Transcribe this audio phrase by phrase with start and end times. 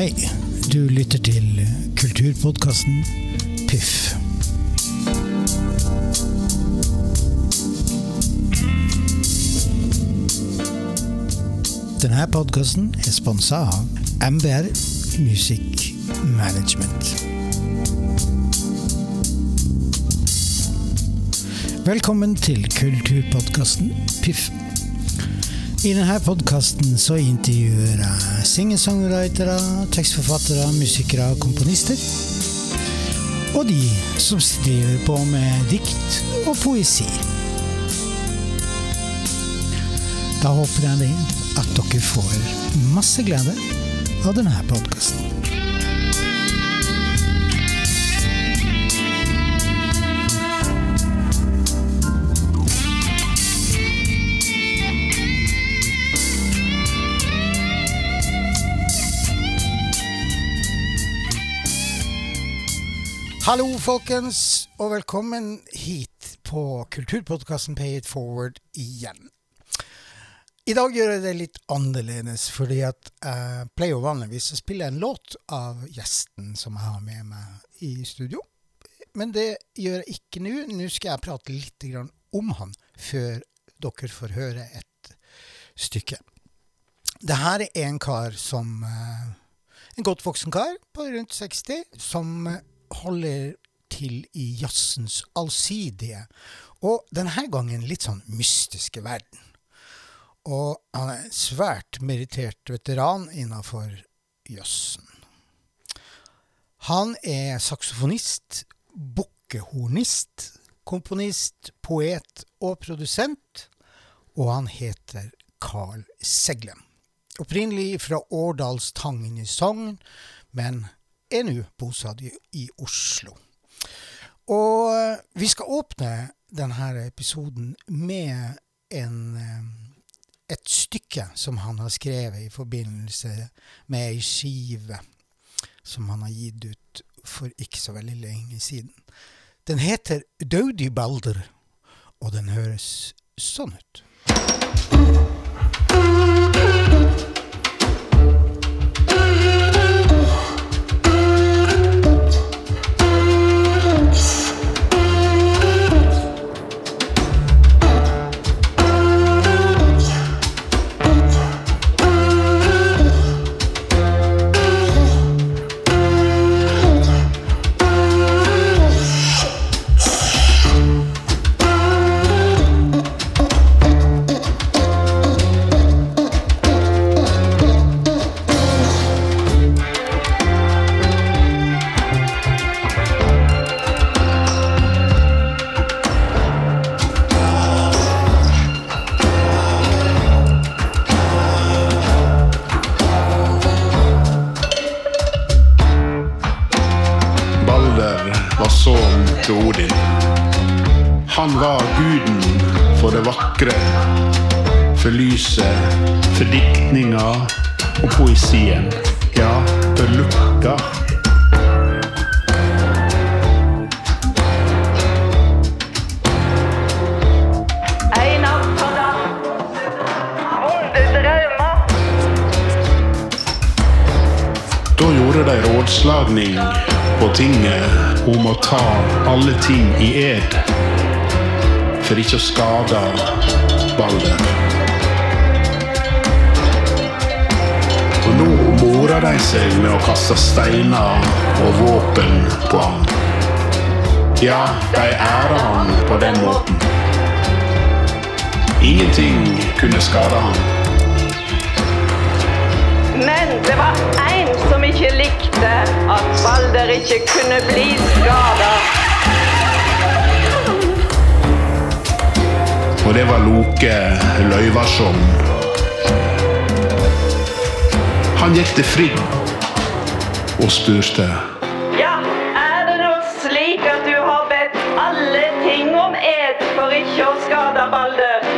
[0.00, 0.14] Hei,
[0.72, 1.66] du lytter til
[2.00, 3.04] kulturpodkasten
[3.68, 4.14] Piff.
[12.00, 13.84] Denne podkasten er sponsa av
[14.24, 14.70] MBR
[15.20, 15.92] Music
[16.24, 17.12] Management.
[21.84, 24.48] Velkommen til kulturpodkasten Piff.
[25.80, 29.54] I denne podkasten så intervjuer jeg singer-songwritere,
[29.94, 31.96] tekstforfattere, musikere, og komponister.
[33.56, 33.88] Og de
[34.20, 37.08] som driver på med dikt og poesi.
[40.42, 41.14] Da håper jeg det
[41.64, 42.36] at dere får
[42.92, 43.56] masse glede
[44.28, 45.59] av denne podkasten.
[63.50, 69.18] Hallo, folkens, og velkommen hit på kulturpodkasten Pay it forward igjen.
[70.70, 74.86] I dag gjør jeg det litt annerledes, fordi at jeg pleier jo vanligvis å spille
[74.86, 78.38] en låt av gjesten som jeg har med meg i studio.
[79.18, 80.54] Men det gjør jeg ikke nå.
[80.70, 81.90] Nå skal jeg prate litt
[82.30, 83.42] om han før
[83.82, 85.14] dere får høre et
[85.74, 86.22] stykke.
[87.18, 89.30] Det her er en kar som eh,
[89.98, 92.46] En godt voksen kar på rundt 60 som
[93.02, 93.54] holder
[93.90, 96.24] til i jazzens allsidige,
[96.80, 99.46] og denne gangen litt sånn mystiske verden.
[100.48, 103.90] Og han er en svært merittert veteran innenfor
[104.48, 105.04] jazzen.
[106.88, 110.46] Han er saksofonist, bukkehornist,
[110.88, 113.66] komponist, poet og produsent,
[114.38, 115.28] og han heter
[115.60, 116.80] Carl Seglem.
[117.40, 119.98] Opprinnelig fra Årdalstangen i Sogn,
[120.56, 120.86] men
[121.30, 123.36] er nå bosatt i, Oslo.
[124.50, 126.12] Og vi skal åpne
[126.50, 128.58] denne episoden med
[128.90, 129.38] en,
[130.50, 133.34] et stykke som han har skrevet i forbindelse
[133.86, 134.98] med ei skive
[135.82, 138.92] som han har gitt ut for ikke så veldig lenge siden.
[139.66, 141.42] Den heter Daudi Balder,
[142.20, 144.04] og den høres sånn ut.
[205.00, 205.76] For lyset,
[206.36, 207.28] for diktninga
[208.02, 208.92] og poesien.
[209.36, 209.48] Ja,
[209.96, 210.80] for natt.
[224.98, 226.58] Da gjorde de rådslagning
[227.20, 228.84] på tinget om å ta
[229.32, 230.60] alle ting i ed,
[232.04, 233.06] for ikke å skade
[233.96, 234.79] Balder.
[239.10, 241.24] Morer de seg med å kaste steiner
[241.64, 243.00] og våpen på ham.
[244.38, 244.60] Ja,
[244.92, 246.78] de ærer han på den måten.
[248.78, 249.42] Ingenting
[249.80, 250.54] kunne skade ham.
[253.18, 253.98] Men det var
[254.30, 255.72] en som ikke likte
[256.14, 258.72] at Balder ikke kunne bli skada.
[263.08, 263.96] Og det var Loke
[264.54, 265.59] Løyvarsson.
[268.40, 269.18] Han gikk til Frigg
[270.64, 271.26] og spurte.
[272.00, 272.14] Ja,
[272.56, 273.10] er det nå
[273.42, 278.48] slik at du har bedt alle ting om ed for ikke å skade Balder?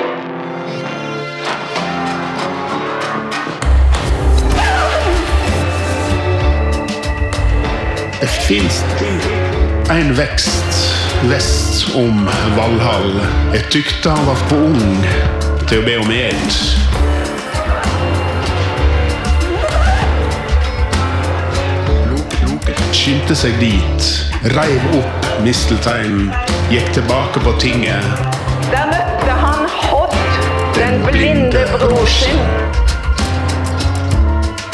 [8.23, 8.85] Det fins
[9.91, 10.87] en vekst
[11.27, 13.19] vest om Valhall.
[13.53, 15.07] Jeg tykte han var for ung
[15.67, 17.02] til å be om ed.
[23.03, 24.05] Skyndte seg dit,
[24.55, 26.29] reiv opp mistelteinen,
[26.71, 28.05] gikk tilbake på tinget.
[28.71, 30.15] Der møtte han Hodd,
[30.77, 32.39] den blinde bror sin.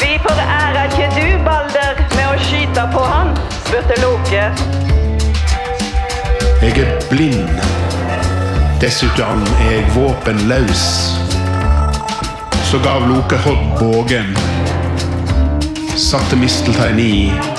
[0.03, 3.33] Vi foræra ikke du, Balder, med å skyte på han,
[3.63, 4.45] spurte Loke.
[6.61, 7.63] Jeg er blind.
[8.83, 10.85] Dessuten er jeg våpenløs.
[12.69, 14.37] Så gav Loke Hodd bågen.
[15.97, 17.58] Satte mistelteinen i.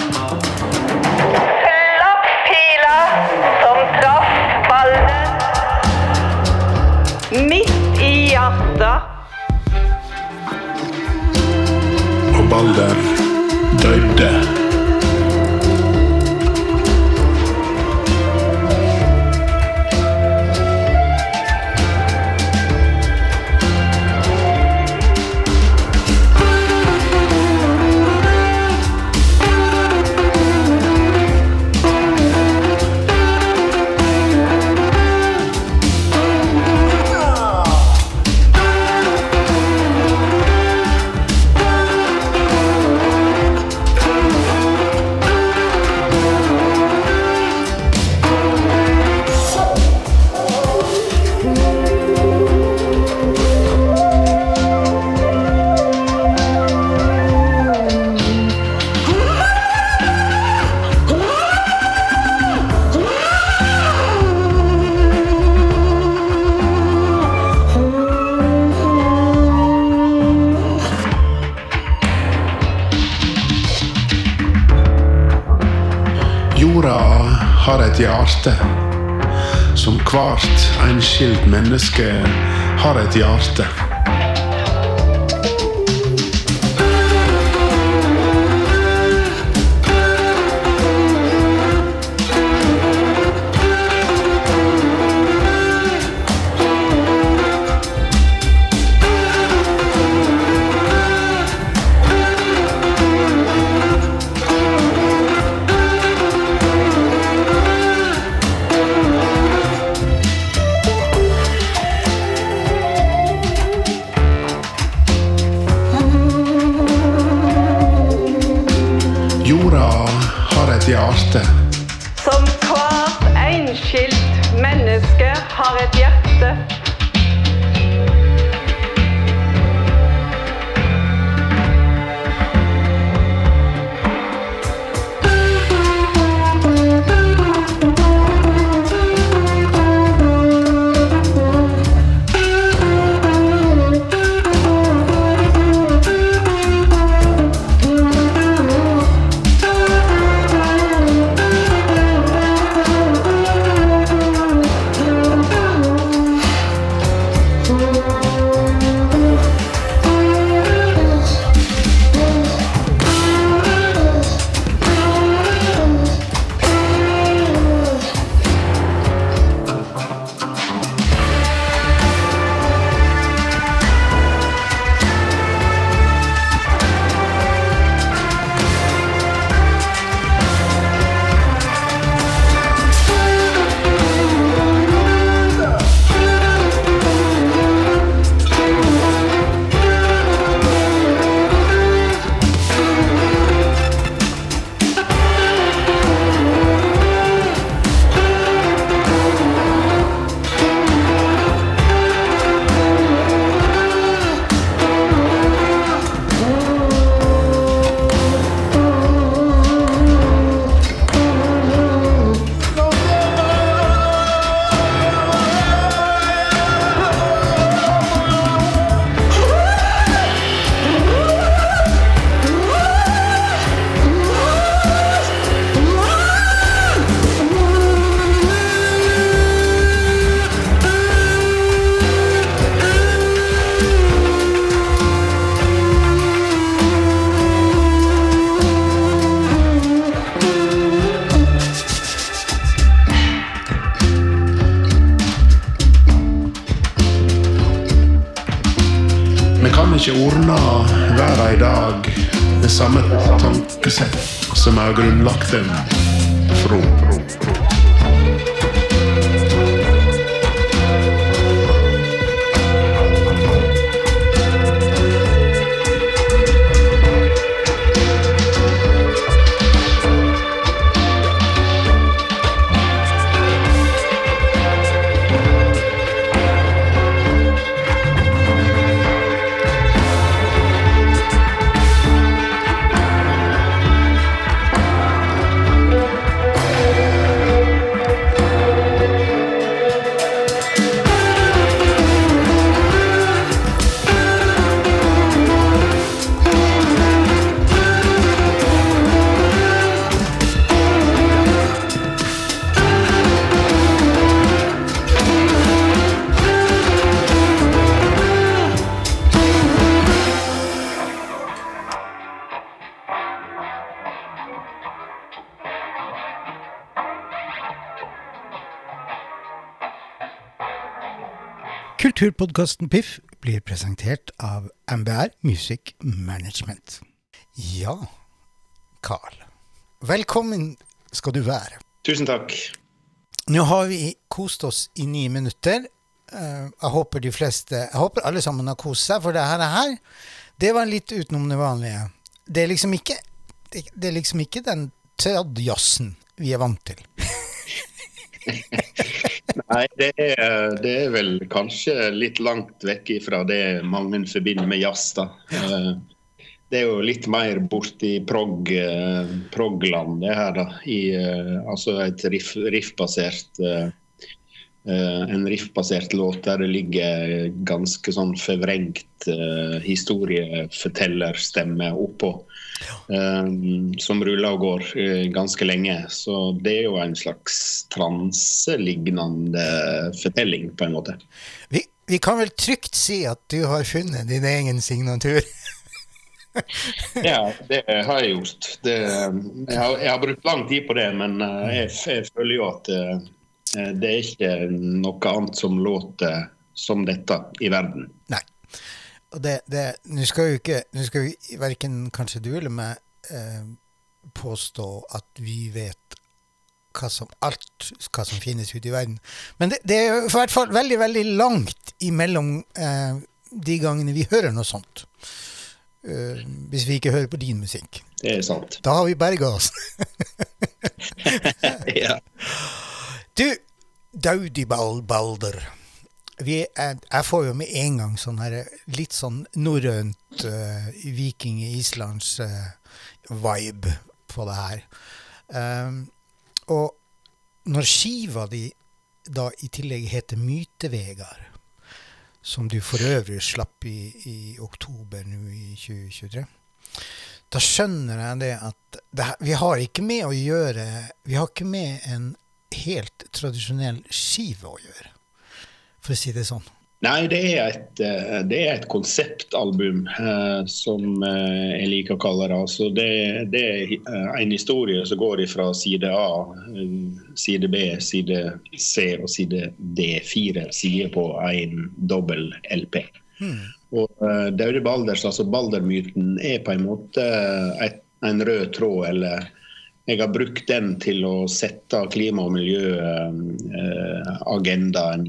[81.70, 82.06] menneske
[82.82, 83.79] har et hjerte.
[255.52, 255.89] Anthem.
[322.50, 327.00] Kulturpodkasten Piff blir presentert av MBR Music Management.
[327.54, 327.94] Ja,
[329.02, 329.36] Carl.
[330.02, 330.76] Velkommen
[331.12, 331.78] skal du være.
[332.02, 332.50] Tusen takk.
[333.54, 335.86] Nå har vi kost oss i ni minutter.
[336.32, 339.96] Eh, Jeg håper de fleste Jeg håper alle sammen har kost seg, for det her,
[340.58, 342.10] det var litt utenom det vanlige.
[342.46, 343.14] Det er liksom ikke
[343.70, 346.98] Det, det er liksom ikke den trad-jazzen vi er vant til.
[349.70, 354.78] Nei, det er, det er vel kanskje litt langt vekk fra det mange forbinder med
[354.82, 355.12] jazz.
[355.18, 355.24] da.
[355.50, 355.92] Eh,
[356.70, 358.68] Det er jo litt mer borti prog,
[359.50, 360.52] progland, det her.
[360.54, 360.70] da.
[360.86, 363.90] I, eh, altså et riff, riffbasert eh,
[364.86, 372.44] eh, En riffbasert låt der det ligger ganske sånn forvrengt uh, historiefortellerstemme oppå.
[373.12, 373.48] Eh,
[374.02, 375.96] som ruller og går uh, ganske lenge.
[376.12, 379.66] Så det er jo en slags transelignende
[380.22, 381.16] fortelling, på en måte.
[381.68, 385.42] Vi, vi kan vel trygt si at du har funnet din egen signatur.
[387.14, 388.64] Ja, det har jeg gjort.
[388.82, 392.54] Det, jeg, har, jeg har brukt lang tid på det, men uh, jeg, jeg føler
[392.56, 398.08] jo at uh, det er ikke noe annet som låter som dette i verden.
[398.34, 398.42] Nei.
[399.30, 402.98] Og det, det Nå skal jo ikke Nå skal vi, verken kanskje du eller meg
[403.30, 403.62] eh,
[404.36, 406.18] påstå at vi vet
[406.98, 409.20] hva som, alt hva som finnes ute i verden.
[409.62, 413.20] Men det, det er i hvert fall veldig, veldig langt imellom eh,
[413.50, 415.04] de gangene vi hører noe sånt.
[416.00, 416.40] Uh,
[416.72, 418.00] hvis vi ikke hører på din musikk.
[418.22, 418.78] Det er sant.
[418.84, 419.70] Da har vi berga oss.
[422.02, 422.18] ja.
[423.38, 423.46] Du,
[424.12, 425.60] Daudibal Balder.
[426.44, 428.56] Vi er, jeg får jo med en gang sånn her
[428.96, 432.70] litt sånn norrønt uh, viking-islands uh,
[433.28, 433.94] vibe
[434.30, 434.82] på det her.
[435.50, 436.02] Um,
[436.70, 436.96] og
[437.70, 438.68] når skiva di
[439.30, 441.48] da i tillegg heter Mytevegar
[442.42, 443.98] som du for øvrig slapp i,
[444.30, 446.44] i oktober nå i 2023,
[447.50, 450.84] da skjønner jeg det at det, vi har ikke med å gjøre
[451.26, 452.30] Vi har ikke med en
[452.70, 455.09] helt tradisjonell skive å gjøre,
[456.00, 456.66] for å si det sånn.
[457.00, 462.20] Nei, det er et, eh, det er et konseptalbum, eh, som eh, jeg liker å
[462.20, 462.58] kalle det.
[462.66, 463.12] Altså det,
[463.54, 466.92] det er eh, en historie som går fra side A, eh,
[467.40, 468.42] side B, side
[468.76, 470.10] C og side D.
[470.28, 473.00] Fire sider på en dobbel LP.
[473.96, 477.24] Og uh, Daude Balders, altså Baldermyten, er på en måte
[477.82, 479.48] et, en rød tråd, eller
[480.08, 485.24] jeg har brukt den til å sette klima- og miljøagendaen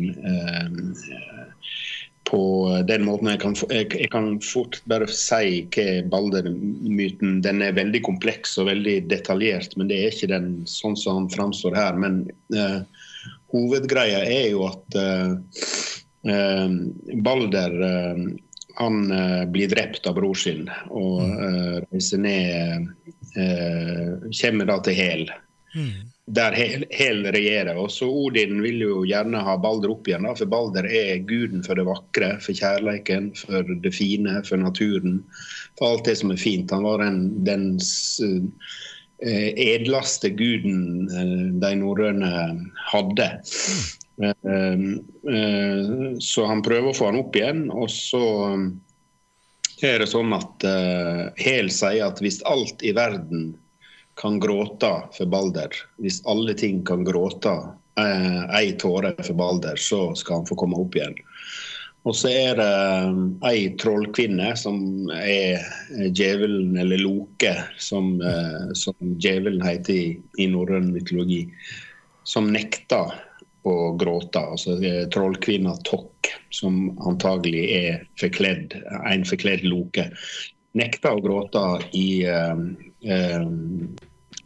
[2.32, 2.44] på
[2.88, 3.28] den måten.
[3.34, 8.98] Jeg kan, jeg, kan fort bare si hva Balder-myten Den er veldig kompleks og veldig
[9.12, 11.94] detaljert, men det er ikke den sånn som han framstår her.
[12.00, 12.14] Men
[12.56, 12.80] eh,
[13.52, 15.30] hovedgreia er jo at eh,
[16.32, 16.70] eh,
[17.28, 18.18] Balder eh,
[18.80, 22.80] han eh, blir drept av bror sin og eh, reiser ned eh,
[23.34, 25.30] Kommer da til Hel
[26.32, 27.78] der Hel, Hel regjerer.
[27.80, 31.64] Og så Odin vil jo gjerne ha Balder opp igjen, da, for Balder er guden
[31.66, 35.22] for det vakre, for kjærleiken, for det fine, for naturen.
[35.80, 36.72] For alt det som er fint.
[36.76, 37.66] Han var den, den
[39.26, 42.32] eh, edleste guden eh, de norrøne
[42.92, 43.32] hadde.
[44.22, 44.86] Eh,
[45.36, 48.24] eh, så han prøver å få han opp igjen, og så
[49.88, 53.52] er det sånn at uh, Hel sier at hvis alt i verden
[54.20, 57.54] kan gråte for Balder, hvis alle ting kan gråte
[58.00, 61.18] uh, ei tåre for Balder, så skal han få komme opp igjen.
[62.02, 64.80] Og så er det eh, ei trollkvinne som
[65.14, 65.62] er
[66.10, 68.16] djevelen, eller Loke, som,
[68.74, 70.08] som djevelen heter i,
[70.42, 71.44] i norrøn mytologi,
[72.26, 73.14] som nekter
[73.70, 74.42] å gråte.
[74.42, 74.80] Altså
[75.14, 76.11] trollkvinna Tokk,
[76.52, 78.76] som antagelig er forkledd,
[79.08, 80.10] en forkledd Loke,
[80.78, 81.66] nekter å gråte
[81.98, 82.64] i eh,
[83.08, 83.46] eh,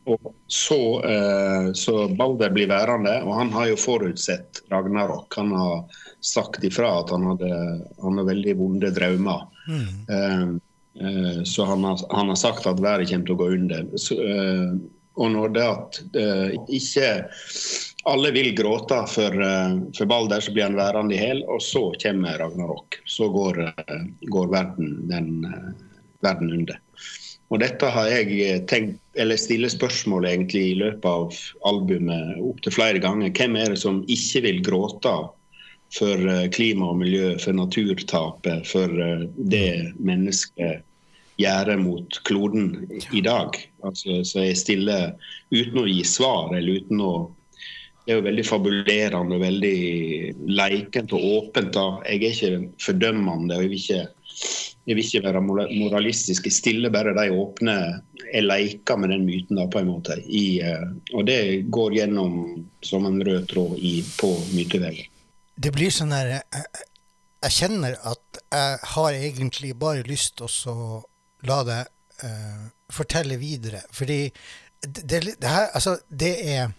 [0.05, 5.33] og så, eh, så Balder blir værende, og han har jo forutsett Ragnarok.
[5.37, 5.79] Han har
[6.21, 9.47] sagt ifra at han hadde han hadde veldig vonde drømmer.
[9.65, 10.59] Mm.
[11.01, 13.89] eh, så han har, han har sagt at været kommer til å gå under.
[13.97, 14.77] Så, eh,
[15.15, 17.09] og når det at eh, ikke
[18.05, 21.93] alle vil gråte for, eh, for Balder, så blir han værende i hæl, og så
[22.03, 22.99] kommer Ragnarok.
[23.05, 25.71] Så går, eh, går verden, den, eh,
[26.21, 26.79] verden under.
[27.49, 31.33] Og dette har jeg tenkt, eller stiller spørsmål egentlig i løpet av
[31.65, 33.29] albumet opptil flere ganger.
[33.29, 35.29] Hvem er det som ikke vil gråte
[35.93, 38.87] for klima og miljø, for naturtapet, for
[39.37, 40.81] det mennesket
[41.37, 43.53] gjør mot kloden i dag?
[43.83, 45.13] Altså, så jeg stiller
[45.51, 47.29] uten å gi svar, eller uten å
[48.05, 49.77] det er jo veldig fabulerende og veldig
[50.53, 51.71] leikent og åpent.
[51.73, 51.85] da.
[52.05, 53.55] Jeg er ikke fordømmende.
[53.55, 54.01] og Jeg vil ikke,
[54.85, 56.45] jeg vil ikke være moralistisk.
[56.45, 57.77] Jeg stiller bare de åpne
[58.33, 60.19] Jeg leker med den myten da, på en måte.
[60.21, 65.09] I, eh, og det går gjennom som en rød tråd i, på myteveggen.
[65.55, 66.65] Det blir sånn der jeg,
[67.45, 71.03] jeg kjenner at jeg har egentlig bare lyst til å
[71.47, 71.91] la deg
[72.25, 73.85] uh, fortelle videre.
[73.93, 74.25] Fordi
[74.81, 76.73] det, det, her, altså, det er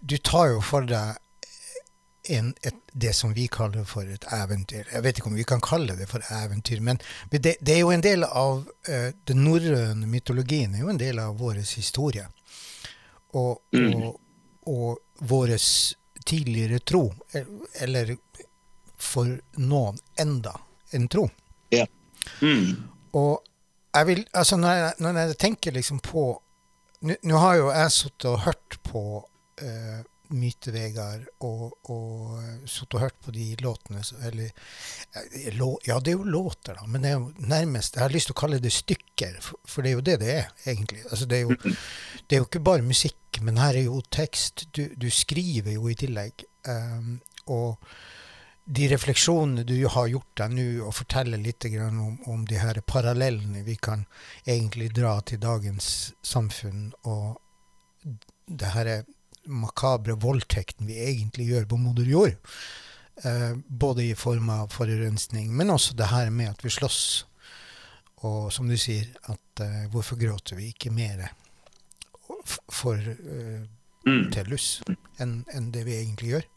[0.00, 1.18] Du tar jo for deg
[2.30, 4.84] en, et, det som vi kaller for et eventyr.
[4.92, 7.92] Jeg vet ikke om vi kan kalle det for eventyr, men det, det er jo
[7.94, 10.74] en del av uh, den norrøne mytologien.
[10.74, 12.26] er jo en del av vår historie.
[13.32, 13.94] Og, mm.
[13.96, 14.20] og,
[14.68, 15.56] og vår
[16.26, 17.08] tidligere tro.
[17.80, 18.16] Eller
[19.00, 20.54] for noen enda
[20.92, 21.28] en tro.
[21.72, 21.86] Ja.
[22.42, 22.90] Mm.
[23.16, 23.40] Og
[23.94, 26.30] jeg vil, altså når jeg, når jeg tenker liksom på
[27.00, 29.00] Nå har jo jeg sittet og hørt på
[29.62, 30.00] uh,
[30.30, 34.52] Myte-Vegard og, og sittet og hørt på de låtene eller,
[35.16, 38.30] eh, Ja, det er jo låter, da, men det er jo nærmest Jeg har lyst
[38.30, 41.02] til å kalle det stykker, for, for det er jo det det er, egentlig.
[41.10, 41.74] Altså, det, er jo,
[42.28, 44.68] det er jo ikke bare musikk, men her er jo tekst.
[44.76, 46.44] Du, du skriver jo i tillegg.
[46.68, 47.20] Um,
[47.50, 47.80] og
[48.70, 53.64] de refleksjonene du har gjort deg nå, og forteller litt om, om, de her parallellene
[53.66, 54.04] vi kan
[54.46, 57.40] egentlig dra til dagens samfunn, og
[58.46, 58.92] det her
[59.50, 62.38] makabre voldtekten vi egentlig gjør på moder jord.
[63.24, 67.26] Eh, både i form av forurensning, men også det her med at vi slåss.
[68.24, 71.26] Og som du sier, at eh, hvorfor gråter vi ikke mer
[72.72, 73.60] for eh,
[74.06, 74.30] mm.
[74.32, 74.80] Tellus
[75.20, 76.48] enn en det vi egentlig gjør?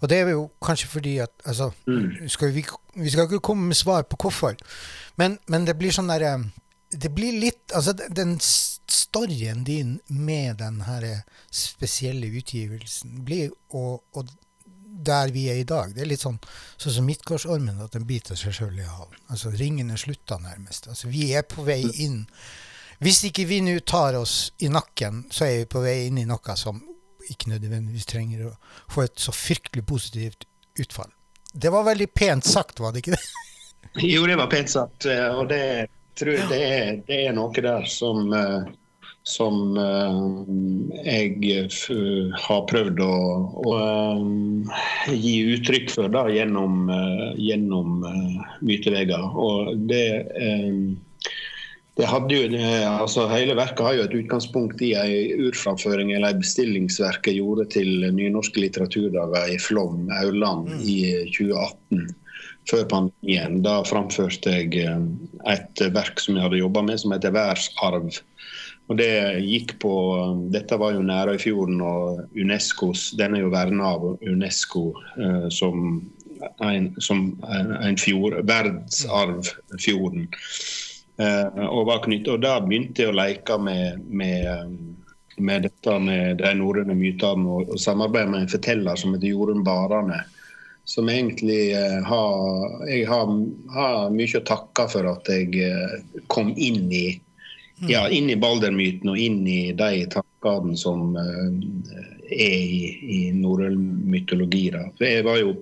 [0.00, 2.28] Og det er jo kanskje fordi at altså, mm.
[2.32, 2.64] skal vi,
[2.94, 4.56] vi, skal ikke komme med svar på hvorfor,
[5.20, 6.38] men, men det blir sånn derre
[6.90, 8.38] Det blir litt Altså, den
[8.92, 11.06] storyen din med den her
[11.50, 14.30] spesielle utgivelsen blir og, og
[15.04, 15.94] der vi er i dag.
[15.94, 16.38] Det er litt sånn
[16.76, 19.20] sånn som Midtgårdsormen, at den biter seg sjøl i halen.
[19.32, 20.90] Altså, ringene slutta nærmest.
[20.90, 22.24] Altså, vi er på vei inn.
[23.00, 26.26] Hvis ikke vi nå tar oss i nakken, så er vi på vei inn i
[26.28, 26.82] noe som
[27.30, 28.56] ikke nødvendigvis trenger å
[28.90, 30.44] få et så fryktelig positivt
[30.80, 31.12] utfall.
[31.52, 33.24] Det var veldig pent sagt, var det ikke det?
[34.12, 35.06] jo, det var pent sagt.
[35.06, 38.70] Eh, og det tror jeg det er, det er noe der som, eh,
[39.30, 40.18] som uh,
[41.06, 41.68] jeg
[42.44, 43.14] har prøvd å,
[43.64, 44.80] å uh,
[45.14, 46.90] gi uttrykk for da, gjennom,
[47.38, 48.02] gjennom
[48.66, 49.30] mytevegger.
[49.38, 50.06] Og det
[52.00, 56.40] det hadde jo, altså Hele verket har jo et utgangspunkt i en urframføring eller en
[56.40, 60.80] bestillingsverk jeg gjorde til nynorske litteraturdager i Flåm, Aurland, mm.
[60.88, 61.00] i
[61.34, 62.08] 2018.
[62.70, 63.60] Før pandemien.
[63.64, 65.04] Da framførte jeg eh,
[65.50, 68.20] et verk som jeg hadde jobba med, som heter 'Værsarv'.
[68.90, 69.92] Og det gikk på,
[70.50, 76.00] Dette var jo Nærøyfjorden og Unescos Den er jo verna av Unesco eh, som
[76.64, 80.26] en, som en fjord, verdensarvfjorden.
[81.20, 84.74] Eh, og, og da begynte jeg å leke med, med,
[85.38, 89.64] med dette med de norrøne mytene og, og samarbeide med en forteller som heter Jorunn
[89.66, 90.22] Barane.
[90.88, 93.34] Som egentlig eh, har Jeg har,
[93.74, 95.98] har, mye å takke for at jeg eh,
[96.32, 97.04] kom inn i
[97.88, 101.50] ja, inn i baldermyten og inn i de tankene som uh,
[102.30, 103.78] er i, i norrøn
[104.10, 104.68] mytologi.
[105.00, 105.56] Jeg var jo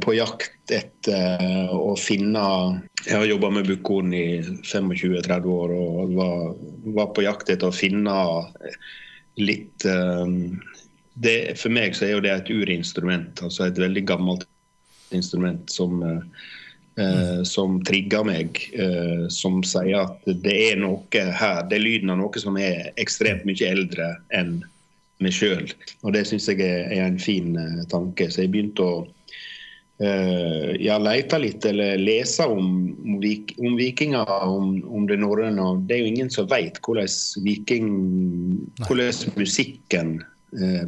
[0.00, 2.40] på jakt etter å finne
[3.04, 6.38] jeg har jobba med bukkhorn i 25-30 år og var,
[6.96, 8.14] var, på jakt etter å finne
[9.36, 9.84] litt
[11.16, 14.46] det, For meg så er jo det et urinstrument, altså et veldig gammelt
[15.14, 16.22] instrument som, uh,
[17.44, 18.60] som trigger meg.
[18.72, 22.92] eh, som sier at det er noe her, det er lyden av noe som er
[22.96, 24.62] ekstremt mye eldre enn
[25.22, 25.68] meg sjøl.
[26.04, 28.30] Og det syns jeg er, er, en fin eh, tanke.
[28.30, 28.96] Så jeg begynte å
[29.96, 35.70] Uh, ja, lete litt eller lese om, om, vik, om vikinger, om, om, det norrøne.
[35.88, 37.08] Det er jo ingen som vet hvordan,
[37.40, 37.86] viking,
[38.82, 40.18] hvordan musikken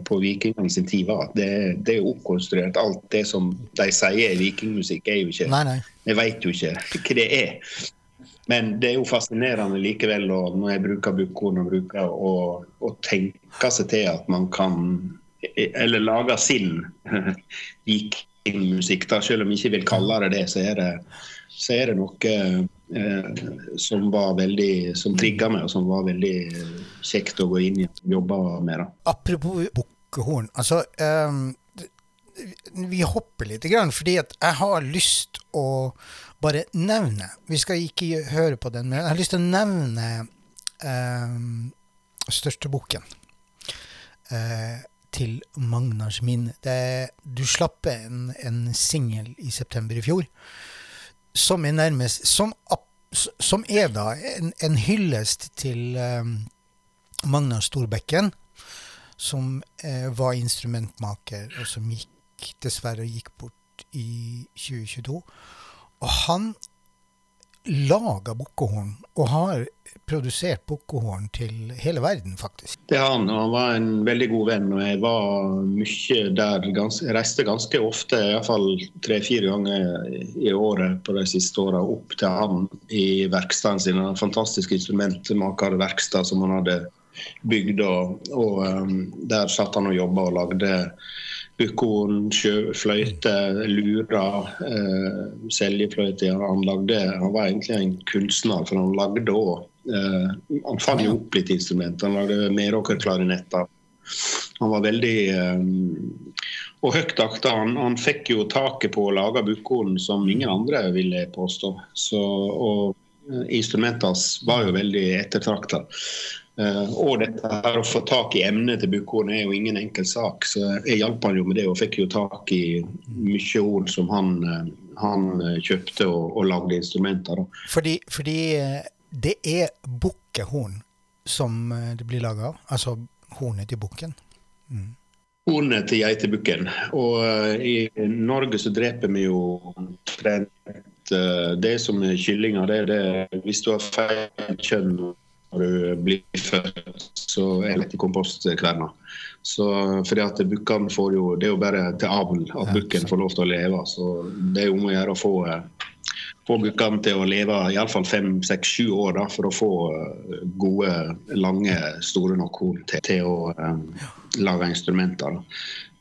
[0.08, 1.28] på vikingene sin tid var.
[1.36, 1.48] Det,
[1.84, 2.78] det, er oppkonstruert.
[2.80, 5.78] Alt det som de sier er vikingmusikk, er jo ikke nei, nei.
[6.08, 7.78] Jeg vet jo ikke hva det er.
[8.48, 13.70] Men det er jo fascinerende likevel og når jeg bruker bukkhorn og bruker å, tenke
[13.74, 14.78] seg til at man kan
[15.54, 16.80] eller lage sin
[17.88, 20.88] vikingmusikk, da, Selv om jeg ikke vil kalle det det, så er det,
[21.52, 22.64] så er det noe eh,
[23.76, 26.34] som var veldig, som trigga meg, og som var veldig
[27.04, 28.84] kjekt å gå inn i og jobbe med.
[28.84, 28.90] da.
[29.14, 30.50] Apropos bukkehorn.
[30.54, 30.84] altså...
[31.00, 31.56] Um,
[32.70, 35.90] vi hopper litt, fordi jeg har lyst å
[36.38, 40.28] bare nevne Vi skal ikke høre på den, men jeg har lyst til å nevne
[40.86, 41.72] um,
[42.30, 43.02] største boken.
[44.30, 44.78] Uh,
[45.10, 46.54] til Magnars minne.
[47.24, 50.28] Du slapp en, en singel i september i fjor
[51.38, 52.52] som er nærmest Som,
[53.40, 56.34] som er da en, en hyllest til um,
[57.24, 58.32] Magnar Storbekken,
[59.16, 65.22] som eh, var instrumentmaker, og som gikk, dessverre gikk bort i 2022.
[66.04, 66.52] Og han
[67.68, 69.66] laga bukkehorn, og har
[70.08, 72.80] produsert bukkehorn til hele verden, faktisk.
[72.88, 74.68] Det har han, og han var en veldig god venn.
[74.72, 78.68] og Jeg var mye der, gans, reiste ganske ofte, iallfall
[79.04, 80.08] tre-fire ganger
[80.40, 84.00] i året på de siste åra, opp til han i verkstedet sin.
[84.00, 86.80] En fantastisk instrumentmakerverksted som han hadde
[87.42, 87.82] bygd.
[87.84, 88.98] Og, og um,
[89.30, 90.74] der satt han og jobba og lagde
[91.58, 92.28] Ukorn,
[92.78, 93.32] fløyte,
[93.66, 94.26] lura,
[94.62, 96.30] eh, seljefløyte.
[96.30, 101.16] Han, lagde, han var egentlig en kunstner, for han lagde òg eh, Han fant jo
[101.16, 102.04] opp litt instrument.
[102.06, 103.66] Han lagde meråkerklarinetter.
[104.58, 105.66] Han var veldig eh,
[106.86, 107.52] og høyt akta.
[107.60, 111.72] Han, han, fikk jo taket på å lage bukkehorn som ingen andre, ville påstå.
[111.98, 112.20] Så,
[112.54, 112.94] og
[113.30, 115.82] eh, instrumentene var jo veldig ettertrakta.
[116.58, 120.06] Uh, og dette her å få tak i emnet til bukkehorn er jo ingen enkel
[120.08, 120.46] sak.
[120.48, 122.80] Så jeg hjalp han jo med det og fikk jo tak i
[123.14, 124.64] mye horn som han, uh,
[124.98, 127.44] han uh, kjøpte og, og, lagde instrumenter.
[127.44, 127.60] av.
[127.70, 128.38] Fordi, fordi
[129.10, 130.80] det er bukkehorn
[131.28, 132.58] som det blir laga av?
[132.74, 132.96] Altså
[133.38, 134.16] hornet til bukken?
[134.72, 134.90] Mm.
[135.46, 136.66] Hornet til geitebukken.
[136.98, 137.22] Og
[137.62, 139.38] i Norge så dreper vi jo
[139.76, 140.50] omtrent
[141.08, 142.68] det som er kyllinger.
[142.68, 144.96] Det er det hvis du har feil kjønn
[145.56, 148.90] du blir født, så er det til kompostkverna.
[149.42, 149.64] Så
[150.04, 153.32] fordi at bukkene får jo Det er jo bare til avl at bukken får lov
[153.32, 153.82] til å leve.
[153.88, 154.08] Så
[154.54, 155.32] det er om å gjøre å få,
[156.48, 160.46] få bukkene til å leve iallfall fem, seks, sju år da, for å få eh,
[160.60, 160.92] gode,
[161.32, 163.84] lange, store nok horn til, til, å um,
[164.42, 165.40] lage instrumenter.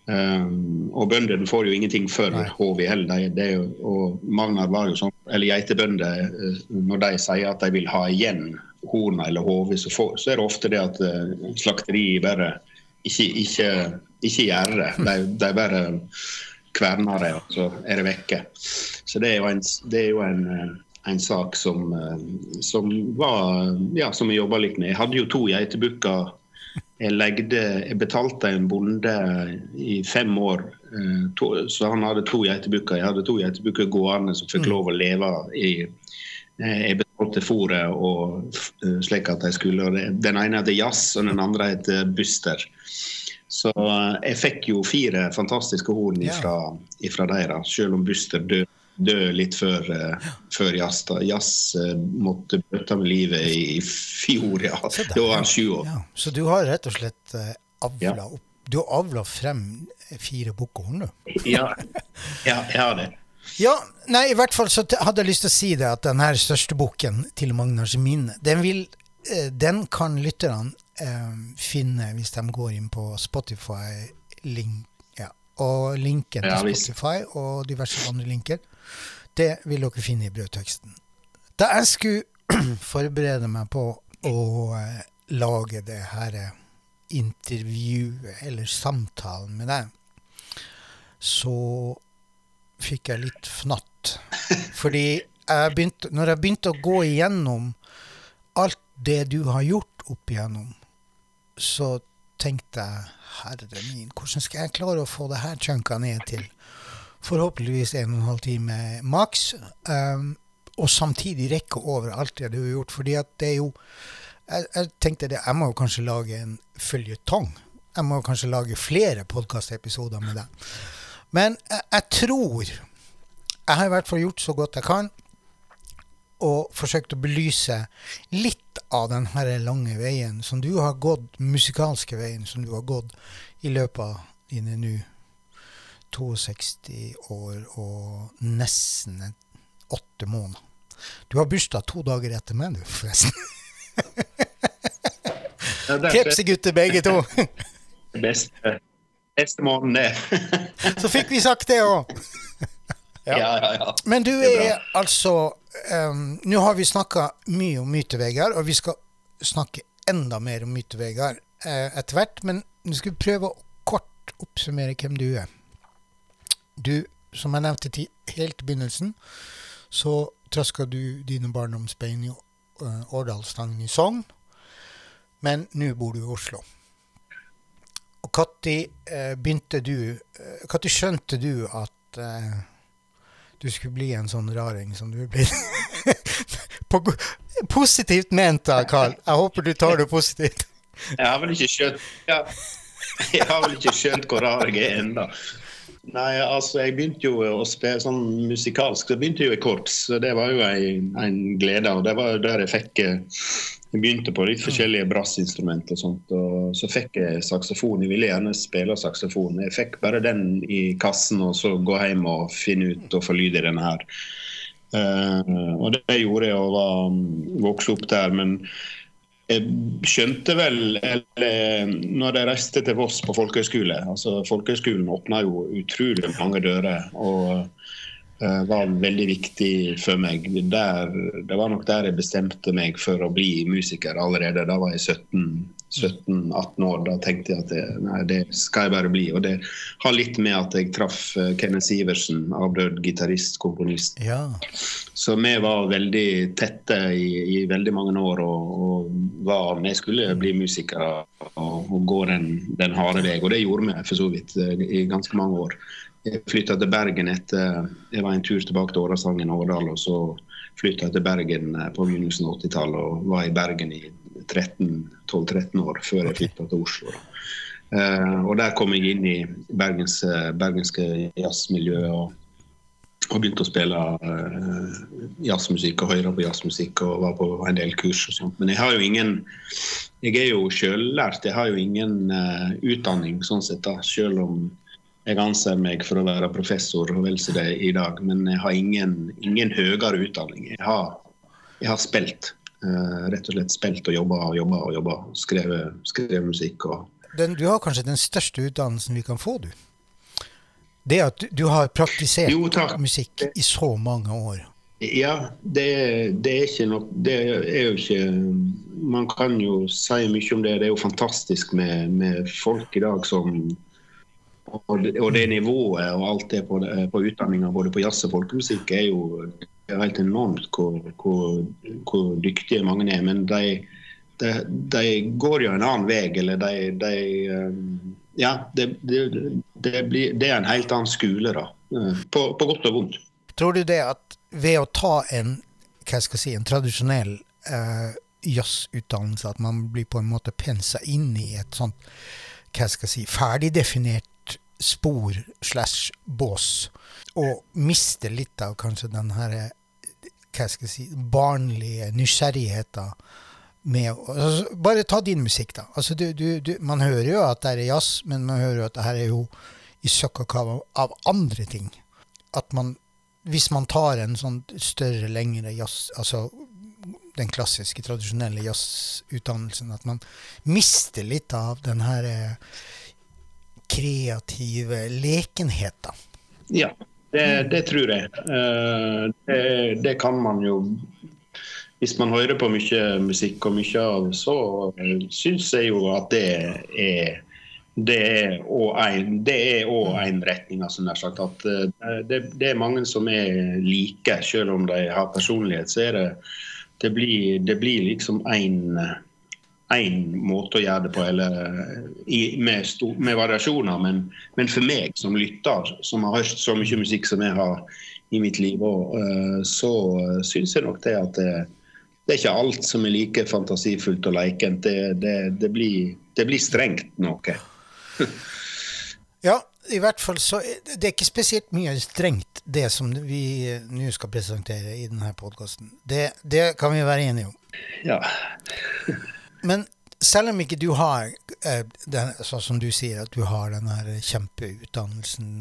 [0.08, 3.08] Um, og bøndene får jo ingenting før HVL.
[3.36, 6.32] Det, jo, og Magnar var jo sånn, eller geitebønder,
[6.72, 10.46] når de sier at de vil ha igjen horna eller hodet, så, så, er det
[10.46, 12.52] ofte det at uh, slakteriet bare
[13.08, 13.70] ikke, ikke,
[14.26, 14.92] ikke gjør det.
[15.08, 15.82] De, de bare
[16.78, 18.42] kverner det, og så er det vekke.
[18.58, 19.62] Så det er jo en,
[19.92, 20.74] er jo en, eh,
[21.12, 22.26] en sak som, eh,
[22.62, 24.92] som, var, ja, som jeg jobba litt med.
[24.92, 26.34] Jeg hadde jo to geitebukker.
[26.98, 29.14] Jeg, legde, jeg betalte en bonde
[29.78, 30.64] i fem år,
[31.38, 32.98] to, så han hadde to geitebukker.
[32.98, 34.72] Jeg hadde to geitebukker gående som fikk mm.
[34.72, 35.72] lov å leve i
[36.58, 36.98] jeg
[37.34, 38.54] til fôret og
[38.86, 39.90] eh, slik at de skulle.
[40.22, 42.62] Den ene heter Jazz, og den andre heter Buster.
[43.48, 46.58] Så eh, jeg fikk jo fire fantastiske horn ifra,
[47.06, 51.04] ifra deres, selv om Buster døde dø litt før, uh, før Jazz.
[51.22, 54.80] Jazz uh, måtte bøte med livet i fjor, ja.
[54.82, 55.92] Da var han sju år.
[55.92, 56.02] Ja.
[56.18, 57.54] Så du har rett og slett uh,
[57.86, 59.62] avla opp Du har avla frem
[60.20, 61.38] fire bukkhorn, du?
[61.46, 61.70] ja.
[62.44, 63.12] ja, jeg har det.
[63.58, 63.74] Ja,
[64.14, 66.38] nei, i hvert fall så hadde jeg lyst til å si det at den her
[66.38, 68.84] største boken til Magnars minne, den, vil,
[69.34, 74.06] eh, den kan lytterne eh, finne hvis de går inn på Spotify
[74.46, 74.86] link,
[75.18, 75.32] ja,
[75.66, 78.62] og linken til Spotify og diverse andre linker.
[79.38, 80.94] Det vil dere finne i brødteksten.
[81.58, 83.90] Da jeg skulle forberede meg på
[84.30, 84.40] å
[84.78, 85.02] eh,
[85.34, 86.44] lage det her
[87.18, 89.90] intervjuet, eller samtalen med deg,
[91.18, 91.58] så
[92.82, 94.18] fikk jeg litt fnatt.
[94.78, 97.72] Fordi jeg begynte, når jeg begynte å gå igjennom
[98.60, 100.72] alt det du har gjort opp igjennom,
[101.58, 101.98] så
[102.42, 106.44] tenkte jeg herre min, hvordan skal jeg klare å få det her chunka ned til
[107.26, 109.50] forhåpentligvis en og en halv time maks,
[109.90, 110.36] um,
[110.78, 112.94] og samtidig rekke over alt det du har gjort.
[112.94, 113.72] Fordi at det er jo
[114.48, 117.50] jeg, jeg tenkte det, jeg må jo kanskje lage en føljetong.
[117.98, 120.70] Jeg må kanskje lage flere podkastepisoder med deg.
[121.36, 125.10] Men jeg, jeg, tror Jeg har i hvert fall gjort så godt jeg kan,
[126.40, 127.76] og forsøkt å belyse
[128.32, 132.86] litt av den her lange veien som du har gått, musikalske veien som du har
[132.88, 133.12] gått
[133.66, 134.22] i løpet av
[134.54, 134.96] dine nå
[136.18, 139.34] 62 år og nesten
[139.92, 140.62] åtte måneder.
[141.28, 143.34] Du har bursdag to dager etter meg, du, forresten.
[146.14, 147.20] Kepsegutter begge to.
[148.18, 148.80] Beste
[149.38, 150.16] Neste måned.
[151.02, 152.10] Så fikk vi sagt det òg.
[153.28, 153.38] ja.
[153.38, 153.96] ja, ja, ja.
[154.10, 155.34] Men du er, er altså
[155.94, 158.98] um, Nå har vi snakka mye om Myte-Vegard, og vi skal
[159.46, 162.42] snakke enda mer om Myte-Vegard uh, etter hvert.
[162.50, 165.52] Men nå skal vi prøve å kort oppsummere hvem du er.
[166.74, 169.14] Du, som jeg nevnte til helt i begynnelsen,
[169.94, 170.16] så
[170.50, 174.24] traska du dine barndomsbein i uh, Årdalstangen i Sogn.
[175.46, 176.64] Men nå bor du i Oslo
[178.36, 178.70] Når
[179.12, 180.18] eh, begynte du
[180.72, 182.58] Når skjønte du at uh,
[183.62, 185.54] du skulle bli en sånn raring som du er blitt?
[187.74, 189.16] positivt ment da, Carl.
[189.26, 190.68] Jeg håper du tar det positivt.
[191.18, 192.44] Jeg har vel ikke skjønt ja.
[193.34, 195.26] Jeg har vel ikke skjønt hvor rar jeg er ennå.
[196.08, 199.10] Nei, altså jeg begynte jo å spille sånn musikalsk.
[199.10, 200.06] Så begynte jo i korps.
[200.24, 201.92] Det var jo en, en glede.
[201.92, 203.42] og Det var der jeg fikk eh,
[203.98, 206.34] Jeg begynte på litt forskjellige brassinstrumenter og sånt.
[206.38, 208.04] Og så fikk jeg saksofon.
[208.06, 209.58] Jeg ville gjerne spille saksofon.
[209.66, 213.34] Jeg fikk bare den i kassen og så gå hjem og finne ut og få
[213.34, 214.06] lyd i denne her.
[214.94, 217.18] Uh, og det gjorde jeg og var
[217.66, 218.38] vokste opp der.
[218.38, 218.54] men
[219.48, 219.64] jeg
[220.06, 226.34] skjønte vel eller, når jeg reiste til Voss på folkehøyskole altså Folkehøyskolen åpna jo utrolig
[226.36, 227.70] mange dører og
[228.40, 229.72] var veldig viktig
[230.02, 230.46] for meg.
[230.72, 231.10] Der,
[231.50, 234.68] det var nok der jeg bestemte meg for å bli musiker allerede.
[234.70, 237.04] Da var jeg 17 17-18 år.
[237.06, 239.26] Da tenkte jeg at det, nei, det skal jeg bare bli.
[239.36, 239.56] Og det
[240.04, 244.20] har litt med at jeg traff eh, Kenneth Iversen, avdød gitarist, komponist.
[244.24, 244.42] Ja.
[245.18, 249.14] Så vi var veldig tette i, i veldig mange år og, og
[249.48, 251.24] var, vi skulle bli musikere
[251.56, 253.40] og, og gå den, den, harde vei.
[253.42, 255.80] Og det gjorde vi for så vidt eh, i ganske mange år.
[256.28, 259.90] Jeg flytta til Bergen etter jeg var en tur tilbake til Årasangen Årdal.
[259.94, 260.18] og så
[260.80, 264.04] flytta til Bergen eh, på begynnelsen av 80-tallet og var i Bergen i
[264.48, 267.14] 12-13 år før jeg flytta til Oslo.
[267.88, 269.38] Uh, og Der kom jeg inn i
[269.80, 272.34] bergens, eh, bergenske jazzmiljøet og,
[273.30, 274.98] og, begynte å spille uh,
[275.40, 278.60] jazzmusikk og høre på jazzmusikk og var på en del kurs og sånt.
[278.60, 279.40] Men jeg har jo ingen
[280.26, 281.46] Jeg er jo sjøllært.
[281.46, 284.68] Jeg har jo ingen uh, utdanning sånn sett, da, selv om
[285.28, 288.62] jeg anser meg for å være professor og vel så det i dag, men jeg
[288.64, 290.70] har ingen, ingen høyere utdanning.
[290.72, 291.18] Jeg har,
[291.82, 292.54] jeg har spilt.
[292.78, 295.18] Uh, rett og slett spilt og jobba og jobba og jobba.
[295.36, 296.86] Skrevet, skrevet musikk.
[296.86, 297.28] Og...
[297.40, 299.70] Den, du har kanskje den største utdannelsen vi kan få, du?
[301.08, 302.68] Det at du, du har praktisert jo,
[303.00, 304.64] musikk i så mange år.
[305.02, 305.90] Ja, det,
[306.42, 308.22] det, er ikke nok Det er jo ikke
[308.98, 310.80] Man kan jo si mye om det.
[310.82, 313.70] Det er jo fantastisk med, med folk i dag som
[314.68, 318.34] og det, og det, nivået og alt det på, på utdanninga både på jazz og
[318.36, 319.46] folkemusikk er jo
[319.96, 321.64] helt enormt hvor, hvor,
[322.10, 323.24] hvor, dyktige mange er.
[323.24, 323.80] Men de,
[324.40, 325.06] de, de,
[325.40, 326.26] går jo en annen vei.
[326.36, 327.16] Eller de, de
[327.56, 331.70] um, Ja, det, det, blir, det, er en helt annen skole, da.
[332.30, 333.18] På, på, godt og vondt.
[333.58, 335.56] Tror du det at ved å ta en,
[336.06, 337.40] hva skal si, en tradisjonell
[337.72, 338.12] uh,
[338.46, 341.98] jazzutdannelse, at man blir på en måte pensa inn i et sånt
[342.78, 344.28] hva skal si, ferdigdefinert
[344.80, 346.90] spor slash bås,
[347.38, 349.58] og mister litt av kanskje den her
[350.58, 353.12] hva skal jeg si, barnlige nysgjerrigheten
[353.88, 355.88] med altså, Bare ta din musikk, da.
[355.96, 358.88] Altså, du, du, du, man hører jo at det er jazz, men man hører jo
[358.88, 359.44] at det her er jo
[360.06, 361.92] i søkk og kav av andre ting.
[362.58, 362.96] At man,
[363.48, 366.48] hvis man tar en sånn større, lengre jazz, altså
[367.38, 370.20] den klassiske, tradisjonelle jazzutdannelsen, at man
[370.66, 372.56] mister litt av den her eh,
[373.88, 376.16] kreative lekenheter.
[376.68, 376.92] Ja,
[377.32, 378.30] det, det tror jeg.
[378.50, 379.62] Eh, det,
[380.04, 380.82] det, kan man jo
[382.00, 384.58] Hvis man hører på mye musikk og mye av, så
[385.34, 386.48] syns jeg jo at det
[386.94, 387.44] er
[387.98, 389.40] det er òg en,
[390.22, 390.84] en retning.
[390.86, 395.32] Altså, sagt, at eh, det, det, er mange som er like, selv om de har
[395.34, 395.90] personlighet.
[395.90, 396.28] så er det
[397.02, 398.98] det blir, det blir liksom én
[399.96, 401.70] én måte å gjøre det på, eller
[402.26, 404.02] i, med, sto, med, variasjoner.
[404.04, 404.26] Men,
[404.60, 407.80] men, for meg som lytter, som har hørt så mye musikk som jeg har
[408.36, 409.92] i mitt liv, og, uh, så
[410.48, 411.54] syns jeg nok det at det,
[412.28, 414.84] det, er ikke alt som er like fantasifullt og lekent.
[414.84, 415.72] Det, det, det
[416.50, 417.56] blir strengt noe.
[419.48, 424.12] ja, i hvert fall så Det er ikke spesielt mye strengt, det som vi nå
[424.12, 425.94] skal presentere i denne podkasten.
[426.04, 427.56] Det, det kan vi være enige om.
[428.04, 428.20] Ja.
[429.68, 429.86] Men
[430.24, 431.34] selv om ikke du har,
[431.66, 435.52] eh, den, sånn som du sier, at du har den her kjempeutdannelsen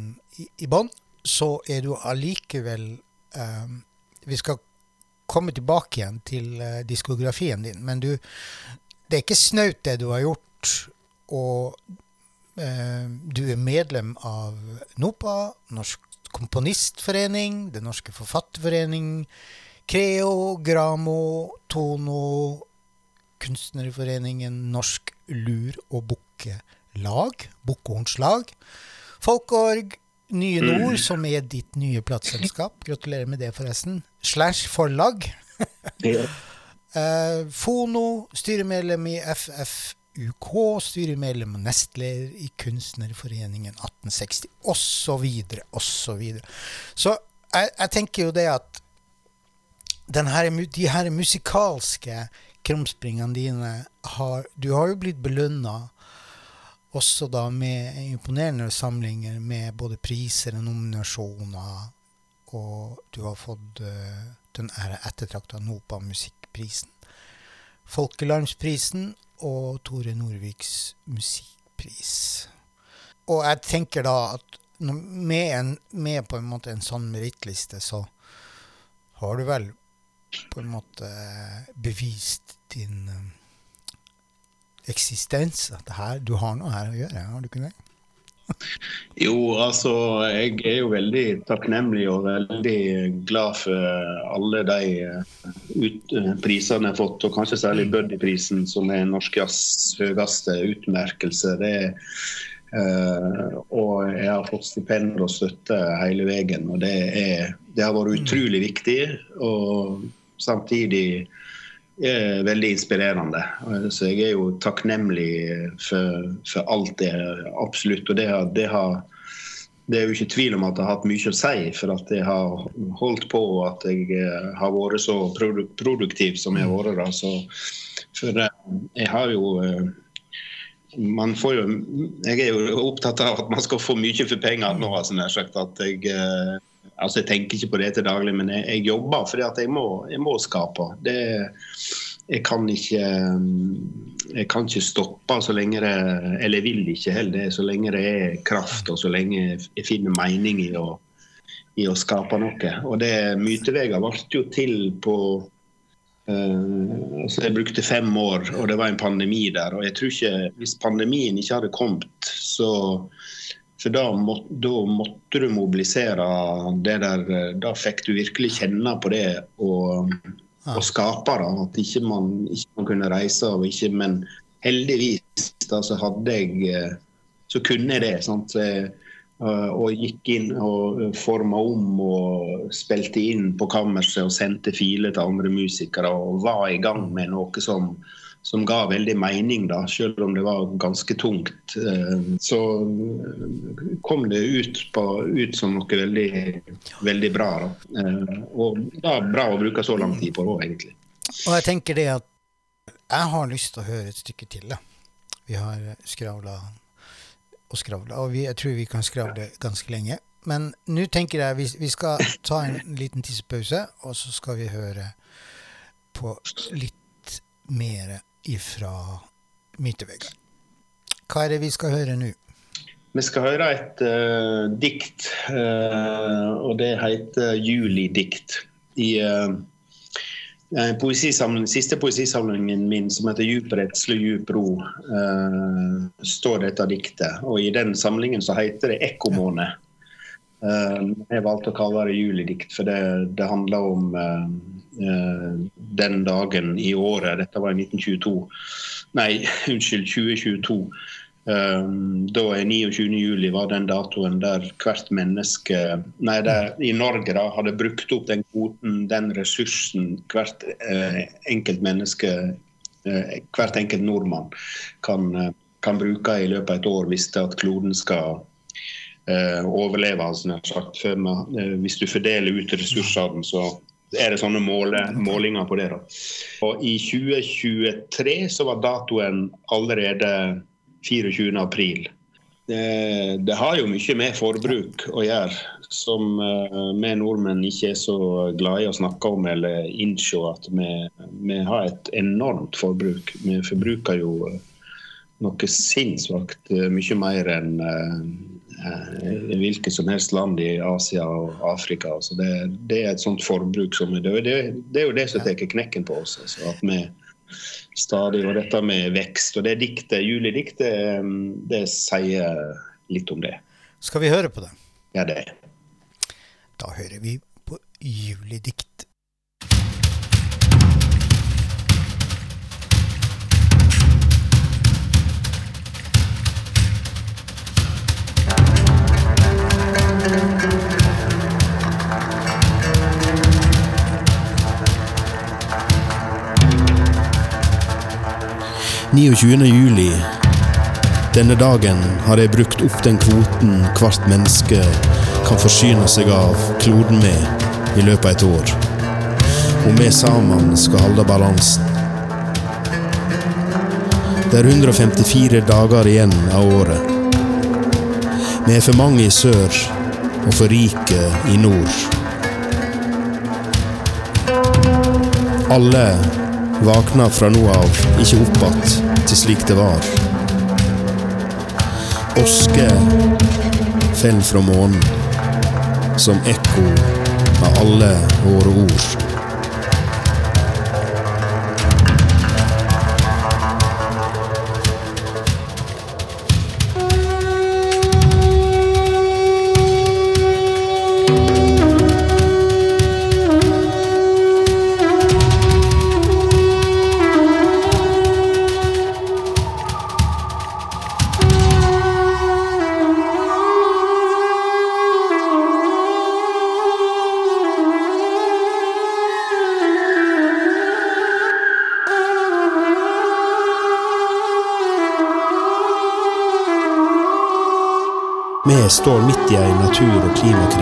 [0.40, 0.90] i, i bånn,
[1.27, 2.87] så er du allikevel
[3.35, 3.69] eh,
[4.27, 4.59] Vi skal
[5.27, 8.16] komme tilbake igjen til eh, diskografien din, men du
[9.07, 10.71] Det er ikke snaut, det du har gjort.
[11.31, 11.77] Og
[12.59, 14.57] eh, du er medlem av
[14.99, 16.01] NOPA, Norsk
[16.35, 19.27] Komponistforening, Den norske forfatterforening,
[19.87, 22.65] Creo, Gramo, Tono
[23.46, 28.50] Kunstnerforeningen Norsk Lur- og Bukkelag, Bukkehornslag,
[29.22, 29.94] Folkorg,
[30.35, 30.66] Nye mm.
[30.66, 35.28] Nord, som er ditt nye plateselskap, gratulerer med det, forresten, slash forlag.
[36.02, 40.50] uh, Fono, styremedlem i FFUK,
[40.82, 45.28] styremedlem og nestleder i Kunstnerforeningen 1860, osv.,
[45.70, 46.26] osv.
[46.42, 47.14] Så, så
[47.54, 48.82] jeg, jeg tenker jo det at
[50.14, 52.28] her, de her musikalske
[52.66, 53.72] krumspringene dine
[54.16, 55.76] har Du har jo blitt belønna
[56.96, 61.92] også da med imponerende samlinger med både priser og nominasjoner.
[62.57, 66.90] Og du har fått uh, den ettertrakta NOPA-musikkprisen.
[67.87, 69.11] Folkelandsprisen
[69.46, 72.14] og Tore Norviks musikkpris.
[73.31, 78.05] Og jeg tenker da at med, en, med på en måte en sånn merittliste, så
[79.20, 79.70] har du vel
[80.53, 81.09] på en måte
[81.75, 83.25] bevist din uh,
[84.90, 85.70] eksistens.
[85.77, 87.75] At her, du har noe her å gjøre, har du ikke det?
[89.27, 89.90] Jo, altså
[90.29, 92.81] jeg er jo veldig takknemlig og veldig
[93.27, 93.87] glad for
[94.37, 95.31] alle de eh,
[95.72, 99.96] ut, eh, prisene jeg har fått, og kanskje særlig Buddyprisen, Buddy-prisen, som er norsk jazz
[99.99, 101.57] høyeste utmerkelse.
[101.62, 101.96] Det er
[102.77, 106.66] Uh, og jeg har fått stipender og støtte hele veien.
[106.68, 108.16] og det, er, det, har vært mm.
[108.18, 108.99] utrolig viktig.
[109.38, 110.03] Og
[110.42, 111.27] samtidig
[112.05, 113.42] er veldig inspirerende.
[113.90, 115.31] Så jeg er jo takknemlig
[115.81, 117.12] for, for alt det,
[117.61, 118.09] absolutt.
[118.11, 119.01] Og det, det, har,
[119.87, 122.12] det, er jo ikke tvil om at det har hatt mye å si for at
[122.12, 122.66] jeg har
[123.01, 127.22] holdt på og at jeg eh, har vært så produktiv som jeg har vært.
[127.22, 127.38] Da.
[128.18, 128.59] For eh,
[129.01, 129.87] jeg har jo eh,
[130.96, 131.64] man får jo,
[132.25, 134.88] Jeg er jo opptatt av at man skal få mye for pengene nå.
[134.96, 136.05] Altså, sagt, at jeg
[136.96, 139.72] altså Jeg tenker ikke på det til daglig, men jeg, jeg jobber fordi at jeg
[139.72, 140.90] må, jeg må skape.
[141.05, 141.16] Det,
[142.29, 143.09] jeg, kan ikke,
[144.35, 145.96] jeg kan ikke stoppe så lenge det
[146.40, 150.14] Eller jeg vil ikke heller, så lenge det er kraft, og så lenge jeg finner
[150.18, 150.88] mening i å,
[151.77, 152.72] i å skape noe.
[152.85, 155.18] Og det Mytevega ble jo til på
[156.27, 159.77] Uh, altså jeg brukte fem år, og det var en pandemi der.
[159.79, 162.70] og jeg tror ikke, Hvis pandemien ikke hadde kommet, så,
[163.83, 166.27] for da, må, da, måtte du mobilisere
[166.85, 167.27] det der
[167.61, 169.27] Da fikk du virkelig kjenne på det
[169.61, 170.15] og,
[170.73, 171.37] og skape.
[171.37, 171.51] Da.
[171.67, 173.51] At ikke man, ikke man kunne reise.
[173.53, 174.23] Og ikke, men
[174.65, 176.95] heldigvis da, så hadde jeg
[177.53, 178.15] Så kunne jeg det.
[178.25, 178.57] Sant?
[178.57, 178.65] Så
[179.39, 185.29] og gikk inn og forma om og spilte inn på kammerset og sendte filer til
[185.29, 186.09] andre musikere.
[186.09, 187.93] Og var i gang med noe som
[188.46, 191.74] som ga veldig mening, da, selv om det var ganske tungt.
[191.76, 192.59] Eh, så
[194.06, 196.61] kom det ut, på, ut som noe veldig,
[197.02, 197.48] veldig bra.
[197.64, 198.02] Da.
[198.04, 200.94] Eh, og da bra å bruke så lang tid på det òg, egentlig.
[201.48, 202.28] Og jeg tenker det at
[202.87, 204.68] jeg har lyst til å høre et stykke til.
[204.70, 204.78] Da.
[205.50, 206.54] Vi har skravla
[207.66, 210.20] og skravla, og vi, jeg tror vi kan skravle ganske lenge.
[210.46, 214.70] Men nå tenker jeg vi, vi skal ta en liten tidspause, og så skal vi
[214.70, 215.11] høre
[216.14, 216.38] på
[216.78, 217.40] litt
[217.74, 218.92] mer ifra
[219.82, 220.35] Mytevegard.
[221.26, 222.32] Hva er det vi skal høre nå?
[223.16, 228.61] Vi skal høre et uh, dikt, uh, og det heter 'Julidikt'.
[229.00, 229.56] I uh,
[231.01, 234.84] poesisamling, siste poesisamlingen min, som heter 'Djup redsle, djup ro',
[236.22, 237.42] står dette diktet.
[237.42, 239.72] Og i den samlingen så heter det 'Ekkomåne'.
[240.66, 242.99] Jeg valgte å kalle det julidikt, for det,
[243.38, 244.07] det handler om
[244.97, 247.38] den dagen i året.
[247.42, 248.34] Dette var i 1922.
[249.16, 249.30] Nei,
[249.72, 250.80] unnskyld, 2022.
[251.47, 253.05] Um, da er 29.
[253.14, 255.76] juli var den datoen der hvert menneske
[256.18, 261.84] Nei, der, i Norge da, hadde brukt opp den kvoten, den ressursen hvert eh, enkelt
[261.86, 262.32] menneske,
[263.07, 264.51] eh, hvert enkelt nordmann
[265.07, 265.53] kan, uh,
[265.86, 268.42] kan, bruke i løpet av et år hvis det at kloden skal
[269.26, 270.22] overleve.
[270.22, 271.01] Altså, sagt,
[271.82, 273.64] hvis du fordeler ut ressursene, så
[274.14, 275.88] er det sånne måle, målinger på det.
[275.90, 276.00] da.
[276.66, 280.30] Og I 2023 så var datoen allerede
[281.07, 281.50] 24.
[281.61, 282.07] april.
[282.66, 282.82] Det,
[283.46, 285.54] det, har jo mye med forbruk å gjøre,
[285.86, 288.16] som uh, vi nordmenn ikke er så
[288.59, 290.88] glade i å snakke om eller innse at vi,
[291.46, 293.30] vi, har et enormt forbruk.
[293.44, 294.50] Vi forbruker jo
[295.44, 298.18] noe sinnssykt uh, mye mer enn eh,
[299.57, 302.16] hvilket som helst land i Asia og Afrika.
[302.20, 302.51] Så det,
[302.91, 304.57] det, er et sånt forbruk som det, det,
[304.93, 306.37] det er jo det som tar knekken på oss.
[306.43, 307.01] Altså at vi
[307.97, 309.57] stadig, og dette med vekst.
[309.59, 311.24] Og det diktet, julidiktet,
[311.70, 312.61] det sier
[313.12, 313.57] litt om det.
[314.05, 314.72] Skal vi høre på det?
[315.16, 315.45] Ja, det.
[316.77, 319.07] Da hører vi på julidikt.
[339.17, 339.67] 29.
[339.67, 340.12] juli.
[341.35, 341.97] Denne dagen
[342.27, 344.83] har jeg brukt opp den kvoten hvert menneske
[345.47, 348.75] kan forsyne seg av kloden med i løpet av et år.
[349.89, 351.89] Og vi sammen skal holde balansen.
[354.53, 357.12] Det er 154 dager igjen av året.
[358.69, 359.73] Vi er for mange i sør
[360.45, 362.03] og for rike i nord.
[365.73, 366.11] Alle
[366.83, 368.97] våkner fra nå av ikke opp att
[369.27, 370.01] til slik det var.
[372.43, 372.89] Oske
[374.14, 375.03] fell fra månen
[376.16, 376.89] som ekko
[377.66, 378.12] av alle
[378.45, 379.26] våre ord.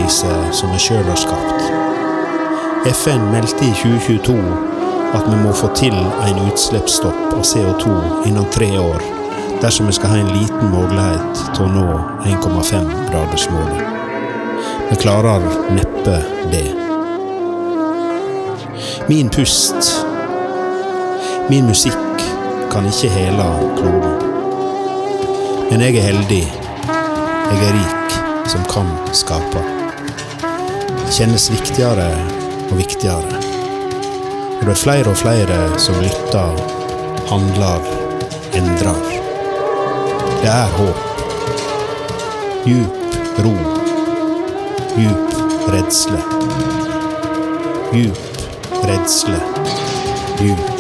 [0.05, 1.63] Klimakrise som vi sjøl har skapt.
[2.87, 4.37] FN meldte i 2022
[5.15, 9.03] at vi må få til en utslippsstopp av CO2 innen tre år
[9.63, 13.85] dersom vi skal ha en liten mulighet til å nå 1,5-gradersmålet.
[14.91, 15.41] Vi klarer
[15.73, 16.19] neppe
[16.53, 16.67] det.
[19.09, 20.05] Min pust,
[21.49, 22.27] min musikk,
[22.73, 23.47] kan ikke hele
[23.79, 24.19] kloden.
[25.71, 26.45] Men jeg er heldig.
[27.55, 29.74] Jeg er rik som kan skape.
[31.13, 32.07] Kjennes viktigere
[32.71, 33.41] og viktigere.
[34.57, 36.63] Og det er flere og flere som lytter,
[37.29, 37.89] handler,
[38.57, 39.11] endrer.
[40.41, 41.03] Det er håp.
[42.65, 43.55] Djup ro.
[44.97, 45.35] Djup
[45.75, 46.23] redsle.
[47.93, 49.41] Djup redsle.
[50.41, 50.74] Djup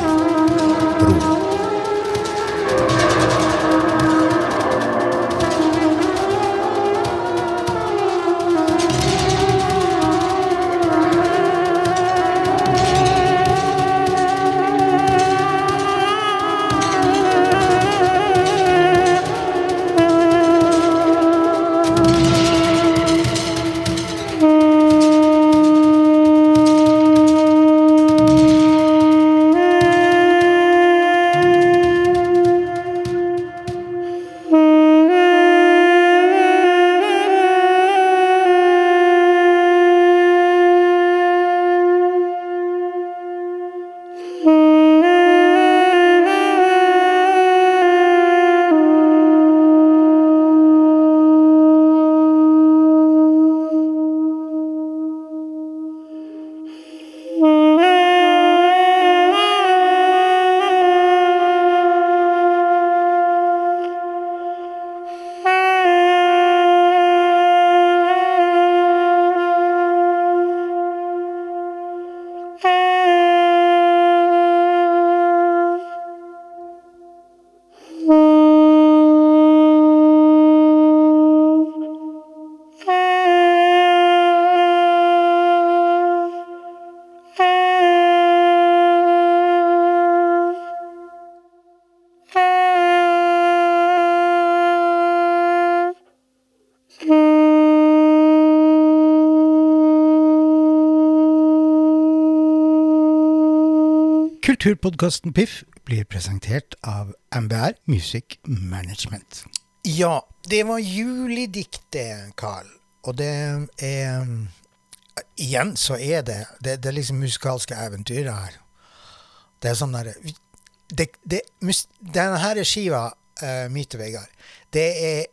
[104.84, 109.44] Kulturpodkasten Piff blir presentert av MBR Music Management.
[109.82, 111.96] Ja, det var juledikt
[112.36, 112.68] Carl.
[113.08, 113.30] Og det
[113.80, 114.28] er
[115.40, 118.60] Igjen så er det Det, det er liksom musikalske eventyr her.
[119.58, 120.12] Det er sånn derre
[120.92, 121.40] det, det,
[121.98, 123.06] Denne skiva,
[123.40, 124.28] uh, Myte Vegard,
[124.68, 125.26] det er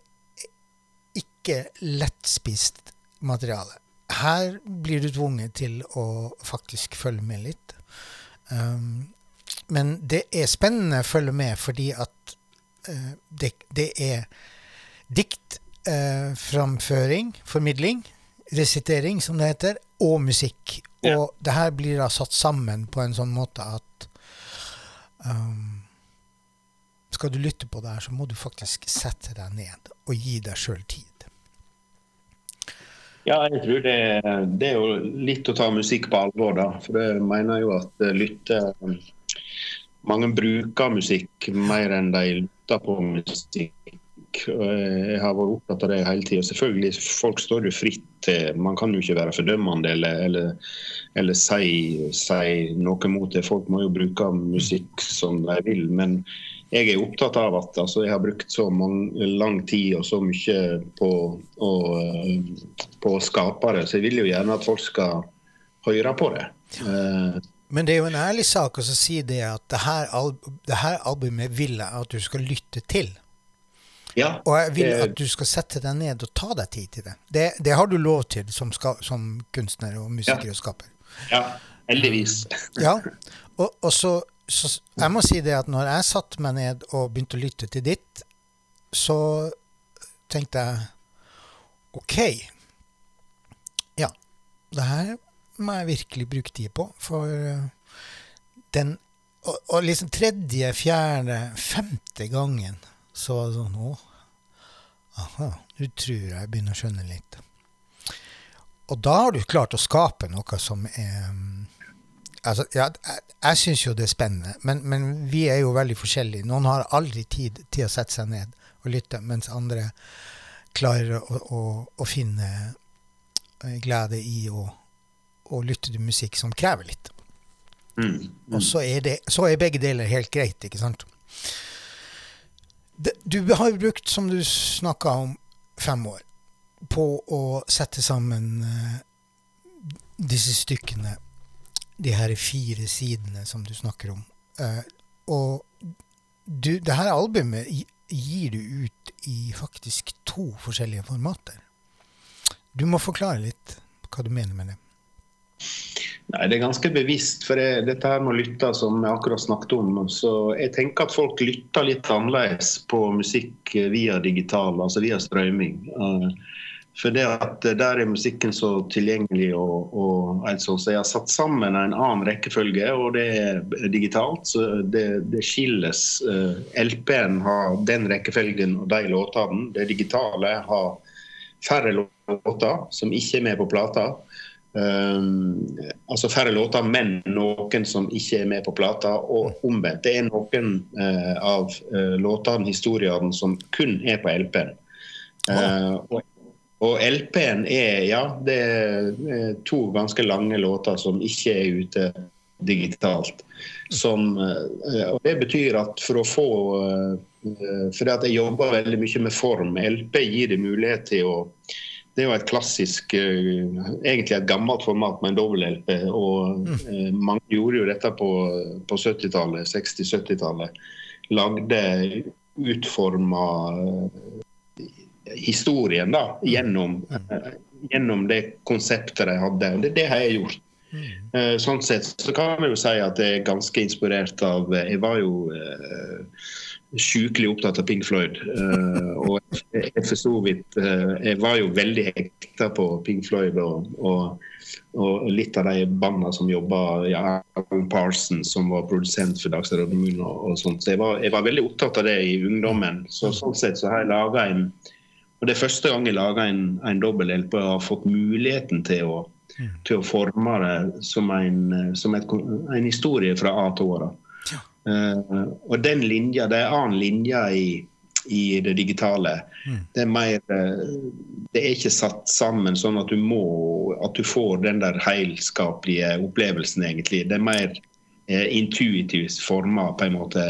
[1.11, 3.81] ikke lettspist materiale.
[4.15, 7.81] Her blir du tvunget til å faktisk følge med litt.
[8.47, 9.11] Um,
[9.71, 12.35] men det er spennende å følge med fordi at
[12.89, 14.25] uh, det, det, er
[15.07, 18.03] diktframføring, uh, formidling,
[18.51, 20.81] resitering, som det heter, og musikk.
[21.05, 21.17] Ja.
[21.17, 24.07] Og det her blir da satt sammen på en sånn måte at
[25.25, 25.77] um,
[27.11, 30.39] Skal du lytte på det her, så må du faktisk sette deg ned og gi
[30.41, 31.07] deg sjøl tid.
[33.27, 34.21] Ja, jeg tror det,
[34.57, 34.95] det, er jo
[35.27, 36.79] litt å ta musikk på alvor, da.
[36.81, 38.73] For jeg mener jo at lytte,
[40.07, 43.73] mange bruker musikk mer enn de lytter på musikk.
[44.31, 46.45] Jeg har vært opptatt av det hele tida.
[46.47, 50.71] Selvfølgelig, folk står jo fritt til Man kan jo ikke være fordømmende eller, eller,
[51.19, 53.43] eller si, si noe mot det.
[53.45, 55.83] Folk må jo bruke musikk som de vil.
[55.91, 56.21] Men
[56.71, 60.21] jeg er opptatt av at altså, jeg har brukt så mange, lang tid og så
[60.23, 61.11] mye på
[61.59, 61.71] å,
[63.01, 63.15] på
[63.75, 65.25] det, så jeg vil jo gjerne at folk skal
[65.87, 66.45] høre på det.
[66.87, 67.41] Eh,
[67.71, 70.09] Men det er jo en ærlig sak å si det at det her,
[70.67, 73.11] det her albumet vil jeg at du skal lytte til.
[74.17, 76.87] ja, Og jeg vil det- at du skal sette deg ned og ta deg tid
[76.91, 77.13] til det.
[77.31, 80.49] Det, det har du lov til som, ska, som kunstner og musiker Ja.
[80.49, 80.87] og skaper.
[81.31, 81.43] ja,
[81.89, 82.45] heldigvis.
[82.79, 82.97] Ja,
[83.57, 87.13] og, og så, så Jeg må si det at når jeg satte meg ned og
[87.13, 88.21] begynte å lytte til ditt,
[88.93, 89.49] så
[90.29, 90.79] tenkte jeg
[91.93, 92.17] OK.
[93.97, 94.07] Ja,
[94.75, 95.15] det her
[95.63, 97.69] må jeg virkelig bruke tid på, for eh,
[98.75, 98.97] den
[99.41, 102.75] Og, og liksom tredje, fjerde, femte gangen
[103.09, 103.93] så var det sånn Å,
[105.17, 105.47] aha,
[105.79, 107.39] nå tror jeg jeg begynner å skjønne litt.
[108.93, 111.65] Og da har du klart å skape noe som er mm,
[112.41, 115.93] Altså, ja, jeg, jeg syns jo det er spennende, men, men vi er jo veldig
[115.93, 116.47] forskjellige.
[116.49, 119.91] Noen har aldri tid til å sette seg ned og lytte, mens andre
[120.73, 121.61] klarer å, å,
[122.01, 122.47] å finne
[123.61, 124.65] eh, glede i å,
[125.51, 127.11] å lytte til musikk som krever litt.
[127.99, 128.31] Mm.
[128.55, 131.05] Og så er, det, så er begge deler helt greit, ikke sant?
[133.23, 135.37] Du har jo brukt, som du snakka om,
[135.81, 136.21] fem år
[136.89, 138.97] på å sette sammen eh,
[140.17, 141.15] disse stykkene,
[142.01, 144.21] de her fire sidene som du snakker om.
[144.61, 144.81] Eh,
[145.33, 145.61] og
[146.45, 147.69] du, det her albumet
[148.11, 151.61] gir du ut i faktisk to forskjellige formater.
[152.73, 153.77] Du må forklare litt
[154.11, 154.80] hva du mener med det.
[156.31, 159.43] Nei, Det er ganske bevisst, for jeg, dette her med å lytte, som jeg akkurat
[159.43, 159.99] snakket om.
[160.11, 165.81] Så jeg tenker at folk lytter litt annerledes på musikk via digital, altså via strømming.
[165.91, 166.31] Eh,
[166.99, 170.75] For det at der er musikken så tilgjengelig og, og altså.
[170.77, 174.43] Så jeg har satt sammen en annen rekkefølge, og det er digitalt.
[174.47, 176.21] Så det, det skilles.
[176.27, 179.69] Eh, LP-en har den rekkefølgen og de låtene.
[179.75, 180.91] Det digitale har
[181.63, 184.11] færre låter som ikke er med på plata.
[184.73, 185.67] Um,
[186.07, 189.17] altså færre låter, men noen som ikke er med på plata.
[189.19, 190.03] Og omvendt.
[190.05, 194.75] Det er noen uh, av uh, låtene, historiene, som kun er på LP-en.
[195.49, 196.21] Uh, og,
[196.85, 202.05] og LP-en er ja, det er to ganske lange låter som ikke er ute
[202.61, 203.43] digitalt.
[203.89, 206.47] Som, eh, og det betyr at for å få
[207.41, 209.77] For jeg jobber veldig mye med form.
[209.81, 211.37] LP gir det mulighet til å
[212.15, 215.93] det er jo et klassisk, eh, egentlig et gammelt format med en dobbel-LP.
[216.11, 217.15] og mm.
[217.15, 218.31] Mange gjorde jo dette på,
[218.89, 220.81] på 70-tallet, 60-70-tallet.
[221.31, 221.81] Lagde
[222.59, 223.45] utforma
[225.35, 227.53] historien da, gjennom, eh,
[227.89, 229.71] gjennom det konseptet de hadde.
[229.81, 230.59] Det, det har jeg gjort.
[231.33, 234.99] Eh, Sånn sett så kan vi jo si at jeg er ganske inspirert av Jeg
[234.99, 236.49] var jo eh,
[236.99, 238.37] sjukelig opptatt av Pink Floyd.
[238.43, 239.39] Uh, og
[239.71, 244.41] jeg, jeg, vidt, uh, jeg var jo veldig hekta på Pink Floyd og, og,
[244.99, 250.19] og litt av de bandene som jobba ja, Alan Parsons, som var produsent for Dagsrevyen
[250.19, 250.83] og, og sånt.
[250.83, 253.05] Så jeg var, jeg var veldig opptatt av det i ungdommen.
[253.11, 254.67] Så sånn sett så har jeg laga en
[255.41, 259.07] og Det er første gang jeg laga en, en dobbel-LP og har fått muligheten til
[259.09, 259.15] å,
[259.89, 264.11] til å forme det som en, som et, en historie fra A til Å.
[264.87, 267.65] Eh, og den linja, det er en annen linje i,
[268.25, 269.41] i det digitale.
[269.93, 270.81] Det er mer eh,
[271.53, 273.43] Det er ikke satt sammen sånn at du må
[274.01, 277.25] At du får den der heilskapelige opplevelsen, egentlig.
[277.29, 277.67] Det er mer
[278.31, 280.45] eh, intuitivt forma, på en måte,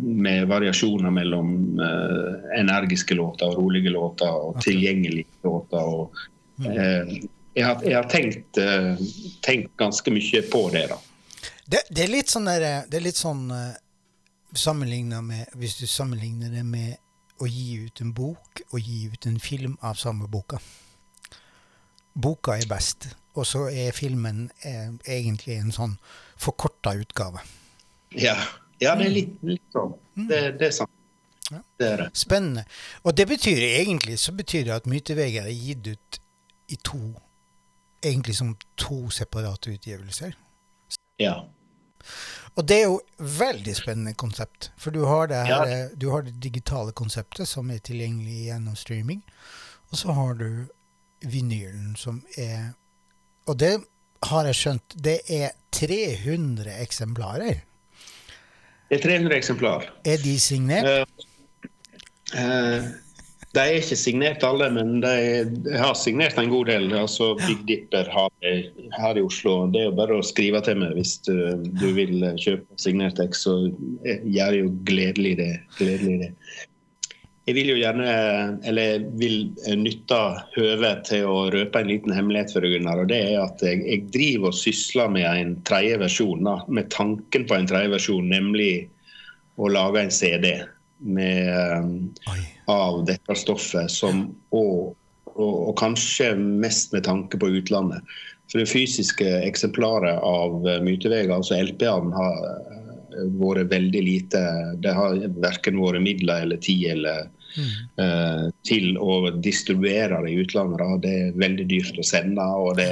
[0.00, 5.84] med variasjoner mellom uh, energiske låter og rolige låter og tilgjengelige låter.
[5.84, 6.14] og
[6.64, 7.16] uh,
[7.54, 8.94] jeg har, jeg har tenkt, uh,
[9.44, 11.02] tenkt ganske mye på det, da.
[11.64, 13.72] Det, det er litt sånn der, det er litt sånn uh,
[14.54, 16.96] sammenligna med Hvis du sammenligner det med
[17.42, 20.60] å gi ut en bok og gi ut en film av samme boka.
[22.14, 25.96] Boka er best, og så er filmen eh, egentlig en sånn
[26.38, 27.42] forkorta utgave.
[28.14, 28.36] Ja,
[28.78, 29.96] ja det er litt, litt sånn.
[30.14, 30.94] Det, det er sant.
[31.50, 31.58] Ja.
[31.80, 32.08] Det er det.
[32.16, 32.64] Spennende.
[33.02, 36.20] Og det betyr egentlig så betyr det at Myteveger er gitt ut
[36.72, 37.02] i to
[38.04, 40.34] Egentlig som to separate utgivelser.
[41.18, 41.34] Ja.
[42.54, 44.70] Og det er jo veldig spennende konsept.
[44.78, 45.88] For du har det, her, Ja.
[45.96, 49.22] du har det digitale konseptet som er tilgjengelig gjennom streaming.
[49.90, 50.66] Og så har du
[51.24, 52.74] vinylen som er
[53.46, 53.74] Og det
[54.24, 57.58] har jeg skjønt, det er 300 eksemplarer.
[58.88, 59.84] Det er 300 eksemplar.
[60.04, 61.08] Er de signert?
[62.32, 62.86] Eh,
[63.54, 65.14] de er ikke signert alle, men de,
[65.64, 66.88] de har signert en god del.
[66.98, 68.54] Altså Big Dipper har det
[68.96, 69.56] her i Oslo.
[69.70, 71.34] Det er jo bare å skrive til meg hvis du,
[71.78, 73.58] du vil kjøpe signert X, så
[74.06, 75.52] jeg gjør jo gledelig det.
[75.78, 76.30] Gledelig det.
[77.44, 78.12] Jeg vil jo gjerne,
[78.64, 80.20] eller vil nytte
[80.54, 83.02] høvet til å røpe en liten hemmelighet for deg, Gunnar.
[83.02, 87.44] og det er at jeg, jeg driver og sysler med en tredje versjon, med tanken
[87.44, 88.88] på en tredje versjon, nemlig
[89.60, 90.54] å lage en CD
[91.04, 92.40] med, Oi.
[92.70, 94.94] Av dette stoffet, som, og,
[95.34, 98.04] og, og kanskje mest med tanke på utlandet.
[98.52, 104.42] For det fysiske eksemplaret av eh, Mytevega, altså LP-ene, har eh, vært veldig lite.
[104.84, 107.18] Det har verken vært midler eller tid eller
[108.00, 110.82] eh, til å distribuere det i utlandet.
[110.82, 111.00] Da.
[111.06, 112.90] Det er veldig dyrt å sende, og det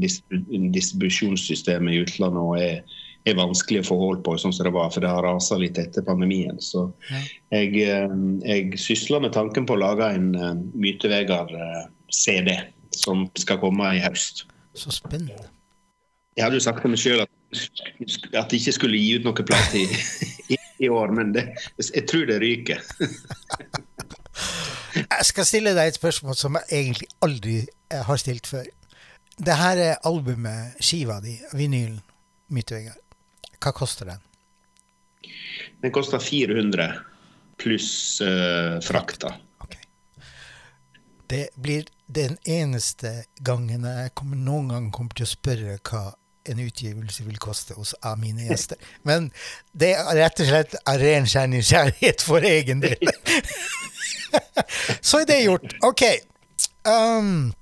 [0.00, 2.98] distribusjonssystemet i utlandet er,
[3.28, 5.78] er vanskelig å få hold på, sånn som det var, for det har rasa litt
[5.80, 6.60] etter pandemien.
[6.62, 6.86] Så
[7.52, 8.14] jeg, eh,
[8.46, 12.56] jeg sysler med tanken på å lage en uh, Mytevegar-CD
[12.96, 14.46] som skal komme i høst.
[14.78, 15.50] Så spennende.
[16.38, 17.30] Jeg hadde jo sagt til meg sjøl at,
[18.38, 19.86] at jeg ikke skulle gi ut noe plate i,
[20.54, 21.48] i, i år, men det,
[21.82, 22.80] jeg tror det ryker.
[24.90, 28.64] Jeg skal stille deg et spørsmål som jeg egentlig aldri eh, har stilt før.
[29.38, 32.00] Det her er albumet, skiva di, vinylen,
[32.50, 32.98] Mytevegard.
[33.60, 34.22] Hva koster den?
[35.80, 36.94] Den koster 400
[37.60, 39.34] pluss uh, frakta.
[39.58, 39.80] Okay.
[41.26, 46.08] Det blir den eneste gangen jeg kommer, noen gang kommer til å spørre hva
[46.48, 48.80] en utgivelse vil koste hos av mine gjester.
[49.08, 49.28] Men
[49.72, 53.12] det er rett og slett av ren kjærlighet for egen del.
[55.00, 55.76] Så er det gjort.
[55.86, 56.04] Ok.
[56.88, 57.52] Um,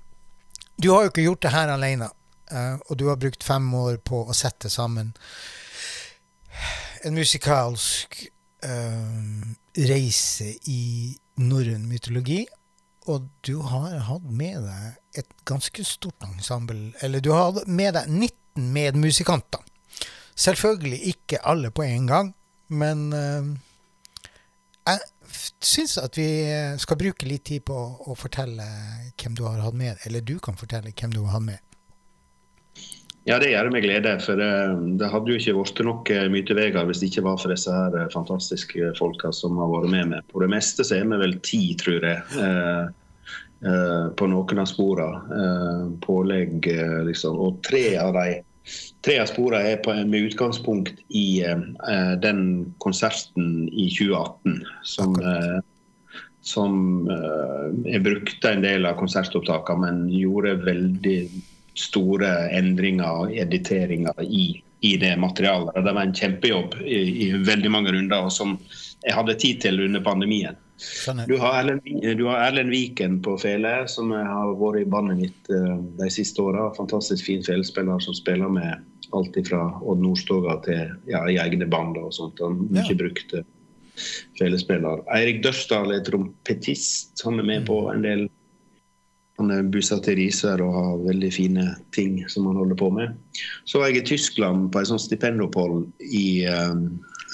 [0.79, 2.07] du har jo ikke gjort det her alene,
[2.53, 5.11] uh, og du har brukt fem år på å sette sammen
[7.05, 8.21] en musikalsk
[8.65, 12.45] um, reise i norrøn mytologi.
[13.09, 16.91] Og du har hatt med deg et ganske stort ensemble.
[17.01, 19.63] Eller du har hatt med deg 19 medmusikanter.
[20.39, 22.29] Selvfølgelig ikke alle på en gang,
[22.67, 23.47] men eh,
[24.87, 24.99] jeg
[25.59, 26.29] syns at vi
[26.79, 28.67] skal bruke litt tid på å fortelle
[29.19, 29.99] hvem du har hatt med.
[30.07, 31.68] Eller du kan fortelle hvem du har hatt med.
[33.27, 34.13] Ja, det gjør det med glede.
[34.23, 34.51] For det,
[35.01, 37.97] det hadde jo ikke blitt nok Myte Vegard hvis det ikke var for disse her
[37.99, 40.27] eh, fantastiske folka som har vært med meg.
[40.31, 42.23] På det meste så er vi vel ti, tror jeg.
[42.39, 42.85] Eh,
[43.67, 45.41] eh, på noen av sporene.
[45.41, 47.41] Eh, pålegg, eh, liksom.
[47.43, 48.39] Og tre av de
[49.05, 52.41] Tre av sporene er på, med utgangspunkt i eh, den
[52.83, 55.59] konserten i 2018 som, eh,
[56.45, 56.75] som
[57.09, 57.63] eh,
[57.93, 61.17] Jeg brukte en del av konsertopptakene, men gjorde veldig
[61.77, 65.75] store endringer og editeringer i, i det materialet.
[65.75, 68.57] Det var en kjempejobb i, i veldig mange runder, og som
[69.05, 70.57] jeg hadde tid til under pandemien.
[71.27, 71.83] Du har Erlend,
[72.17, 76.39] du har Erlend Viken på fele, som har vært i bandet mitt eh, de siste
[76.39, 76.69] åra.
[76.77, 81.97] Fantastisk fin felespiller som spiller med alt fra Odd Nordstoga til ja, i egne band
[81.99, 82.39] og sånt.
[82.39, 82.85] Han Ja.
[82.85, 83.43] ikke brukt eh,
[84.39, 85.03] felespiller.
[85.11, 87.25] Eirik Dørsdal er trompetist.
[87.25, 88.29] Han er med på en del
[89.39, 91.65] Han er bosatt i Risør og har veldig fine
[91.95, 93.13] ting som han holder på med.
[93.63, 96.81] Så var jeg i Tyskland på et sånt stipendopphold i eh,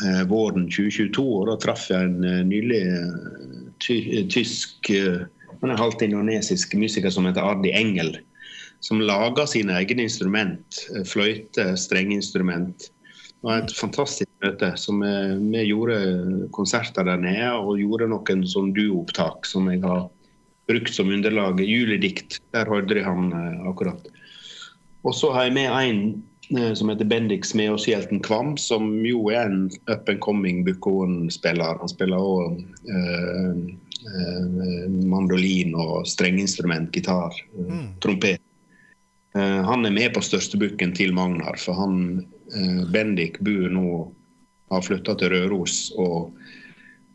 [0.05, 1.25] eh, våren 2022.
[1.25, 3.97] og Da traff jeg en eh, nylig eh, ty
[4.29, 5.25] tysk eh,
[5.63, 8.19] Han er halvt indonesisk musiker som heter Ardi Engel.
[8.85, 10.83] Som lager sine egne instrument.
[10.93, 12.91] eh, Fløyte, strengeinstrument.
[13.35, 14.75] Det var et fantastisk møte.
[14.77, 20.05] som eh, Vi gjorde konserter der nede og gjorde noen sånn duoopptak som jeg har
[20.67, 21.61] brukt som underlag.
[21.61, 22.39] Juledikt.
[22.53, 24.07] Der hørte jeg han eh, akkurat.
[25.05, 25.99] Og så har jeg med en
[26.57, 31.77] eh, som heter Bendik Smeåshjelten Kvam, som jo er en up and coming Bukkon-spiller.
[31.81, 32.59] Han spiller òg
[32.89, 33.61] eh,
[34.09, 37.87] eh, mandolin og strengeinstrument, gitar, eh, Mm.
[38.01, 38.41] trompet.
[39.35, 42.25] Eh, han er med på størstebukken til Magnar, for han
[42.93, 43.87] Bendik bor nå
[44.71, 45.91] har flytta til Røros.
[45.97, 46.31] og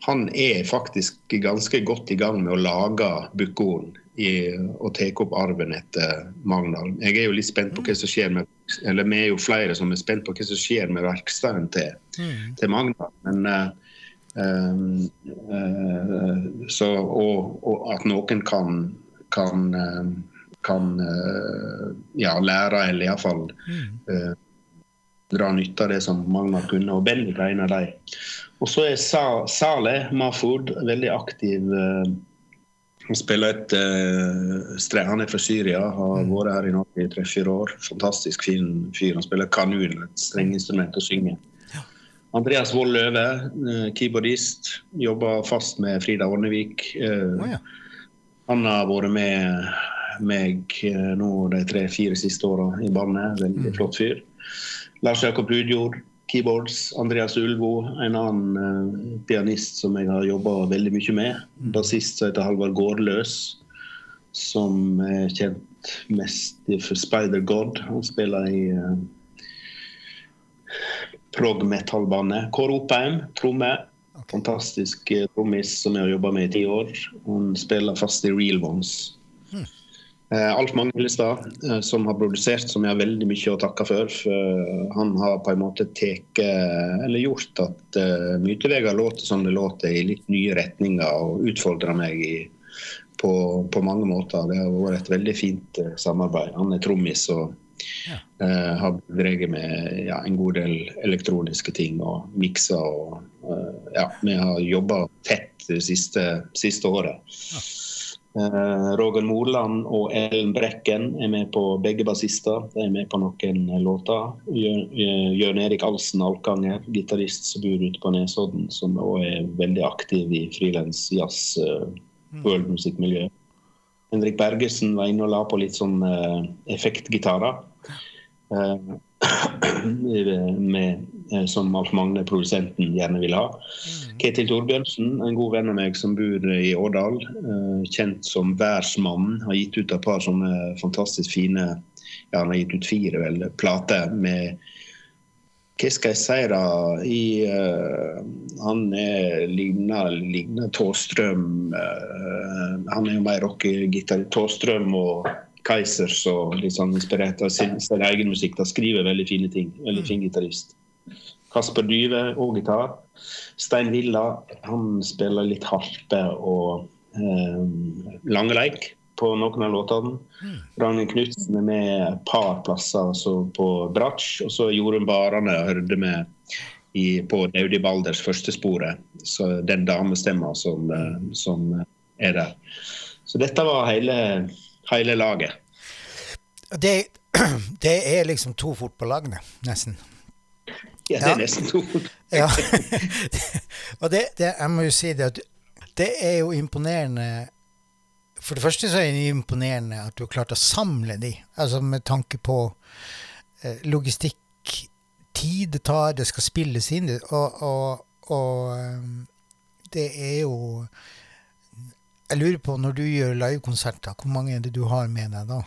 [0.06, 3.90] han er faktisk ganske godt i gang med å lage Bukkon
[4.20, 6.90] og ta opp arven etter Magnar.
[7.00, 8.48] Jeg er jo litt spent på hva som skjer med
[8.86, 11.92] eller vi er jo flere som er spent på hva som skjer med verkstedet til,
[12.20, 12.56] Mm.
[12.58, 13.10] til Magnar.
[13.24, 13.70] Men uh,
[14.36, 14.74] eh,
[16.68, 18.80] så, og, og at noen kan,
[19.32, 19.72] kan,
[20.66, 21.86] kan uh,
[22.18, 23.80] ja, lære, eller iallfall uh,
[24.10, 24.32] eh,
[25.30, 27.94] dra nytte av det som Magnar kunne, og Bendik er en av dem.
[28.60, 31.72] Og så er Sa Saleh Mahfoud veldig aktiv.
[31.72, 32.10] eh,
[33.08, 35.06] han spiller et uh.
[35.08, 37.72] Han er fra Syria, har vært her i Norge i tre-fire år.
[37.88, 39.16] Fantastisk fin fyr.
[39.16, 41.38] Han spiller kanun, et strengeinstrument, og synger.
[42.36, 43.24] Andreas Wold Løve,
[43.66, 44.76] uh, keyboardist.
[44.94, 46.84] Jobber fast med Frida Ornevik.
[47.00, 47.58] Uh, oh, ja.
[48.52, 49.72] Han har vært med
[50.20, 50.76] meg
[51.16, 53.40] nå de tre-fire siste åra i bandet.
[53.40, 54.20] Veldig flott fyr.
[55.06, 55.96] Lars Jakob Rudjord,
[56.30, 56.92] keyboards.
[56.98, 61.40] Andreas Ulvo, en annen uh, pianist som jeg har jobba veldig mye med.
[61.74, 63.34] Bassist som heter Halvard Gårdløs,
[64.36, 67.80] som er kjent mest for Spider God.
[67.88, 68.94] Han spiller i uh,
[71.36, 72.50] prog metal-bandet.
[72.56, 73.74] Kåre Oppheim, tromme.
[74.30, 76.90] Fantastisk eh, trommis som jeg har jobba med i ti år.
[77.26, 79.16] Han spiller fast i Real Ones.
[79.54, 79.66] Eh,
[80.30, 84.06] Alf Magne Hillestad, eh, som har produsert, som jeg har veldig mye å takke for.
[84.30, 86.46] eh, han har på en måte teke,
[87.04, 91.96] eller gjort at uh, Mytevega låter som det låter, i litt nye retninger, og utfordra
[91.98, 92.36] meg i,
[93.20, 93.32] på,
[93.72, 94.46] på mange måter.
[94.48, 96.54] Det har vært et veldig fint eh, samarbeid.
[96.56, 97.52] Han er trommis og
[98.40, 104.08] eh, har drevet med ja, en god del elektroniske ting og mikser Og, eh, ja,
[104.22, 106.26] vi har jobba tett det siste,
[106.56, 107.20] siste året.
[107.26, 107.68] Eh,
[108.34, 112.68] Roger Morland og Ellen Brekken er med på begge bassister.
[112.74, 114.30] De er med på noen låter.
[114.54, 119.82] Jørn eh, Erik Alsen Alkanger, gitarist som bor ute på Nesodden, som også er veldig
[119.88, 121.90] aktiv i frilans jazz, uh,
[122.46, 123.26] worldmusikkmiljø.
[124.14, 125.98] Henrik Bergersen var inne og la på litt sånn
[126.70, 127.60] effektgitarer.
[128.50, 128.76] Eh,
[130.58, 133.46] med, eh, som Alf Magne, produsenten, gjerne vil ha.
[134.20, 137.16] Ketil Torbjørnsen, en god venn av meg som bor i Årdal.
[137.24, 139.40] eh, kjent som Værsmann.
[139.46, 141.82] Har gitt ut et par sånne fantastisk fine
[142.32, 144.58] ja, Han har gitt ut fire vel, plater med
[145.80, 146.64] hva skal jeg si da
[147.08, 148.20] i, uh,
[148.60, 154.26] Han er ligner, ligner Tåstrøm Uh, Han er jo mer rockegitar.
[154.34, 155.30] Tåstrøm og
[155.64, 158.58] Kaizers og litt sånn inspirert av sin, sin egen musikk.
[158.58, 159.72] Da skriver veldig fine ting.
[159.86, 160.76] Veldig fin gitarist.
[161.50, 162.94] Kasper Dyve og gitar.
[163.60, 166.88] Stein Villa han spiller litt harpe og
[167.18, 167.62] eh,
[168.30, 170.16] langeleik på noen av låtene.
[170.80, 174.46] Ragnhild Knutsen er med et par plasser altså på bratsj.
[174.46, 176.30] Og så Jorunn Barane hørte med
[176.96, 179.02] i, på Daudi Balders første sporet.
[179.22, 181.74] Så den damestemma som, eh, som
[182.20, 182.54] er der.
[183.24, 184.14] Så dette var hele,
[184.90, 185.58] hele laget.
[186.70, 186.96] Det,
[187.84, 189.98] det er liksom to fotballagene, nesten.
[191.10, 191.82] Ja, det er nesten to.
[192.40, 192.46] Ja.
[194.00, 195.40] og det, det, jeg må jo si det at
[195.98, 197.48] det er jo imponerende
[198.40, 201.80] For det første så er det imponerende at du har klart å samle de, altså
[201.84, 202.60] med tanke på
[203.62, 204.38] eh, logistikk,
[205.36, 209.02] tid det tar, det skal spilles inn, og, og, og eh,
[209.92, 210.86] det er jo
[212.30, 215.50] Jeg lurer på, når du gjør livekonserter, hvor mange er det du har med deg
[215.50, 215.60] da?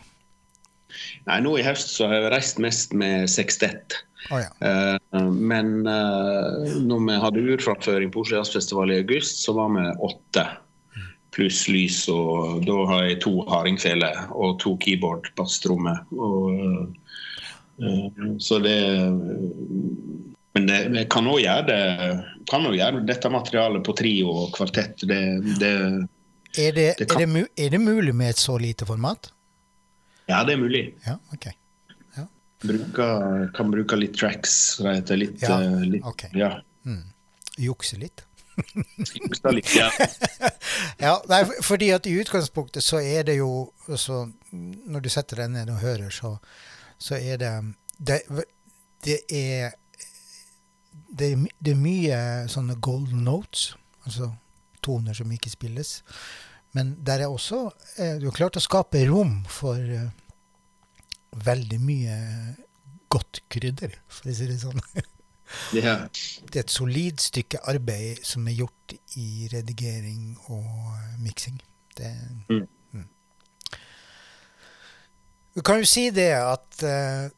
[1.27, 3.99] Nei, nå i høst så har jeg reist mest med sekstett.
[4.31, 4.49] Å ja.
[4.63, 9.87] Eh, men uh, når vi hadde urframføring på Oslo Jazzfestival i august, så var vi
[10.09, 10.45] åtte.
[11.33, 16.03] Pluss lys, og da har jeg to hardingfeler og to keyboard, basstrommer.
[16.13, 16.83] Eh,
[18.37, 18.77] så det
[20.53, 21.79] Men det, vi kan òg gjøre det
[22.45, 25.01] kan gjøre dette materialet på trio og kvartett.
[25.09, 25.21] Det,
[25.57, 25.73] det,
[26.53, 29.31] Er det, Det er, det, er det mulig med et så lite format?
[30.29, 30.83] ja, det er mulig.
[31.07, 31.49] Ja, ok.
[32.63, 35.19] Bruker, kan bruke litt tracks, som det heter.
[35.19, 36.31] Litt, Ja, eh, litt okay.
[36.37, 36.55] ja.
[37.57, 38.23] Jukse litt?
[39.13, 39.89] Jukse litt, ja.
[41.05, 45.53] Ja, nei, fordi at i utgangspunktet så er det jo så, Når du setter deg
[45.53, 46.35] ned og hører, så,
[47.01, 47.53] så er det
[47.97, 48.19] det,
[49.05, 49.73] det er
[51.13, 51.29] det
[51.61, 53.73] det er mye sånne golden notes,
[54.05, 54.31] altså
[54.83, 56.01] toner som ikke spilles.
[56.73, 57.67] Men der er også
[58.01, 60.09] eh, Du har klart å skape rom for eh,
[61.33, 62.17] veldig mye
[63.13, 64.81] godt krydder, for å si det sånn.
[65.77, 65.97] ja.
[66.49, 71.61] Det er et solid stykke arbeid som er gjort i redigering og miksing.
[71.97, 72.13] Det
[72.49, 72.67] Mm.
[72.91, 73.09] mm.
[75.55, 77.29] Du kan jo si det at uh,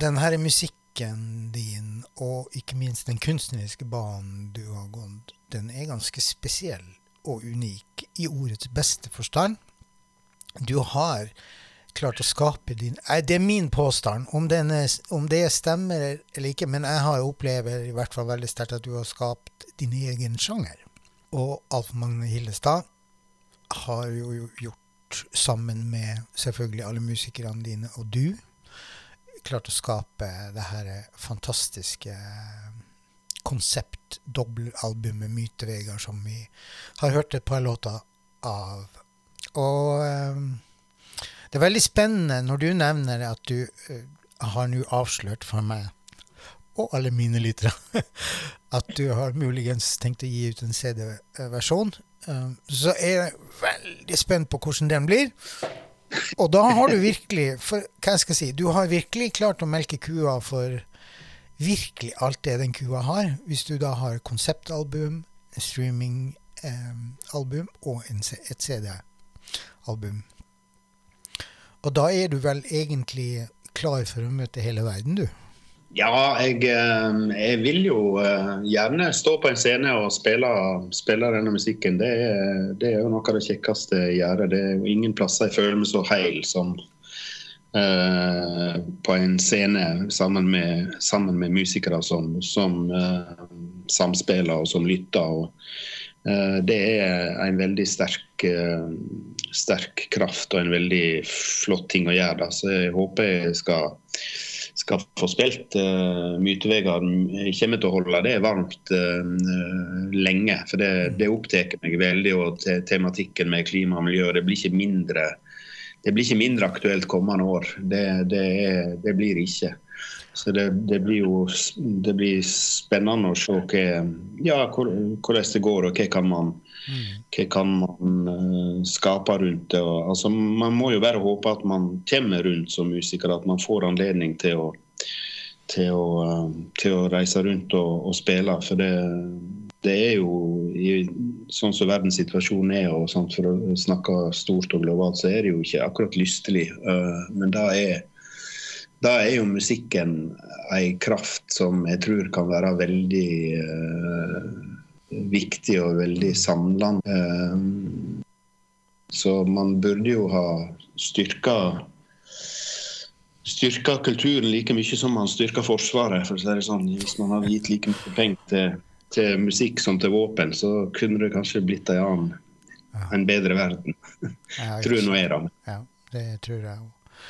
[0.00, 5.88] den her musikken din, og ikke minst den kunstneriske banen du har gått, den er
[5.88, 6.84] ganske spesiell
[7.24, 9.56] og unik i ordets beste forstand.
[10.68, 11.32] Du har
[11.94, 14.26] klart å skape din Det er min påstand.
[14.32, 18.28] Om, den er, om det stemmer eller ikke, men jeg har opplever i hvert fall
[18.28, 20.80] veldig sterkt at du har skapt din egen sjanger.
[21.34, 22.86] Og Alf Magne Hillestad
[23.86, 28.34] har jo gjort sammen med selvfølgelig alle musikerne dine og du
[29.44, 30.90] klart å skape det her
[31.20, 32.14] fantastiske
[33.44, 36.38] konsept-dobbelalbumet Mytevegar som vi
[37.02, 37.98] har hørt et par låter
[38.48, 38.86] av.
[39.60, 40.40] Og eh,
[41.54, 44.06] det er veldig spennende når du nevner at du eh,
[44.42, 45.86] har nå avslørt for meg
[46.74, 47.70] og alle mine lyttere,
[48.76, 51.94] at du har muligens tenkt å gi ut en CD-versjon.
[52.26, 55.30] Eh, så er jeg veldig spent på hvordan den blir.
[56.42, 60.02] Og da har du virkelig for, hva jeg si, du har virkelig klart å melke
[60.02, 60.82] kua for
[61.62, 63.38] virkelig alt det den kua har.
[63.46, 65.22] Hvis du da har konseptalbum,
[65.54, 70.26] streamingalbum eh, og et CD-album.
[71.84, 75.26] Og da er du vel egentlig klar for å møte hele verden, du?
[75.94, 80.48] Ja, jeg, eh, jeg, vil jo eh, gjerne stå på en scene og spille,
[80.96, 82.00] spille denne musikken.
[82.00, 84.42] Det er, det er, jo noe av det kjekkeste jeg gjør.
[84.50, 86.72] Det er jo ingen plasser jeg føler meg så heil som
[87.78, 88.74] uh,
[89.06, 93.46] på en scene sammen med, sammen med musikere som, som uh,
[93.92, 95.22] samspiller og som lytter.
[95.44, 95.70] Og,
[96.26, 98.48] uh, det er en veldig sterk,
[99.54, 102.40] sterk kraft og en veldig flott ting å gjøre.
[102.42, 102.50] Da.
[102.54, 103.94] Så jeg håper jeg skal
[104.74, 107.06] skal få spilt uh, Mytevegard.
[107.58, 109.22] Kommer til å holde det varmt uh,
[110.14, 110.58] lenge.
[110.70, 110.90] For det,
[111.20, 114.32] det opptar meg veldig, og te tematikken med klima og miljø.
[114.34, 115.28] Det blir ikke mindre,
[116.04, 117.70] det blir ikke mindre aktuelt kommende år.
[117.80, 119.72] Det, det, er, det blir ikke.
[120.34, 121.44] Så det, det, blir jo
[122.02, 124.02] det blir spennende å se hva,
[124.42, 129.80] ja, hvordan det går, og hva kan man, hva kan man uh, skape rundt det.
[129.80, 133.88] Altså, man må jo bare håpe at man kommer rundt som musiker, at man får
[133.88, 134.68] anledning til å,
[135.72, 136.48] til å, uh,
[136.80, 138.56] til å reise rundt og, og spille.
[138.66, 138.92] For det,
[139.86, 140.32] det, er jo
[140.76, 141.04] i,
[141.52, 145.54] sånn som verdenssituasjonen er, og sånt, for å snakke stort og globalt, så er det
[145.54, 146.68] jo ikke akkurat lystelig.
[146.84, 148.02] Uh, men da er
[149.04, 150.32] da er jo musikken
[150.72, 153.32] ei kraft som jeg tror kan være veldig
[155.32, 157.02] viktig og veldig samlende.
[157.08, 158.22] Uh,
[159.14, 160.46] så man burde jo ha
[160.98, 161.56] styrka
[163.44, 166.26] styrka kulturen like mye som man styrka Forsvaret.
[166.26, 166.88] for å si det sånn.
[166.98, 168.78] Hvis man hadde gitt like mye penger til,
[169.14, 172.32] til, musikk som til våpen, så kunne det kanskje blitt en annen,
[173.12, 173.98] en bedre verden.
[174.58, 175.38] Ja, tror nå jeg, da.
[175.66, 175.78] Ja,
[176.14, 177.20] det tror jeg òg.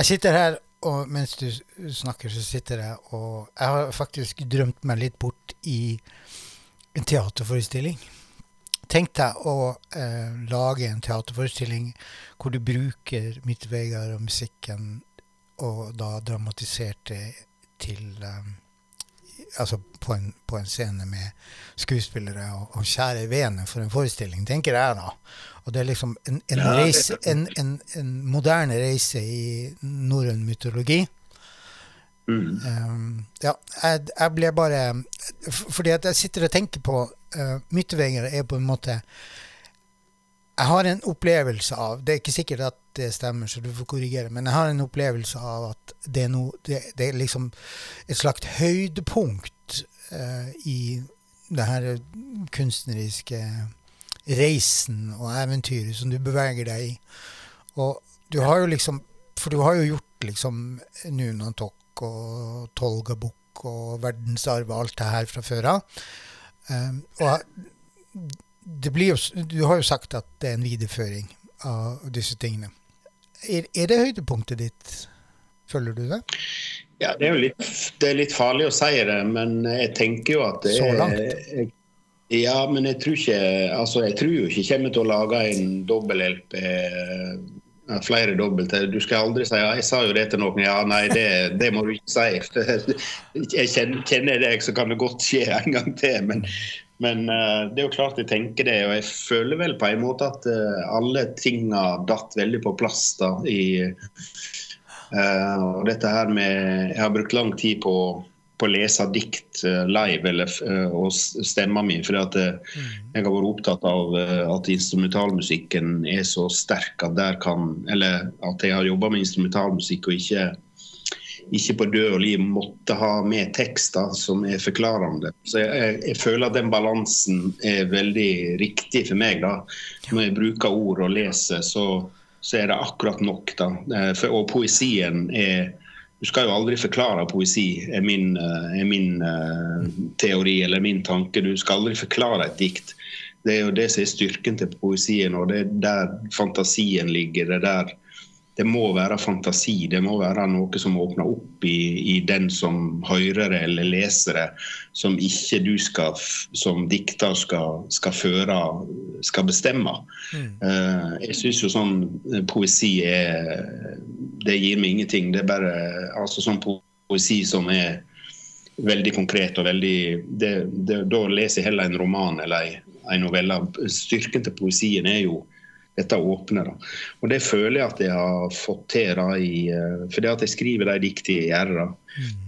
[0.00, 1.44] Jeg sitter her og mens du
[1.92, 5.98] snakker, så sitter jeg og Jeg har faktisk drømt meg litt bort i
[6.92, 7.98] en teaterforestilling.
[8.90, 11.92] Tenk deg å eh, lage en teaterforestilling
[12.40, 15.04] hvor du bruker midtveier og musikken,
[15.62, 17.24] og da dramatisert det
[17.82, 18.56] til eh,
[19.58, 21.32] Altså på en, på en, scene med
[21.80, 25.08] skuespillere og, og kjære vene for en forestilling, tenker jeg da.
[25.64, 27.46] Og det er liksom en, en, reise, en,
[27.96, 29.40] en moderne reise i
[29.80, 31.00] norrøn mytologi.
[32.30, 32.60] Mm.
[32.64, 33.52] Um, ja,
[33.82, 34.82] jeg, jeg, ble bare
[35.50, 39.00] Fordi at jeg sitter og tenker på uh, Myttevenger er på en måte
[40.58, 43.86] Jeg har en opplevelse av Det er ikke sikkert at det stemmer, så du får
[43.86, 47.46] korrigere, men jeg har en opplevelse av at det er, no, det, det er liksom
[48.10, 50.98] et slags høydepunkt uh, i
[51.50, 51.86] det her
[52.50, 53.38] kunstneriske
[54.26, 56.92] reisen og eventyret som du beveger deg i.
[57.78, 58.02] Og
[58.32, 59.02] du har jo liksom
[59.40, 60.80] For du har jo gjort liksom
[62.06, 66.00] Og Tolgabukk og verdensarv og alt det her fra før av.
[66.70, 67.40] Um, og
[68.84, 71.30] det blir jo, du har jo sagt at det er en videreføring
[71.66, 72.70] av disse tingene.
[73.48, 74.94] Er, er det høydepunktet ditt?
[75.70, 76.20] Føler du det?
[77.00, 77.68] Ja, det er jo litt,
[78.02, 80.90] det er litt farlig å si det, men jeg tenker jo at det er Så
[80.98, 81.76] langt?
[82.30, 83.38] Ja, men jeg tror ikke
[83.74, 86.52] altså jeg tror jo ikke jeg kommer til å lage en dobbel-LP.
[87.90, 88.86] Eh, flere dobbelte.
[88.86, 90.62] Du skal aldri si ja, 'jeg sa jo det til noen'.
[90.62, 92.28] Ja, nei, det, det må du ikke si.
[93.56, 96.22] Jeg kjenner, kjenner deg, så kan det godt skje en gang til.
[96.28, 96.44] Men,
[97.02, 98.78] men uh, det er jo klart jeg tenker det.
[98.86, 103.16] Og jeg føler vel på en måte at uh, alle tinga datt veldig på plass
[103.18, 107.94] da i uh, Og dette her med Jeg har brukt lang tid på
[108.60, 112.00] på å lese dikt eh, live eller, eh, og stemma mi.
[112.04, 112.90] For eh, mm.
[113.14, 118.64] jeg har vært opptatt av at instrumentalmusikken er så sterk at der kan Eller at
[118.64, 120.44] jeg har jobba med instrumentalmusikk og ikke,
[121.56, 125.32] ikke på død og liv måtte ha med tekster som er forklarende.
[125.48, 129.42] Så jeg, jeg føler at den balansen er veldig riktig for meg.
[129.44, 129.60] da.
[130.10, 131.86] Når jeg bruker ord og leser, så,
[132.44, 133.56] så er det akkurat nok.
[133.58, 133.72] da.
[134.18, 135.72] For, og poesien er
[136.20, 139.86] du skal jo aldri forklare poesi, er min, eh, er min uh,
[140.20, 141.40] teori eller min tanke.
[141.40, 142.92] Du skal aldri forklare et dikt.
[143.48, 147.48] Det er jo det som er styrken til poesien, og det er der fantasien ligger.
[147.48, 147.94] Det, er der,
[148.58, 149.86] det må være fantasi.
[149.90, 151.78] Det må være noe som åpner opp i,
[152.14, 154.46] i den som hører det eller leser det,
[154.92, 156.18] som ikke du skal,
[156.58, 158.58] som dikter skal, skal føre,
[159.26, 159.94] skal bestemme.
[160.34, 160.50] Mm.
[160.64, 161.96] Uh, jeg syns jo sånn
[162.50, 163.70] poesi er
[164.44, 165.32] det gir meg ingenting.
[165.32, 165.74] Det er bare
[166.18, 168.02] altså sånn poesi som er
[168.80, 169.96] veldig konkret og veldig
[170.40, 170.52] det,
[170.88, 172.80] det, Da leser jeg heller en roman eller
[173.12, 173.60] en novelle.
[173.92, 175.42] Styrken til poesien er jo
[175.98, 176.64] dette åpne.
[176.66, 176.74] Da.
[177.20, 180.54] Og det føler jeg at jeg har fått til da, i, for fordi at jeg
[180.54, 181.72] skriver de diktene jeg gjør.
[181.80, 181.88] Da.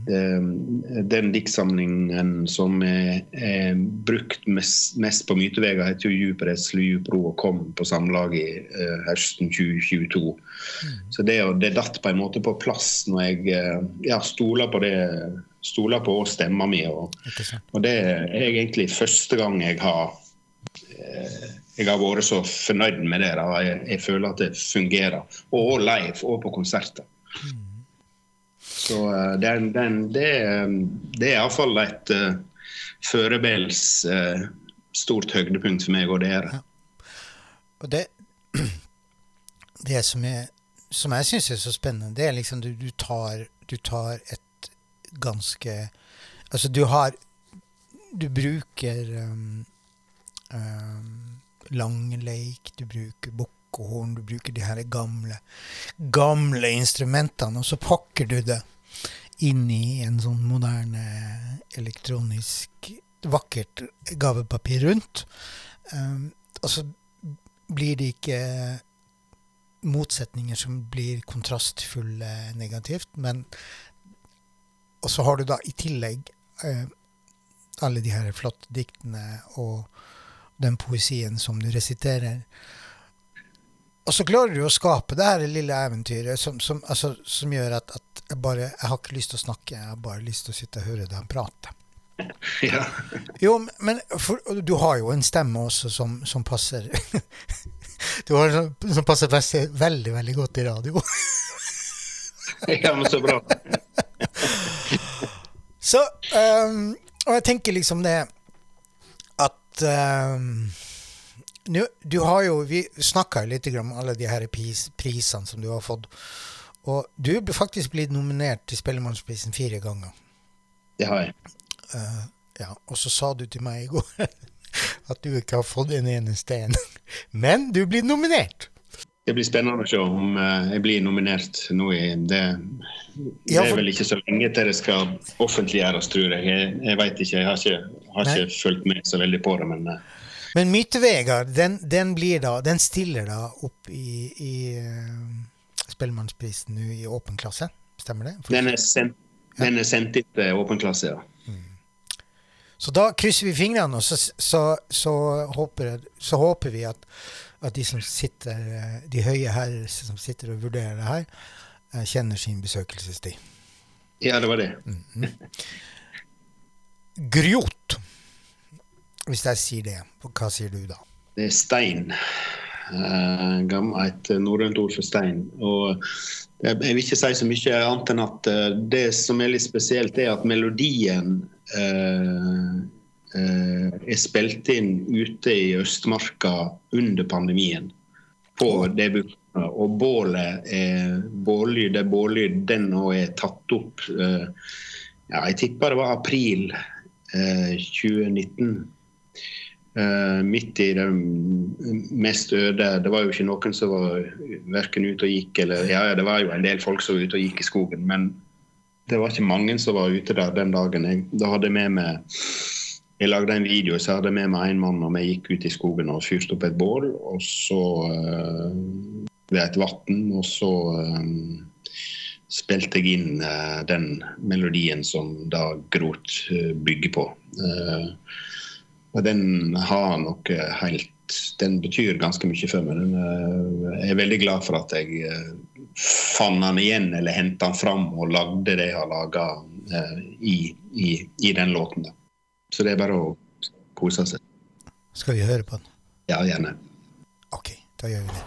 [0.08, 1.06] Mm.
[1.08, 3.78] Den diktsamlingen som er, er
[4.08, 9.06] brukt mest, mest, på myteveier, heter jo 'Djupredsle, djupro' og kom på Samlaget i uh,
[9.08, 10.34] høsten 2022.
[10.34, 10.98] Mm.
[11.14, 14.82] Så det, det datt på en måte på plass når jeg uh, ja, stoler på
[14.82, 14.96] det
[15.62, 16.82] stoler på stemma mi.
[16.90, 17.14] Og,
[17.72, 21.51] og det er egentlig første gang jeg har uh,
[21.82, 23.32] jeg har vært så fornøyd med det.
[23.36, 25.40] Jeg, jeg føler at det fungerer.
[25.50, 27.06] Og live, og på konserter.
[28.62, 28.98] Så
[29.42, 30.26] den, det, det, det,
[31.20, 32.34] det er iallfall et uh,
[33.04, 34.46] førebels uh,
[34.96, 36.48] stort høydepunkt for meg, og det er.
[36.52, 36.60] Ja.
[37.82, 38.06] Og det,
[39.88, 40.46] det som, jeg,
[40.90, 44.72] som jeg syns er så spennende, det er liksom du, du, tar, du tar et
[45.20, 45.88] ganske
[46.52, 47.14] Altså, du har
[48.12, 49.64] Du bruker um,
[50.52, 51.21] um,
[51.76, 55.38] langleik, du bruker bukkehorn, du bruker de her gamle,
[56.12, 58.60] gamle instrumentene, og så pakker du det
[59.42, 61.02] inn i en sånn moderne
[61.78, 62.92] elektronisk
[63.32, 63.84] vakkert
[64.20, 65.24] gavepapir rundt.
[65.92, 66.30] Um,
[66.62, 66.84] og så
[67.72, 68.40] blir det ikke
[69.88, 73.46] motsetninger som blir kontrastfulle negativt, men
[75.02, 76.28] Og så har du da i tillegg
[76.62, 76.86] uh,
[77.82, 79.88] alle de her flotte diktene og
[80.62, 82.42] den poesien som du resiterer.
[84.06, 87.76] Og så klarer du å skape det her lille eventyret som, som, altså, som gjør
[87.78, 90.46] at, at, jeg bare Jeg har ikke lyst til å snakke, jeg har bare lyst
[90.46, 91.76] til å sitte og høre deg prate.
[92.62, 92.84] Ja.
[93.40, 96.84] Jo, men for, du har jo en stemme også som, som passer
[98.28, 99.30] Du har en som passer
[99.72, 101.02] veldig, veldig godt i radio.
[102.68, 103.40] ja, men så bra.
[105.80, 106.02] så
[106.66, 106.92] um,
[107.26, 108.16] Og jeg tenker liksom det
[109.72, 110.70] at um,
[111.72, 115.70] nu, du har jo, Vi snakka litt om alle de her pris, prisene som du
[115.70, 116.08] har fått.
[116.90, 120.10] Og du ble faktisk blitt nominert til Spellemannsprisen fire ganger.
[120.98, 121.34] Det har jeg.
[121.94, 122.24] Uh,
[122.58, 124.26] ja, Og så sa du til meg i går
[125.12, 126.76] at du ikke har fått en eneste en.
[127.44, 128.71] Men du blir nominert!
[129.22, 132.42] Det blir spennende å se om uh, jeg blir nominert nå i det.
[133.46, 135.12] Det er vel ikke så lenge til det skal
[135.44, 136.46] offentliggjøres, tror jeg.
[136.48, 139.68] Jeg, jeg veit ikke, jeg har ikke, har ikke fulgt med så veldig på det.
[139.70, 146.88] Men, uh, men Myte-Vegard, den, den, den, stiller da opp i, i uh, Spellemannsprisen nå
[146.96, 147.70] i åpen klasse,
[148.02, 148.34] stemmer det?
[148.42, 149.14] For den er sendt,
[149.54, 149.68] ja.
[149.68, 151.22] den er sendt inn til åpen klasse, ja.
[151.46, 151.62] Mm.
[152.74, 155.14] Så da krysser vi fingrene, og så, så, så,
[155.54, 157.06] håper, så håper vi at
[157.62, 161.24] at de som sitter, eh, de høye herrer som sitter og vurderer det her,
[161.94, 163.38] eh, kjenner sin besøkelsestid.
[164.22, 164.74] Ja, det var det.
[164.84, 165.28] Mm -hmm.
[167.30, 167.98] Grjot,
[169.26, 170.96] hvis jeg sier det, hva sier du da?
[171.36, 172.12] Det er stein.
[172.92, 175.50] Uh, et norrønt ord for stein.
[175.60, 176.04] Og
[176.62, 178.42] jeg vil ikke si så mye annet enn at
[178.90, 182.72] det som er litt spesielt, er at melodien Eh,
[183.32, 187.92] er spilt inn ute i Østmarka under pandemien.
[188.58, 189.08] på det
[189.54, 192.62] Og bålet er bållyd, det bållyd.
[192.68, 194.46] Den nå er tatt opp eh,
[195.28, 196.72] ja, Jeg tipper det var april
[197.32, 198.88] 2019.
[199.92, 201.04] Uh, midt i det
[202.16, 204.22] mest øde Det var jo ikke noen som var
[204.72, 207.36] verken ute og gikk eller Ja, det var jo en del folk som var ute
[207.36, 208.30] og gikk i skogen, men
[209.12, 211.04] det var ikke mange som var ute der den dagen.
[211.04, 212.40] Jeg, da hadde jeg med meg
[213.22, 215.66] jeg lagde en video, så hadde jeg med meg en mann og vi gikk ut
[215.66, 217.10] i skogen og fyrte opp et bål.
[217.14, 218.72] Og så uh,
[219.52, 221.60] ved et vann, og så um,
[222.52, 226.34] spilte jeg inn uh, den melodien som da Grot
[226.82, 227.26] bygger på.
[229.12, 231.10] og den har noe helt
[231.60, 232.98] Den betyr ganske mye for meg.
[232.98, 235.22] Den, jeg er veldig glad for at jeg
[235.96, 239.46] fant den igjen, eller hentet den fram og lagde det jeg har laga
[240.40, 242.04] i, i, i den låten.
[242.04, 242.12] da.
[242.72, 243.36] Så det er bare å
[243.98, 244.40] kose seg.
[245.12, 245.86] Skal vi høre på den?
[246.32, 246.70] Ja, gjerne.
[247.52, 247.68] OK,
[248.00, 248.44] da gjør vi det.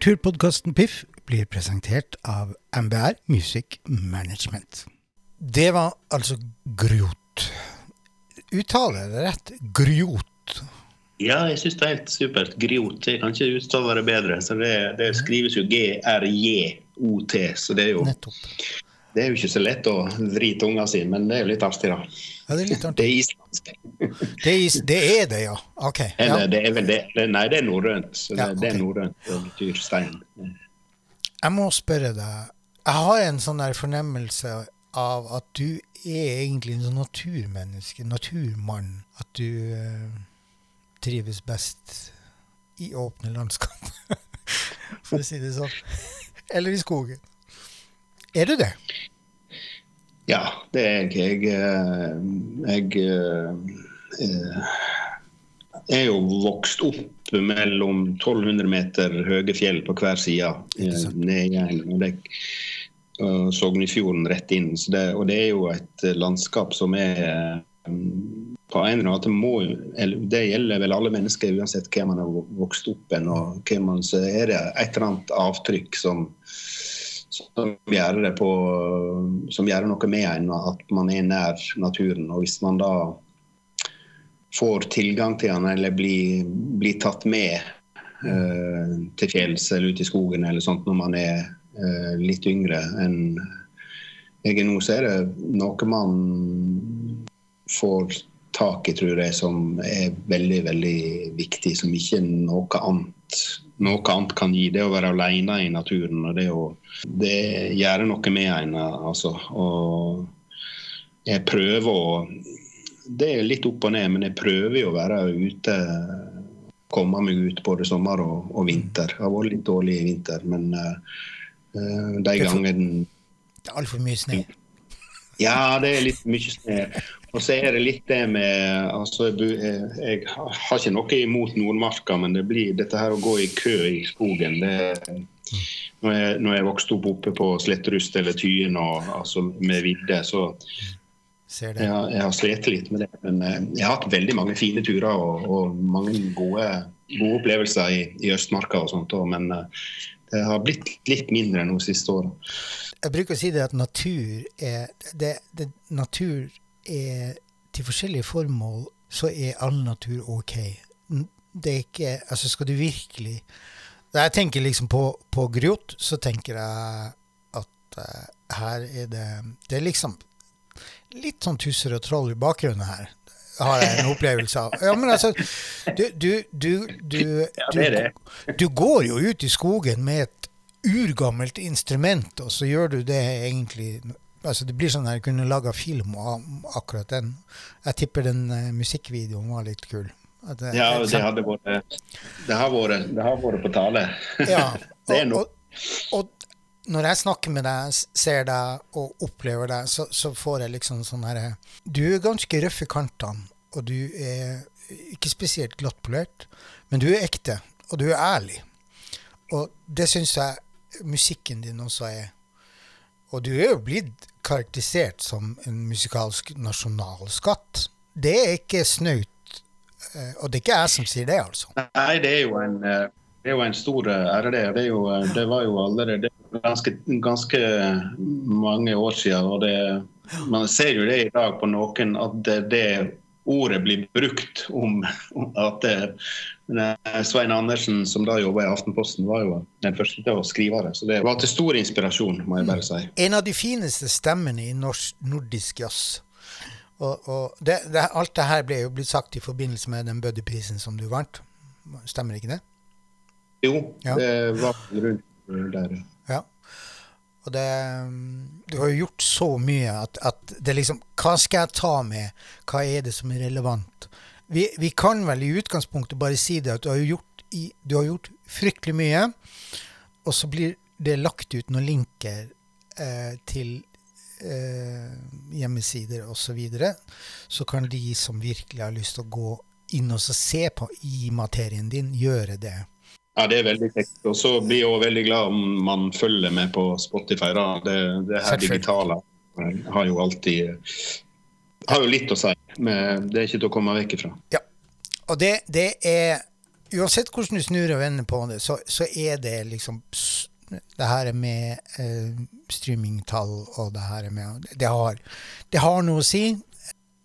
[0.00, 4.86] Kulturpodkasten Piff blir presentert av MBR Music Management.
[5.38, 7.42] Det var altså Grot.
[8.48, 9.52] Uttaler jeg det rett?
[9.76, 10.62] Grot.
[11.20, 12.56] Ja, jeg syns det er helt supert.
[12.64, 13.10] Griot.
[13.10, 14.40] Jeg kan ikke uttale det bedre.
[14.40, 14.72] Så det,
[15.02, 18.40] det skrives jo G-R-J-O-T, så det er jo Nettopp.
[19.12, 19.98] Det er jo ikke så lett å
[20.32, 22.00] vri tunga si, men det er jo litt artig, da.
[22.50, 23.68] Ja, det er Det er islandsk.
[24.44, 25.54] Det er, is- det er det, ja.
[25.76, 26.00] Ok.
[26.00, 26.10] Ja.
[26.24, 28.16] Eller det er vel det Nei, det er norrønt.
[28.16, 29.16] Så det, Ja, det er norrønt.
[29.30, 30.16] og betyr stein.
[31.42, 32.50] Jeg må spørre deg.
[32.86, 34.54] Jeg har en sånn der fornemmelse
[34.98, 39.04] av at du er egentlig en sånn naturmenneske, naturmann.
[39.20, 39.46] At du
[39.76, 40.08] eh,
[41.04, 42.10] trives best
[42.80, 43.90] i åpne landskap,
[45.06, 45.70] for å si det sånn.
[46.50, 47.20] eller i skogen.
[48.34, 48.72] Er du det?
[50.30, 50.44] Ja,
[50.74, 51.10] det er jeg.
[51.12, 54.74] Jeg, jeg, jeg eh,
[55.90, 60.52] er jo vokst opp mellom 1200 meter høye fjell på hver side.
[60.78, 62.14] Ned i
[63.20, 64.72] og Sognefjorden rett inn.
[64.78, 67.58] Så det, og det er jo et landskap som er eh,
[68.70, 69.54] på en eller annen må,
[70.30, 72.30] Det gjelder vel alle mennesker, uansett hvem man har
[72.60, 73.28] vokst opp med.
[73.28, 76.28] Og hvem man, så er det et eller annet avtrykk som,
[77.54, 78.50] som, gjør det på,
[79.52, 82.30] som gjør noe med en, at man er nær naturen.
[82.30, 82.92] Og hvis man da
[84.56, 86.44] får tilgang til den, eller blir,
[86.80, 87.60] blir tatt med
[88.26, 92.82] eh, til fjells eller ut i skogen eller sånt når man er eh, litt yngre
[93.02, 93.38] enn
[94.40, 96.12] jeg er nå, så er det noe man
[97.68, 98.22] får
[98.60, 100.98] tak i, tror jeg, som er veldig, veldig
[101.38, 101.72] viktig.
[101.78, 103.38] Som ikke noe annet,
[103.80, 104.68] noe annet kan gi.
[104.74, 106.26] Det å være alene i naturen.
[106.28, 106.66] og Det, å,
[107.24, 107.38] det
[107.78, 108.76] gjør noe med en.
[108.82, 109.32] altså.
[109.56, 110.26] Og
[111.28, 112.26] jeg prøver å
[113.10, 115.76] Det er litt opp og ned, men jeg prøver å være ute.
[116.90, 119.16] Komme meg ut både sommer og, og vinter.
[119.16, 120.94] Jeg har vært litt dårlig i vinter, men uh,
[121.74, 123.06] de Det gangene
[123.60, 124.42] Det er altfor mye snø.
[125.40, 126.84] Ja, det er litt mye snø.
[127.30, 132.34] Og så er det litt det med altså, jeg, har ikke noe imot Nordmarka, men
[132.34, 134.78] det blir dette her å gå i kø i skogen det,
[136.02, 140.22] når, jeg, når jeg vokste opp oppe på Sletterust eller Tyen og, altså, med vidde,
[140.26, 140.48] så
[141.50, 143.08] Ser jeg, jeg har slitt litt med det.
[143.24, 146.66] Men eh, jeg har hatt veldig mange fine turer og, og mange gode,
[147.16, 149.10] gode opplevelser i, i Østmarka og sånt.
[149.10, 149.88] også, Men eh,
[150.30, 152.52] det har blitt litt mindre nå siste året.
[153.00, 156.50] Jeg bruker å si det at natur er det, det, Natur
[156.84, 157.38] er
[157.70, 160.56] Til forskjellige formål så er all natur ok.
[161.52, 163.38] Det er ikke Altså, skal du virkelig
[164.10, 167.10] jeg tenker liksom på, på grot, så tenker jeg
[167.60, 168.24] at uh,
[168.58, 169.26] her er det
[169.68, 170.16] Det er liksom
[171.20, 173.10] litt sånn tusser og troll i bakgrunnen her.
[173.60, 174.74] Har jeg en opplevelse av.
[174.82, 175.32] Ja, men altså,
[175.96, 176.72] du, du, du,
[177.02, 177.20] du,
[177.58, 178.04] Ja, det det.
[178.58, 180.48] du, går jo ut i skogen med et
[180.88, 183.20] urgammelt instrument, og så gjør du det
[183.50, 184.00] egentlig
[184.40, 186.40] Altså Det blir sånn at jeg kunne laga film av
[186.78, 187.34] akkurat den.
[187.84, 190.06] Jeg tipper den uh, musikkvideoen var litt kul.
[190.48, 191.66] At det- Ja, det, hadde vært,
[192.46, 194.06] det, har vært, det har vært på tale.
[194.48, 194.70] Ja,
[195.10, 196.39] Det og, og, og
[196.88, 201.02] når jeg snakker med deg, ser deg og opplever deg, så, så får jeg liksom
[201.04, 201.54] sånn herre
[201.84, 203.44] Du er ganske røff i kantene,
[203.76, 204.64] og du er
[205.12, 206.48] ikke spesielt glattpolert,
[206.90, 208.62] men du er ekte, og du er ærlig.
[209.52, 212.32] Og det syns jeg musikken din også er.
[213.30, 217.84] Og du er jo blitt karakterisert som en musikalsk nasjonalskatt.
[218.14, 219.60] Det er ikke snaut.
[220.14, 221.70] eh, Og det er ikke jeg som sier det, altså.
[221.76, 223.06] Nei, det er jo en, eh,
[223.42, 224.64] det er jo en stor eh, ære, det.
[224.76, 227.60] Det, jo, eh, det var jo allerede er ganske, ganske
[228.44, 229.44] mange år siden.
[229.44, 230.02] Og det,
[230.52, 232.86] man ser jo det i dag på noen at det, det
[233.50, 235.00] ordet blir brukt om,
[235.34, 240.38] om at eh, Svein Andersen, som da jobba i Aftenposten, var jo den første til
[240.38, 240.94] å skrive det.
[241.00, 243.04] Så det var til stor inspirasjon, må jeg bare si.
[243.24, 246.20] en av de fineste stemmene i norsk, nordisk jazz.
[247.00, 247.80] Og, og det,
[248.12, 251.40] alt det her ble jo blitt sagt i forbindelse med den Buddy-prisen som du vant.
[252.04, 252.60] Stemmer ikke det?
[253.62, 254.14] Jo, Ja.
[254.16, 255.24] det var rundt
[255.72, 255.96] der.
[256.28, 256.42] Ja.
[257.44, 257.66] Og det
[258.70, 262.30] Du har jo gjort så mye at, at det liksom Hva skal jeg ta med?
[262.70, 264.08] Hva er det som er relevant?
[264.50, 267.44] Vi, vi kan vel i utgangspunktet bare si det at du har gjort,
[267.82, 269.20] du har gjort fryktelig mye,
[270.26, 272.48] og så blir det lagt ut noen linker
[272.98, 273.76] eh, til
[274.42, 275.14] eh,
[275.54, 276.42] hjemmesider osv.
[276.50, 276.94] Så, videre.
[277.48, 279.52] så kan de som virkelig har lyst til å gå
[280.00, 282.74] inn og se på i materien din, gjøre det.
[283.38, 284.16] Ja, det er veldig kjekt.
[284.26, 287.52] Og så blir jeg også veldig glad om man følger med på Spotify.
[287.56, 287.66] Da.
[287.84, 287.98] Det,
[288.28, 289.20] det her digitale
[289.94, 290.76] har jo alltid
[291.90, 292.52] har jo litt å si.
[292.78, 294.32] Men det er ikke til å komme vekk ifra.
[294.54, 294.62] Ja.
[295.30, 296.46] Og det, det er
[296.90, 300.00] Uansett hvordan du snur og vender på det, så, så er det liksom
[300.98, 302.32] Det her er med eh,
[302.66, 305.18] streamingtall, og det her er med det har,
[305.70, 306.56] det har noe å si.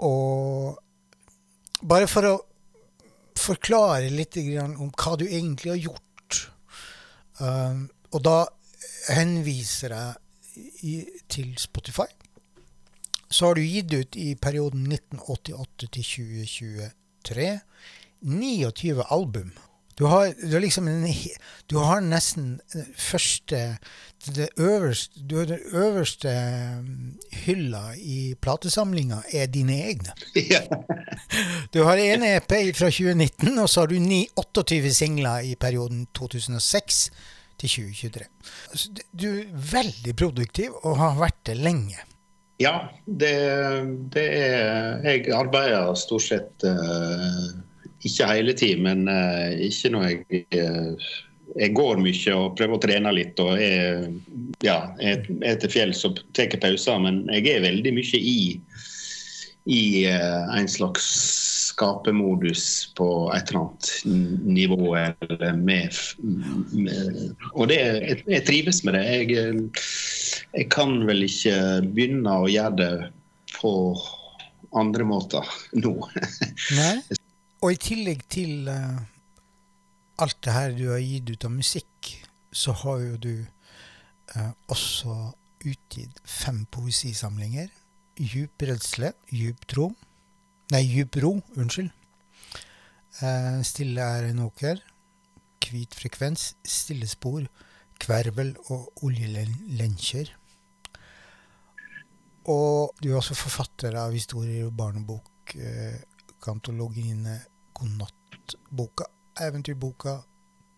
[0.05, 0.77] Og
[1.81, 2.35] bare for å
[3.39, 6.37] forklare litt om hva du egentlig har gjort
[7.39, 8.37] um, Og da
[9.11, 12.07] henviser jeg til Spotify
[13.35, 17.47] så har du gitt ut i perioden 1988 til 2023
[18.21, 19.51] 29 album.
[19.97, 21.05] Du har, du har liksom en,
[21.67, 23.77] Du har nesten eh, første
[24.25, 26.31] det øverste, Du har den øverste
[26.81, 30.15] mm, hylla i platesamlinga er dine egne.
[30.35, 30.61] Ja.
[31.73, 36.07] Du har en EP fra 2019, og så har du 9, 28 singler i perioden
[36.15, 37.11] 2006
[37.59, 38.25] til 2023.
[38.73, 41.97] Så du er veldig produktiv og har vært det lenge.
[42.59, 43.35] Ja, det,
[44.13, 47.49] det er Jeg arbeider stort sett eh,
[48.05, 51.13] ikke hele tiden, men eh, ikke når jeg eh,
[51.55, 54.07] Jeg går mye og prøver å trene litt og er,
[54.65, 58.39] ja, er, er til fjells og tar pauser, men jeg er veldig mye i,
[59.71, 61.05] i eh, en slags
[61.69, 62.65] skapemodus
[62.97, 63.07] på
[63.37, 63.91] et eller annet
[64.57, 64.95] nivå.
[64.97, 65.95] Eller med,
[66.73, 69.05] med, og det, jeg, jeg trives med det.
[69.05, 69.69] Jeg,
[70.57, 71.55] jeg kan vel ikke
[71.85, 72.93] begynne å gjøre det
[73.53, 73.75] på
[74.75, 75.93] andre måter nå.
[76.75, 76.97] Nei.
[77.63, 78.99] Og i tillegg til uh,
[80.21, 82.11] alt det her du har gitt ut av musikk,
[82.51, 83.33] så har jo du
[84.35, 85.15] uh, også
[85.65, 87.71] utgitt fem poesisamlinger.
[88.15, 89.91] 'Djup redsle', 'Djup tro'
[90.71, 91.91] Nei, 'Djup ro', unnskyld.
[93.21, 94.79] Uh, stille er en åker.
[95.65, 97.43] Hvit frekvens, stille spor,
[98.01, 100.29] kvervel og oljelenkjer.
[102.51, 105.97] Og du er også forfatter av historier og barnebok, eh,
[106.45, 107.39] kantologiene
[107.75, 109.07] Godnattboka,
[109.41, 110.19] Eventyrboka,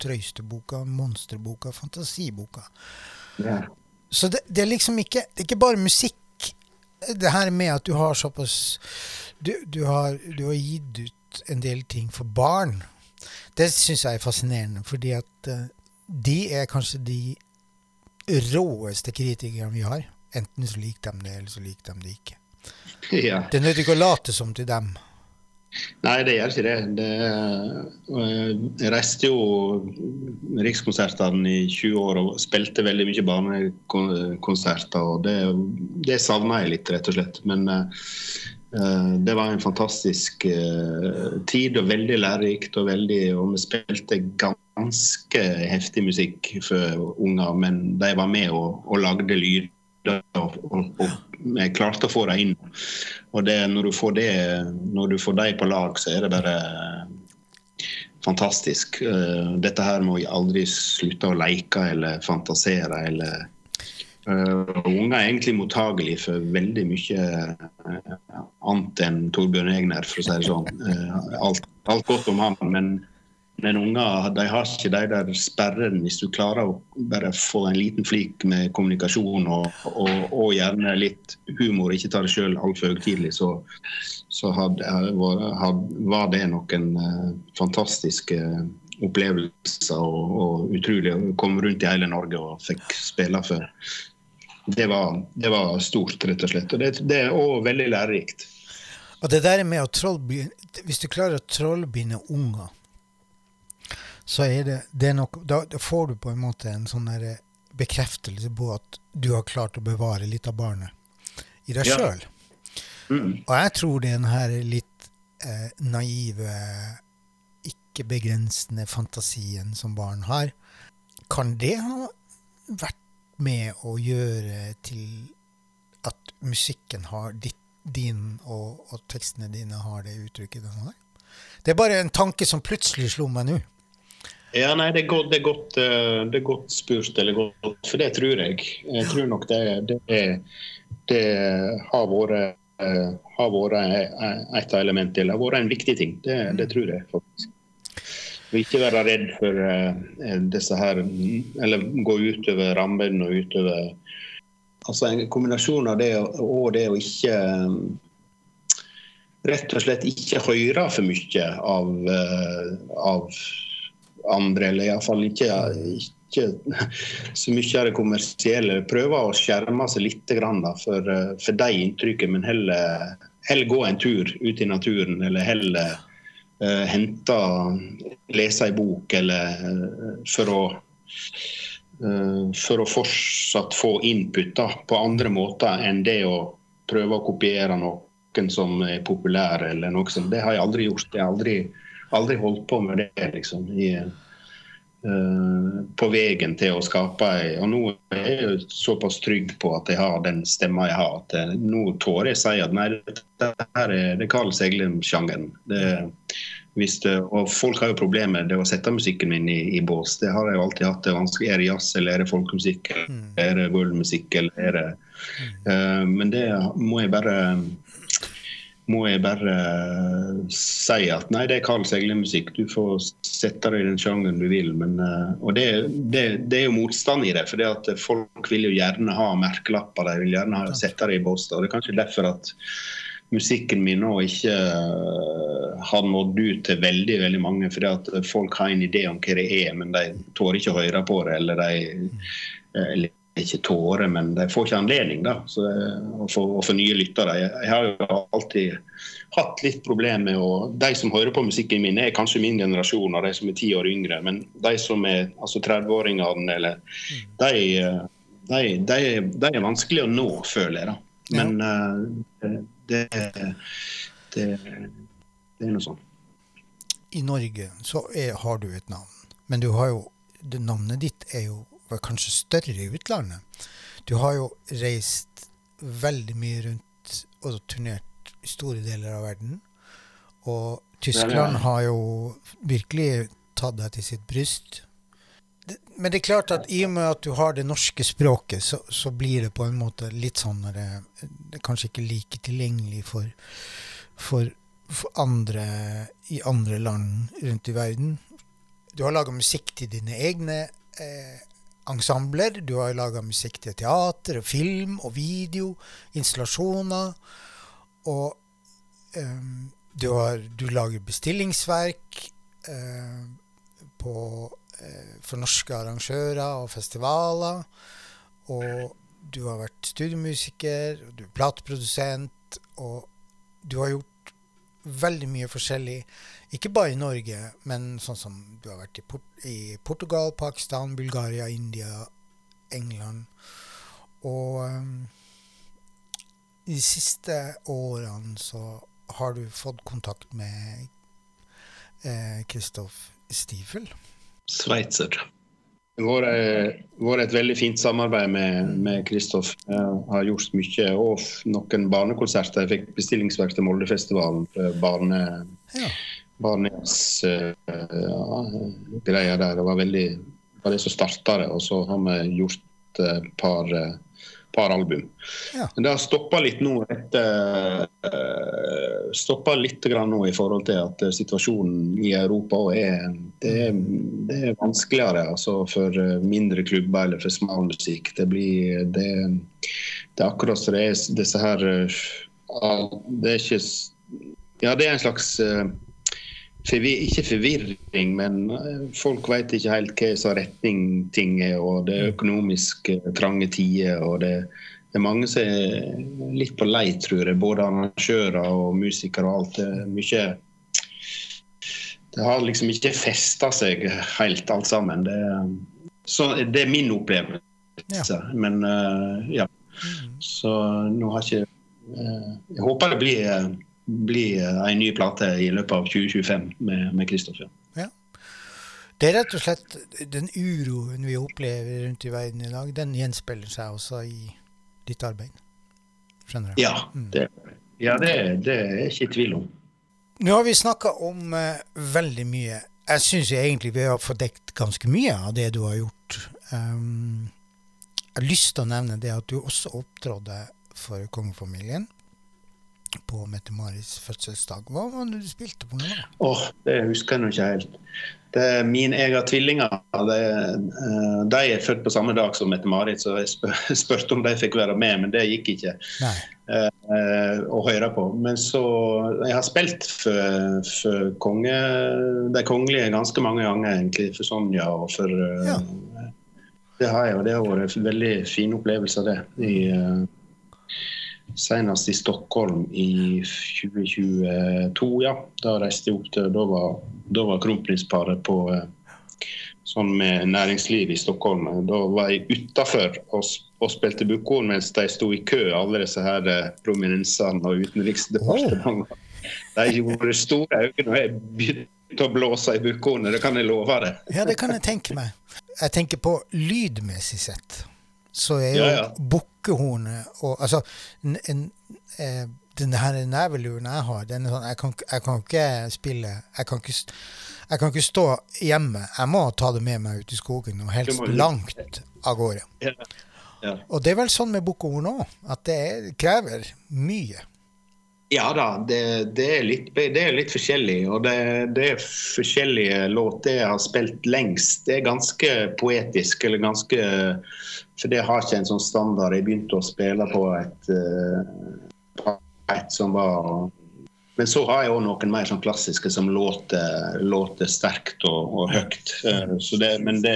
[0.02, 2.64] Trøysteboka, Monsterboka, Fantasiboka.
[3.36, 3.62] Ja.
[4.10, 6.16] Så det, det er liksom ikke Det er ikke bare musikk.
[7.20, 8.80] Det her med at du har såpass
[9.38, 12.82] Du, du, har, du har gitt ut en del ting for barn.
[13.54, 15.66] Det syns jeg er fascinerende, fordi at eh,
[16.08, 17.36] de er kanskje de
[18.52, 20.06] råeste kritikerne vi har.
[20.34, 22.38] Enten så liker de det, eller så liker de det ikke.
[23.28, 23.42] ja.
[23.52, 24.90] Det nytter ikke å late som til dem.
[26.02, 26.76] Nei, det gjør ikke det.
[26.96, 27.08] det
[28.16, 29.40] øh, jeg reiste jo
[30.64, 35.02] Rikskonsertene i 20 år og spilte veldig mye barnekonserter.
[35.02, 35.36] og Det,
[36.08, 37.40] det savna jeg litt, rett og slett.
[37.48, 42.78] Men uh, det var en fantastisk uh, tid og veldig lærerikt.
[42.80, 48.80] Og, veldig, og vi spilte ganske heftig musikk for unger, men de var med og,
[48.88, 49.68] og lagde lyder.
[50.08, 52.54] Og, og, og jeg klarte å få dem inn.
[53.36, 54.30] Og det, når du får det
[54.94, 56.54] når du får dem på lag, så er det bare
[58.24, 59.02] fantastisk.
[59.02, 63.46] Eh, Dette her må jeg aldri slutte å leke eller fantasere eller
[64.28, 67.28] uh, Unger er egentlig mottagelig for veldig mye
[67.86, 68.16] uh,
[68.68, 70.68] annet enn Torbjørn Egner, for å si det sånn.
[70.82, 72.98] Uh, alt, alt godt om ham, men
[73.62, 75.98] men unger de har ikke de der sperrene.
[76.04, 76.76] Hvis du klarer å
[77.10, 82.22] bare få en liten flik med kommunikasjon og, og, og gjerne litt humor, ikke ta
[82.22, 83.50] det sjøl altfor høytidelig, så,
[84.30, 88.38] så had, had, var det noen uh, fantastiske
[89.02, 89.98] opplevelser.
[89.98, 93.66] Og, og, utrolig å komme rundt i hele Norge og fikk spille for.
[94.70, 96.78] Det var, det var stort, rett og slett.
[96.78, 98.46] Og det, det er òg veldig lærerikt.
[99.18, 102.68] Og det der med å trollbinde Hvis du klarer å trollbinde unger
[104.28, 107.08] så er det, det er nok, da, da, får du på en måte en sånn
[107.78, 110.92] bekreftelse på at du har klart å bevare litt av barnet
[111.64, 111.96] i deg Ja.
[111.96, 112.24] sjøl.
[113.08, 113.30] Mm.
[113.46, 115.08] Og jeg tror det den her litt
[115.40, 116.56] eh, naive,
[117.64, 120.52] ikke-begrensende fantasien som barn har,
[121.32, 122.10] kan det ha
[122.68, 123.00] vært
[123.40, 125.32] med å gjøre til
[126.08, 127.56] at musikken har ditt,
[127.88, 130.94] din, og, og tekstene dine har det uttrykket den har?
[131.64, 133.58] Det er bare en tanke som plutselig slo meg nå.
[134.56, 137.82] Ja, nei, det er godt, det er godt, eh, det er godt spurt, eller godt,
[137.84, 138.64] for det tror jeg.
[138.86, 139.60] Jeg tror nok det,
[140.08, 140.22] det,
[141.10, 141.24] det
[141.90, 143.76] har vært eh, har vært
[144.56, 146.16] et av elementene, eller har vært en viktig ting.
[146.24, 147.52] Det, det tror jeg faktisk.
[148.48, 151.02] Og ikke være redd for eh, disse her,
[151.60, 153.94] eller gå utover rammen og utover
[154.88, 157.34] Altså en kombinasjon av det og det å ikke
[159.44, 161.90] Rett og slett ikke høre for mye av,
[162.96, 163.26] av
[164.34, 165.48] andre, eller iallfall ikke,
[166.28, 166.46] ikke
[167.38, 168.80] så mye av det kommersielle.
[168.90, 173.16] Prøve å skjerme seg litt da, for, eh, for de inntrykkene, men heller,
[173.48, 175.22] heller gå en tur ut i naturen.
[175.22, 175.96] Eller heller
[176.62, 177.38] uh, hente,
[178.34, 180.60] lese ei bok, eller uh, for å
[182.04, 186.54] uh, for å fortsatt få input da, på andre måter enn det å
[186.88, 190.30] prøve å kopiere noen som er populær, eller noe sånt.
[190.32, 191.08] Det har jeg aldri gjort.
[191.12, 191.56] Jeg har aldri,
[192.16, 193.68] aldri holdt på med det, liksom.
[193.72, 193.90] I,
[195.06, 197.80] uh, på veien til å skape ei Og nå
[198.14, 201.58] er jeg jo såpass trygg på at jeg har den stemma jeg har, at jeg,
[201.62, 205.50] nå tårer jeg si at nei, dette her er, det Karl Seglem-sjangeren.
[206.78, 210.18] Og folk har jo problemer med det å sette musikken min i, i bås.
[210.20, 211.02] Det har jeg jo alltid hatt.
[211.04, 211.50] det er vanskelig.
[211.50, 214.86] Er det jazz, eller er det folkemusikk, eller er det worldmusikk, eller er det
[215.66, 216.46] uh, Men det
[216.78, 217.34] må jeg bare
[218.88, 222.54] må jeg bare eh, si at nei, det er Carl Segle-musikk.
[222.56, 224.72] Du får sette deg i den sjangeren du vil.
[224.80, 225.66] Men, eh, og det,
[226.14, 227.44] det, det, er jo motstand i det.
[227.50, 230.08] For folk vil jo gjerne ha merkelapper.
[230.08, 231.50] De vil gjerne ha, sette det i bås.
[231.52, 232.54] Og det er kanskje derfor at
[233.34, 237.68] musikken min nå ikke uh, har nådd ut til veldig veldig mange.
[237.74, 240.06] Fordi at folk har en idé om hva det er, men de
[240.38, 241.36] tør ikke å høre på det.
[241.42, 243.12] Eller de
[243.42, 245.64] ikke tårer, men de får ikke anledning da, så,
[246.30, 247.36] få, å, få, nye lyttere.
[247.38, 248.76] Jeg, jeg, har jo alltid
[249.36, 253.14] hatt litt problemer med å De som hører på musikken min, er kanskje min generasjon,
[253.14, 254.20] og de som er ti år yngre.
[254.24, 256.80] Men de som er altså 30-åringene, eller
[257.42, 257.52] de,
[258.48, 259.00] de, de,
[259.34, 260.90] de, er vanskelig å nå, føler jeg.
[260.92, 260.98] da.
[261.38, 261.72] Men ja.
[262.44, 263.32] uh, det, det,
[264.34, 264.46] det,
[265.66, 265.98] er noe sånn.
[267.16, 269.08] I Norge så er, har du et navn,
[269.48, 270.06] men du har jo,
[270.40, 273.40] det navnet ditt er jo var kanskje større i utlandet.
[274.08, 274.50] Du har jo
[274.80, 275.48] reist
[275.80, 277.16] veldig mye rundt
[277.46, 279.58] og turnert i store deler av verden.
[280.48, 281.98] Og Tyskland har jo
[282.66, 283.28] virkelig
[283.58, 284.82] tatt deg til sitt bryst.
[285.98, 288.80] Men det er klart at i og med at du har det norske språket, så,
[288.88, 290.86] så blir det på en måte litt sånn det,
[291.20, 293.26] det er kanskje ikke like tilgjengelig for,
[294.16, 294.48] for,
[294.88, 295.66] for, andre
[296.32, 298.16] i andre land rundt i verden.
[298.94, 301.36] Du har laga musikk til dine egne eh,
[301.92, 302.60] ensembler.
[302.62, 305.72] Du har laga musikk til teater og film og video,
[306.18, 307.14] installasjoner.
[308.08, 308.36] Og
[309.16, 312.22] um, du, har, du, lager bestillingsverk
[312.68, 313.24] uh,
[313.98, 314.14] på,
[314.48, 317.64] uh, for norske arrangører og festivaler.
[318.54, 318.96] Og
[319.28, 323.08] du har vært studiomusiker, du er plateprodusent, og
[323.60, 324.32] du har gjort
[324.88, 325.98] veldig mye forskjellig.
[326.54, 327.38] Ikke bare i Norge,
[327.68, 332.06] men sånn som du har vært i, Port i Portugal, Pakistan, Bulgaria, India,
[332.72, 333.26] England.
[334.24, 334.94] Og um,
[336.68, 337.36] de siste
[337.68, 338.62] årene så
[339.18, 340.88] har du fått kontakt med
[342.48, 343.88] Kristoff eh, Stiefel.
[344.48, 345.18] Sveitser.
[345.98, 346.24] Det har
[347.02, 349.50] vært et veldig fint samarbeid med Kristoff.
[349.66, 350.86] Har gjort mye.
[350.94, 352.64] Og noen barnekonserter.
[352.64, 354.46] Jeg fikk bestillingsverk til Moldefestivalen.
[354.78, 355.20] Barne,
[355.74, 355.90] ja.
[356.38, 359.56] Barnejazz-greier uh, der.
[359.56, 360.18] Det var veldig
[360.62, 361.48] var det som starta det.
[361.54, 363.94] Og så har vi gjort et par uh,
[364.52, 365.08] par album.
[365.54, 365.68] Ja.
[365.74, 371.02] Men det har stoppa litt nå etter uh, Stoppa litt nå i forhold til at
[371.14, 373.06] situasjonen i Europa er
[373.40, 373.78] det, er
[374.28, 378.12] det er vanskeligere altså, for mindre klubber eller for smal musikk.
[378.18, 379.12] Det blir det,
[380.14, 383.62] det er akkurat som det er disse her Det er ikke
[384.60, 385.38] Ja, det er en slags
[386.76, 388.34] ikke forvirring, men
[388.96, 391.58] folk vet ikke helt hva som retning ting er.
[391.58, 394.02] og Det er økonomisk trange tider.
[394.02, 394.48] og det,
[394.92, 397.38] det, er mange som er litt på lei, tror jeg.
[397.40, 399.56] Både arrangører og musikere og alt.
[399.56, 400.26] Det er mye
[402.16, 403.88] Det har liksom ikke festa seg
[404.18, 405.04] helt, alt sammen.
[405.04, 405.18] Det,
[406.04, 407.42] så, det er min opplevelse.
[407.94, 408.20] Ja.
[408.34, 408.60] Men
[409.30, 409.46] ja.
[410.18, 410.50] Så
[410.90, 411.46] nå har ikke
[411.88, 413.56] Jeg håper det blir
[413.88, 417.48] bli en ny plate i løpet av 2025 med Kristoffer.
[417.78, 417.88] Ja.
[419.00, 419.76] Det er rett og slett
[420.12, 424.32] den uroen vi opplever rundt i verden i dag, den gjenspeiler seg også i
[424.88, 425.32] ditt arbeid?
[426.28, 426.66] Skjønner jeg.
[426.66, 427.06] Ja, mm.
[427.14, 427.28] det,
[427.80, 428.12] ja det,
[428.44, 429.46] det, er jeg ikke i tvil om.
[430.26, 431.60] Nå har vi snakka om uh,
[431.94, 432.60] veldig mye.
[432.88, 436.18] Jeg syns egentlig vi har fått dekt ganske mye av det du har gjort.
[436.50, 437.28] Um,
[438.02, 440.42] jeg har lyst til å nevne det at du også opptrådte
[440.78, 441.86] for kongefamilien
[443.10, 444.70] på Mette-Maris fødselsdag.
[444.72, 445.88] Hva var det du spilte på nå?
[446.24, 447.78] Oh, det husker jeg ikke helt.
[448.36, 449.72] Det er min egen tvillinger.
[450.08, 454.24] Det, eh, de, er født på samme dag som Mette-Marit, så jeg spør, spurte om
[454.26, 455.74] de fikk være med, men det gikk ikke
[456.04, 458.04] uh, å høre på.
[458.20, 458.62] Men så
[459.24, 461.56] Jeg har spilt for, for konge,
[462.36, 464.12] de kongelige ganske mange ganger, egentlig.
[464.18, 465.58] For Sonja og for uh, ja.
[466.78, 469.18] Det har jeg, og det har vært en veldig fin opplevelse, det.
[469.42, 469.56] i
[471.34, 475.02] senest i Stockholm i 2022.
[475.02, 475.14] ja.
[475.42, 476.80] Da reiste jeg opp til Da var,
[477.14, 478.66] da var kronprinsparet på eh,
[479.68, 481.48] sånn med næringsliv i Stockholm.
[481.68, 483.24] Da var jeg utafor og,
[483.60, 488.94] og, spilte bukkehorn mens de sto i kø, alle disse her eh, prominensene og Utenriksdepartementet.
[488.94, 489.04] Oh.
[489.58, 493.80] De gjorde store øyne og jeg begynte å blåse i bukkehornet, det kan jeg love
[493.84, 494.04] deg.
[494.14, 495.10] Ja, det kan jeg tenke meg.
[495.58, 497.64] Jeg tenker på lydmessig sett
[498.12, 498.84] så er jo ja, ja.
[498.98, 500.60] bukkehornet og Altså,
[501.04, 501.50] en, en,
[501.98, 502.24] eh,
[502.58, 506.48] den her neveluren jeg har, den er sånn jeg kan, jeg kan ikke spille jeg
[506.48, 506.76] kan ikke,
[507.48, 508.06] jeg kan ikke, stå
[508.44, 508.82] hjemme.
[508.98, 512.42] Jeg må ta det med meg ut i skogen, og helst langt av gårde.
[513.40, 513.54] Ja.
[513.70, 515.60] Og det er vel sånn med bukkehorn òg, at det
[516.00, 516.44] krever
[516.74, 517.22] mye.
[518.10, 520.78] Ja da, det, det, er litt, det, er litt, forskjellig.
[520.88, 521.18] Og det,
[521.56, 524.64] det er forskjellige låter jeg har spilt lengst.
[524.68, 526.88] Det er ganske poetisk, eller ganske
[527.78, 529.16] For det har ikke en sånn standard.
[529.16, 532.16] Jeg begynte å spille på et, eh,
[532.56, 533.50] et som var
[534.18, 538.50] men så har jeg òg noen mer sånn klassiske som låter, låter sterkt og, og
[538.50, 538.90] høyt.
[539.06, 540.14] Eh, det, men det,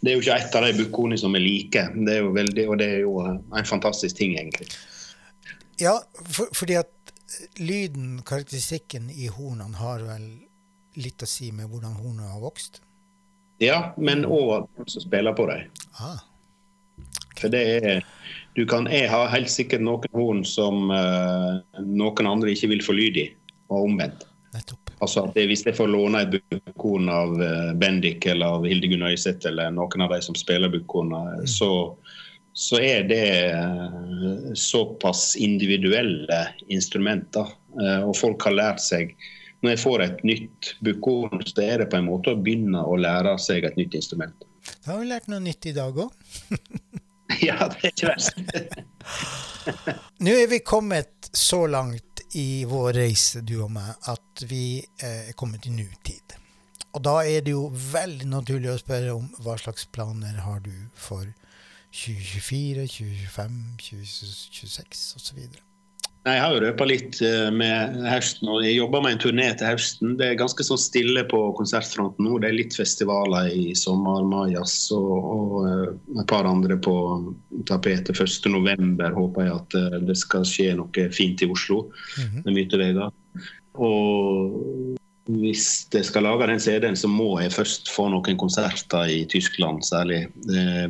[0.00, 1.84] det, er jo ikke ett av de bukkene som er like.
[1.94, 4.66] Det er jo veldig, og det er jo en fantastisk ting, egentlig.
[5.78, 6.90] Ja, for, fordi at
[7.60, 10.28] lyden, karakteristikken i hornene, har vel
[10.98, 12.80] litt å si med hvordan hornene har vokst?
[13.62, 15.66] Ja, men òg hvem som spiller på dem.
[15.98, 16.22] Ah.
[17.38, 18.06] For det er
[18.58, 22.96] du kan, Jeg har helt sikkert noen horn som uh, noen andre ikke vil få
[22.96, 23.26] lyd i,
[23.70, 24.24] og omvendt.
[24.54, 24.90] Nettopp.
[25.04, 29.46] Altså at Hvis jeg får låne et bukkhorn av uh, Bendik eller av Hildegunn Øyseth
[29.46, 31.46] eller noen av de som spiller bukkhorn, mm.
[31.46, 31.70] så,
[32.58, 33.24] så, er det
[33.54, 37.54] uh, såpass individuelle instrumenter.
[37.78, 39.12] og folk har lært seg
[39.62, 42.96] Når jeg får et nytt bukkhorn, så er det på en måte å begynne å
[42.98, 44.46] lære seg et nytt instrument.
[44.84, 46.14] Da har vi lært noe nytt i dag òg.
[47.44, 48.38] Ja, det er ikke verst.
[50.24, 55.28] Nå er vi kommet så langt i vår reise, du og meg, at vi eh,
[55.30, 56.36] er kommet i nutid.
[56.96, 60.72] Og da er det jo veldig naturlig å spørre om hva slags planer har du
[60.96, 61.28] for
[61.98, 65.40] 2024, 2025, 2026 osv.
[66.28, 69.70] Jeg har jo røpa litt eh, med høsten, og jeg jobber med en turné til
[69.70, 70.16] høsten.
[70.18, 72.40] Det er ganske sånn stille på konsertfronten nå.
[72.42, 75.86] Det er litt festivaler i sommer, Majas og, og eh,
[76.20, 76.94] et par andre på
[77.70, 78.12] tapetet.
[78.18, 78.98] 1.11.
[79.16, 82.44] håper jeg at eh, det skal skje noe fint i Oslo mm -hmm.
[82.44, 83.10] med Mytevega.
[83.78, 84.98] Og
[85.28, 89.82] hvis jeg skal lage den CD-en, så må jeg først få noen konserter i Tyskland
[89.84, 90.22] særlig.
[90.48, 90.88] Det,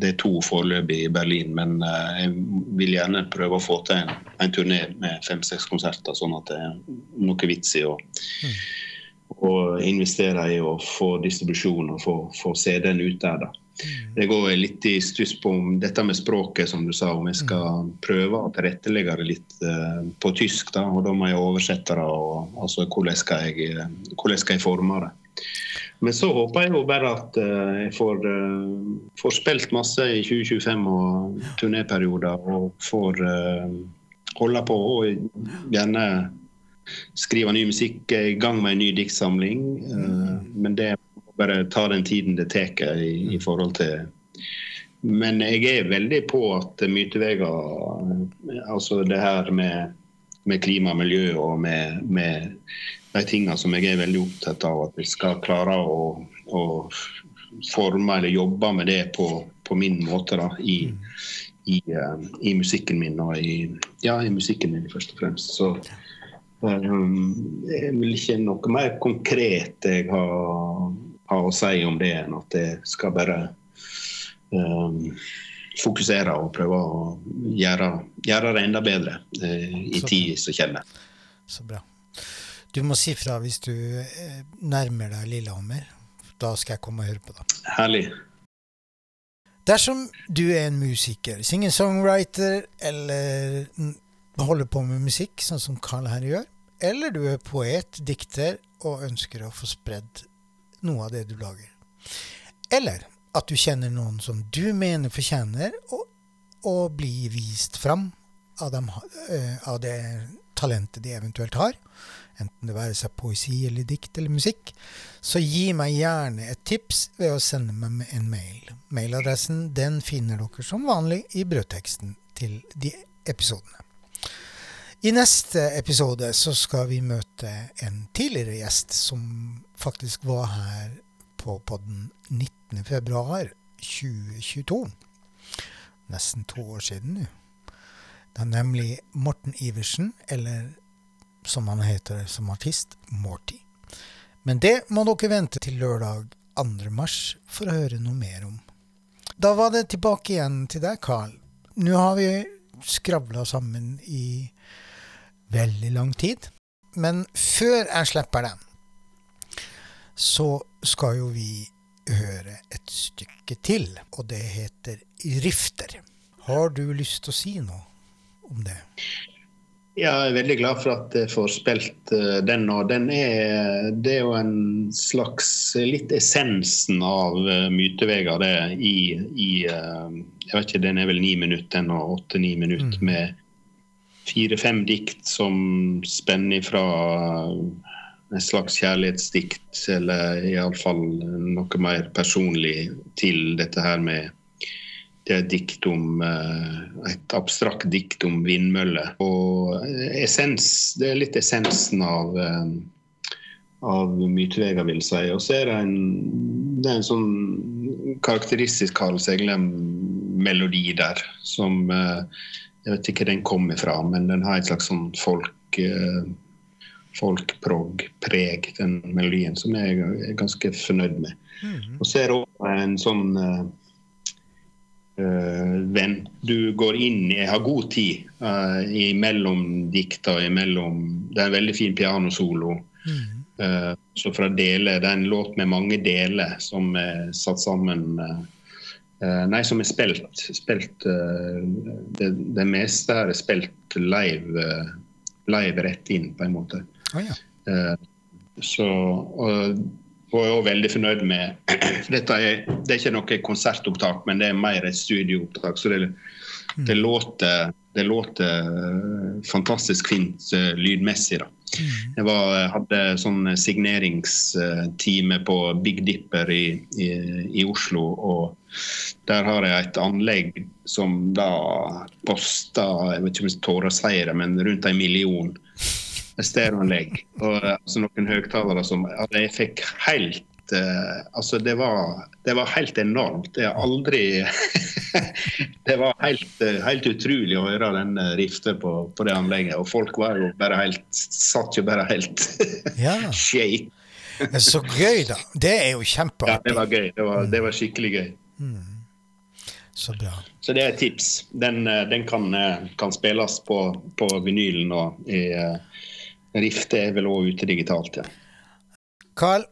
[0.00, 2.34] det er to foreløpig i Berlin, men eh, jeg
[2.76, 4.12] vil gjerne prøve å få til en,
[4.44, 6.76] en turné med fem-seks konserter, sånn at det er
[7.24, 8.58] noe vits i å, mm.
[9.28, 13.38] Å investere i å få distribusjon og få, få CD-en ut der.
[13.44, 13.50] da.
[13.74, 14.14] Mm.
[14.14, 17.40] Det går litt i stuss på om dette med språket, som du sa, om jeg
[17.42, 17.90] skal mm.
[18.04, 20.70] prøve å tilrettelegge det litt uh, på tysk.
[20.76, 22.04] da, og Da må jeg oversette det.
[22.04, 25.12] og altså Hvordan skal jeg, hvordan skal jeg forme det.
[26.04, 28.30] Men så håper jeg jo bare at uh, jeg får,
[29.18, 33.22] får, spilt masse i 2025 og turnéperioder, og får
[34.38, 36.06] holde på og gjerne
[37.18, 38.12] skrive ny musikk.
[38.12, 40.52] Er i gang med en ny diktsamling, mm.
[40.54, 40.94] men det
[41.36, 44.06] bare ta den tiden det tar i, i, forhold til
[45.00, 47.44] Men jeg er veldig på at myteveier,
[48.72, 49.92] altså det her med,
[50.44, 52.54] med klima og miljø og med, med,
[53.12, 56.62] de tingene som jeg er veldig opptatt av, at vi skal klare å, å
[57.74, 60.88] forme eller jobbe med det på, på min måte da, i,
[61.68, 63.68] i, uh, i, musikken min og i,
[64.02, 65.54] ja, i musikken min først og fremst.
[65.58, 65.70] Så
[66.64, 70.94] det er vel ikke noe mer konkret jeg har
[71.26, 73.38] har å si om det, enn at jeg skal bare
[74.52, 75.00] um,
[75.80, 77.00] fokusere og prøve å
[77.56, 77.90] gjøre,
[78.26, 80.94] gjøre det enda bedre uh, i tida tid som kommer.
[81.46, 81.80] Så bra.
[82.74, 85.84] Du må si fra hvis du eh, nærmer deg Lillehammer.
[86.42, 87.52] Da skal jeg komme og høre på deg.
[87.76, 88.08] Herlig.
[89.64, 93.62] Dersom du er en musiker, singer-songwriter eller
[94.42, 96.48] holder på med musikk, sånn som Carl her gjør,
[96.84, 100.24] eller du er poet, dikter og ønsker å få spredd
[100.84, 101.70] noe av det du lager.
[102.72, 106.04] Eller at du kjenner noen som du mener fortjener å,
[106.68, 108.10] å bli vist fram
[108.60, 109.96] av, dem, uh, av, det
[110.54, 111.74] talentet de eventuelt har,
[112.38, 114.74] enten det være seg poesi eller dikt eller musikk,
[115.24, 118.70] så gi meg gjerne et tips ved å sende meg en mail.
[118.94, 122.92] Mailadressen den finner dere som vanlig i brødteksten til de
[123.30, 123.83] episodene.
[125.04, 127.50] I neste episode så skal vi møte
[127.84, 129.20] en tidligere gjest som
[129.76, 130.94] faktisk var her
[131.36, 134.88] på podden 19.2.2022.
[136.08, 137.26] Nesten to år siden nå.
[138.32, 140.72] Det er nemlig Morten Iversen, eller
[141.44, 143.60] som han heter som artist, Morty.
[144.42, 146.88] Men det må dere vente til lørdag 2.
[146.88, 148.56] mars for å høre noe mer om.
[149.36, 151.36] Da var det tilbake igjen til deg, Carl.
[151.76, 152.48] Nå har vi
[152.80, 154.48] skravla sammen i
[155.54, 156.50] veldig lang tid.
[157.00, 158.64] Men før jeg slipper den,
[160.14, 160.48] så
[160.86, 161.64] skal jo vi
[162.14, 165.00] høre et stykke til, og det heter
[165.44, 165.98] Rifter.
[166.44, 167.80] Har du lyst til å si noe
[168.50, 168.76] om det?
[169.94, 172.80] Ja, jeg er veldig glad for at jeg får spilt uh, den nå.
[172.90, 175.48] Den er, det er jo en slags
[175.78, 178.96] litt essensen av uh, det i,
[179.38, 180.10] i uh,
[180.44, 183.06] Jeg vet ikke, den er vel ni minutter, den og åtte-ni minutter mm.
[183.06, 183.43] med
[184.24, 186.84] fire-fem dikt som spenner fra
[188.34, 191.02] en slags kjærlighetsdikt, eller iallfall
[191.54, 192.88] noe mer personlig,
[193.20, 194.32] til dette her med
[195.24, 196.20] det er dikt om
[197.08, 199.14] et abstrakt dikt om vindmøller.
[199.24, 199.78] Og
[200.20, 200.66] essens,
[201.00, 202.34] det er litt essensen av
[203.84, 205.20] av Mytvega, vil si.
[205.32, 205.96] Og så er det en,
[206.82, 211.84] det er en sånn karakteristisk Karl Seglem-melodi der, som
[212.84, 215.52] Jeg vet ikke den kommer fra, men den har et slags sånn folk
[217.18, 221.32] folkprog-preg, den melodien, som jeg er ganske fornøyd med.
[221.62, 221.96] Mm -hmm.
[222.00, 223.64] Og så er det også en sånn uh,
[225.94, 231.52] venn Du går inn Jeg har god tid uh, imellom dikta, imellom Det er en
[231.52, 232.80] veldig fin pianosolo.
[233.06, 233.44] Mm.
[233.62, 238.18] Uh, så fra deler, Det er en låt med mange deler som er satt sammen
[238.20, 238.42] uh,
[239.22, 240.40] Nei, som er spilt.
[240.52, 241.60] spilt uh,
[242.18, 244.64] det, det, meste her er spilt live,
[245.48, 246.82] live rett inn, på en måte.
[247.14, 247.36] Oh, ja.
[248.60, 249.78] så og,
[250.34, 251.74] og jeg er også veldig fornøyd med
[252.14, 255.78] Dette er, det er ikke noe konsertopptak, men det er mer et studioopptak.
[255.78, 256.84] Så det, mm.
[256.90, 258.68] det, låter, det låter
[259.46, 261.38] fantastisk fint lydmessig.
[261.44, 261.53] da.
[261.74, 262.14] Mm.
[262.16, 266.64] Jeg var, hadde sånn signeringstime på Big Dipper i,
[267.00, 267.08] i,
[267.50, 268.04] i, Oslo.
[268.14, 268.78] Og
[269.30, 271.50] der har jeg et anlegg som da
[272.28, 275.54] posta jeg vet ikke om jeg tårer å si det, men rundt en million.
[276.34, 277.20] Stereoanlegg.
[277.42, 280.42] Og altså, noen høyttalere som altså, Jeg fikk helt
[281.32, 283.56] Altså, det var, det var, helt enormt.
[283.56, 284.44] Jeg har aldri
[285.86, 289.76] Det var helt, uh, helt, utrolig å høre den rifta på, på, det anlegget.
[289.78, 292.42] Og folk var jo bare helt Satt jo bare helt
[293.06, 293.18] ja.
[293.30, 293.90] shake.
[294.58, 295.38] Så gøy, da.
[295.54, 296.56] Det er jo kjempeartig.
[296.56, 297.10] Ja, det var gøy.
[297.14, 298.30] Det var, det var skikkelig gøy.
[298.58, 298.80] Mm.
[299.94, 300.32] Så bra.
[300.58, 301.28] Så det er et tips.
[301.54, 302.48] Den, den kan,
[302.98, 303.78] kan, spilles på,
[304.18, 305.44] på vinylen og i
[306.54, 308.24] Rifte er vel òg ute digitalt, ja.
[309.38, 309.64] Carl,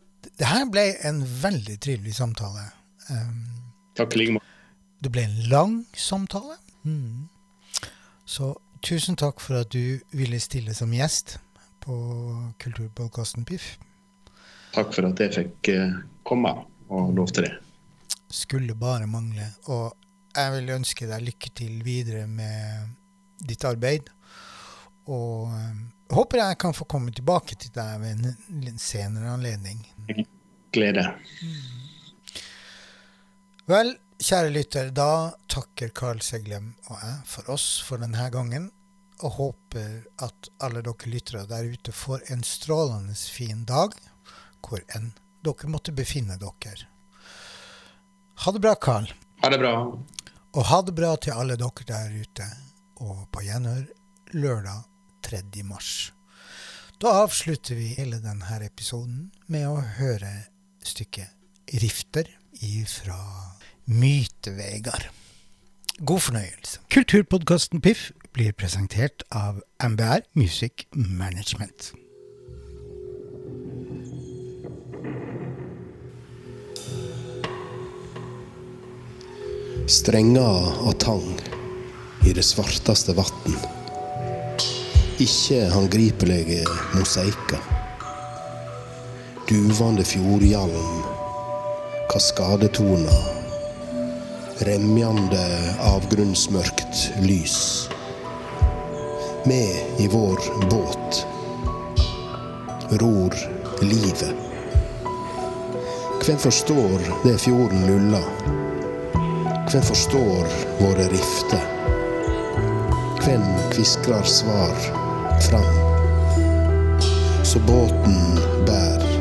[0.42, 2.64] det her ble en veldig trivelig samtale.
[3.06, 3.44] Um,
[3.94, 4.48] Takk i like måte.
[5.02, 6.56] Det ble en lang samtale.
[6.82, 7.28] Mm.
[8.26, 8.48] Så
[8.82, 11.36] tusen takk for at du ville stille som gjest
[11.82, 11.94] på
[12.62, 13.76] kulturpodkasten Piff.
[14.74, 16.56] Takk for at jeg fikk uh, komme,
[16.90, 17.54] og lov til det.
[18.26, 19.46] Skulle bare mangle.
[19.70, 19.94] Og
[20.34, 22.90] jeg vil ønske deg lykke til videre med
[23.46, 24.10] ditt arbeid.
[25.06, 25.86] Og um,
[26.16, 29.80] håper jeg kan få komme tilbake til deg ved en senere anledning.
[30.72, 31.04] Glede.
[31.42, 31.82] Mm.
[33.70, 38.70] Vel, kjære lytter, da takker Carl Seglem og jeg for oss for denne gangen,
[39.22, 43.94] og håper at alle dere lyttere der ute får en strålende fin dag,
[44.66, 45.12] hvor enn
[45.46, 46.88] dere måtte befinne dere.
[48.42, 49.06] Ha det bra, Carl.
[49.42, 49.74] Ha det bra.
[50.52, 52.48] Og ha det bra til alle dere der ute,
[52.98, 53.84] og på gjenhør
[54.34, 54.82] lørdag
[55.32, 55.62] 3.
[55.64, 56.12] mars.
[57.00, 60.30] Da avslutter vi hele denne episoden med å høre
[60.84, 61.32] stykket
[61.72, 62.28] 'Rifter'
[62.60, 63.18] ifra
[63.86, 65.08] Mytevegar
[66.04, 66.80] God fornøyelse.
[66.90, 71.92] Kulturpodkasten Piff blir presentert av MBR Music Management.
[79.86, 81.28] Strenger og tang
[82.26, 83.81] i det svarteste vatn
[85.22, 87.60] ikke håndgripelige mosaikker.
[89.50, 91.02] Duvende fjordhjalm,
[92.10, 93.20] kaskadetoner,
[94.66, 95.42] remjande
[95.92, 97.58] avgrunnsmørkt lys.
[99.46, 101.22] Med i vår båt
[103.02, 103.36] ror
[103.82, 104.34] livet.
[106.24, 108.26] Hvem forstår det fjorden luller?
[109.70, 110.50] Hvem forstår
[110.80, 111.70] våre rifter?
[113.22, 115.01] Hvem kviskrar svar?
[115.48, 115.64] Fram.
[117.42, 119.11] Så båten bär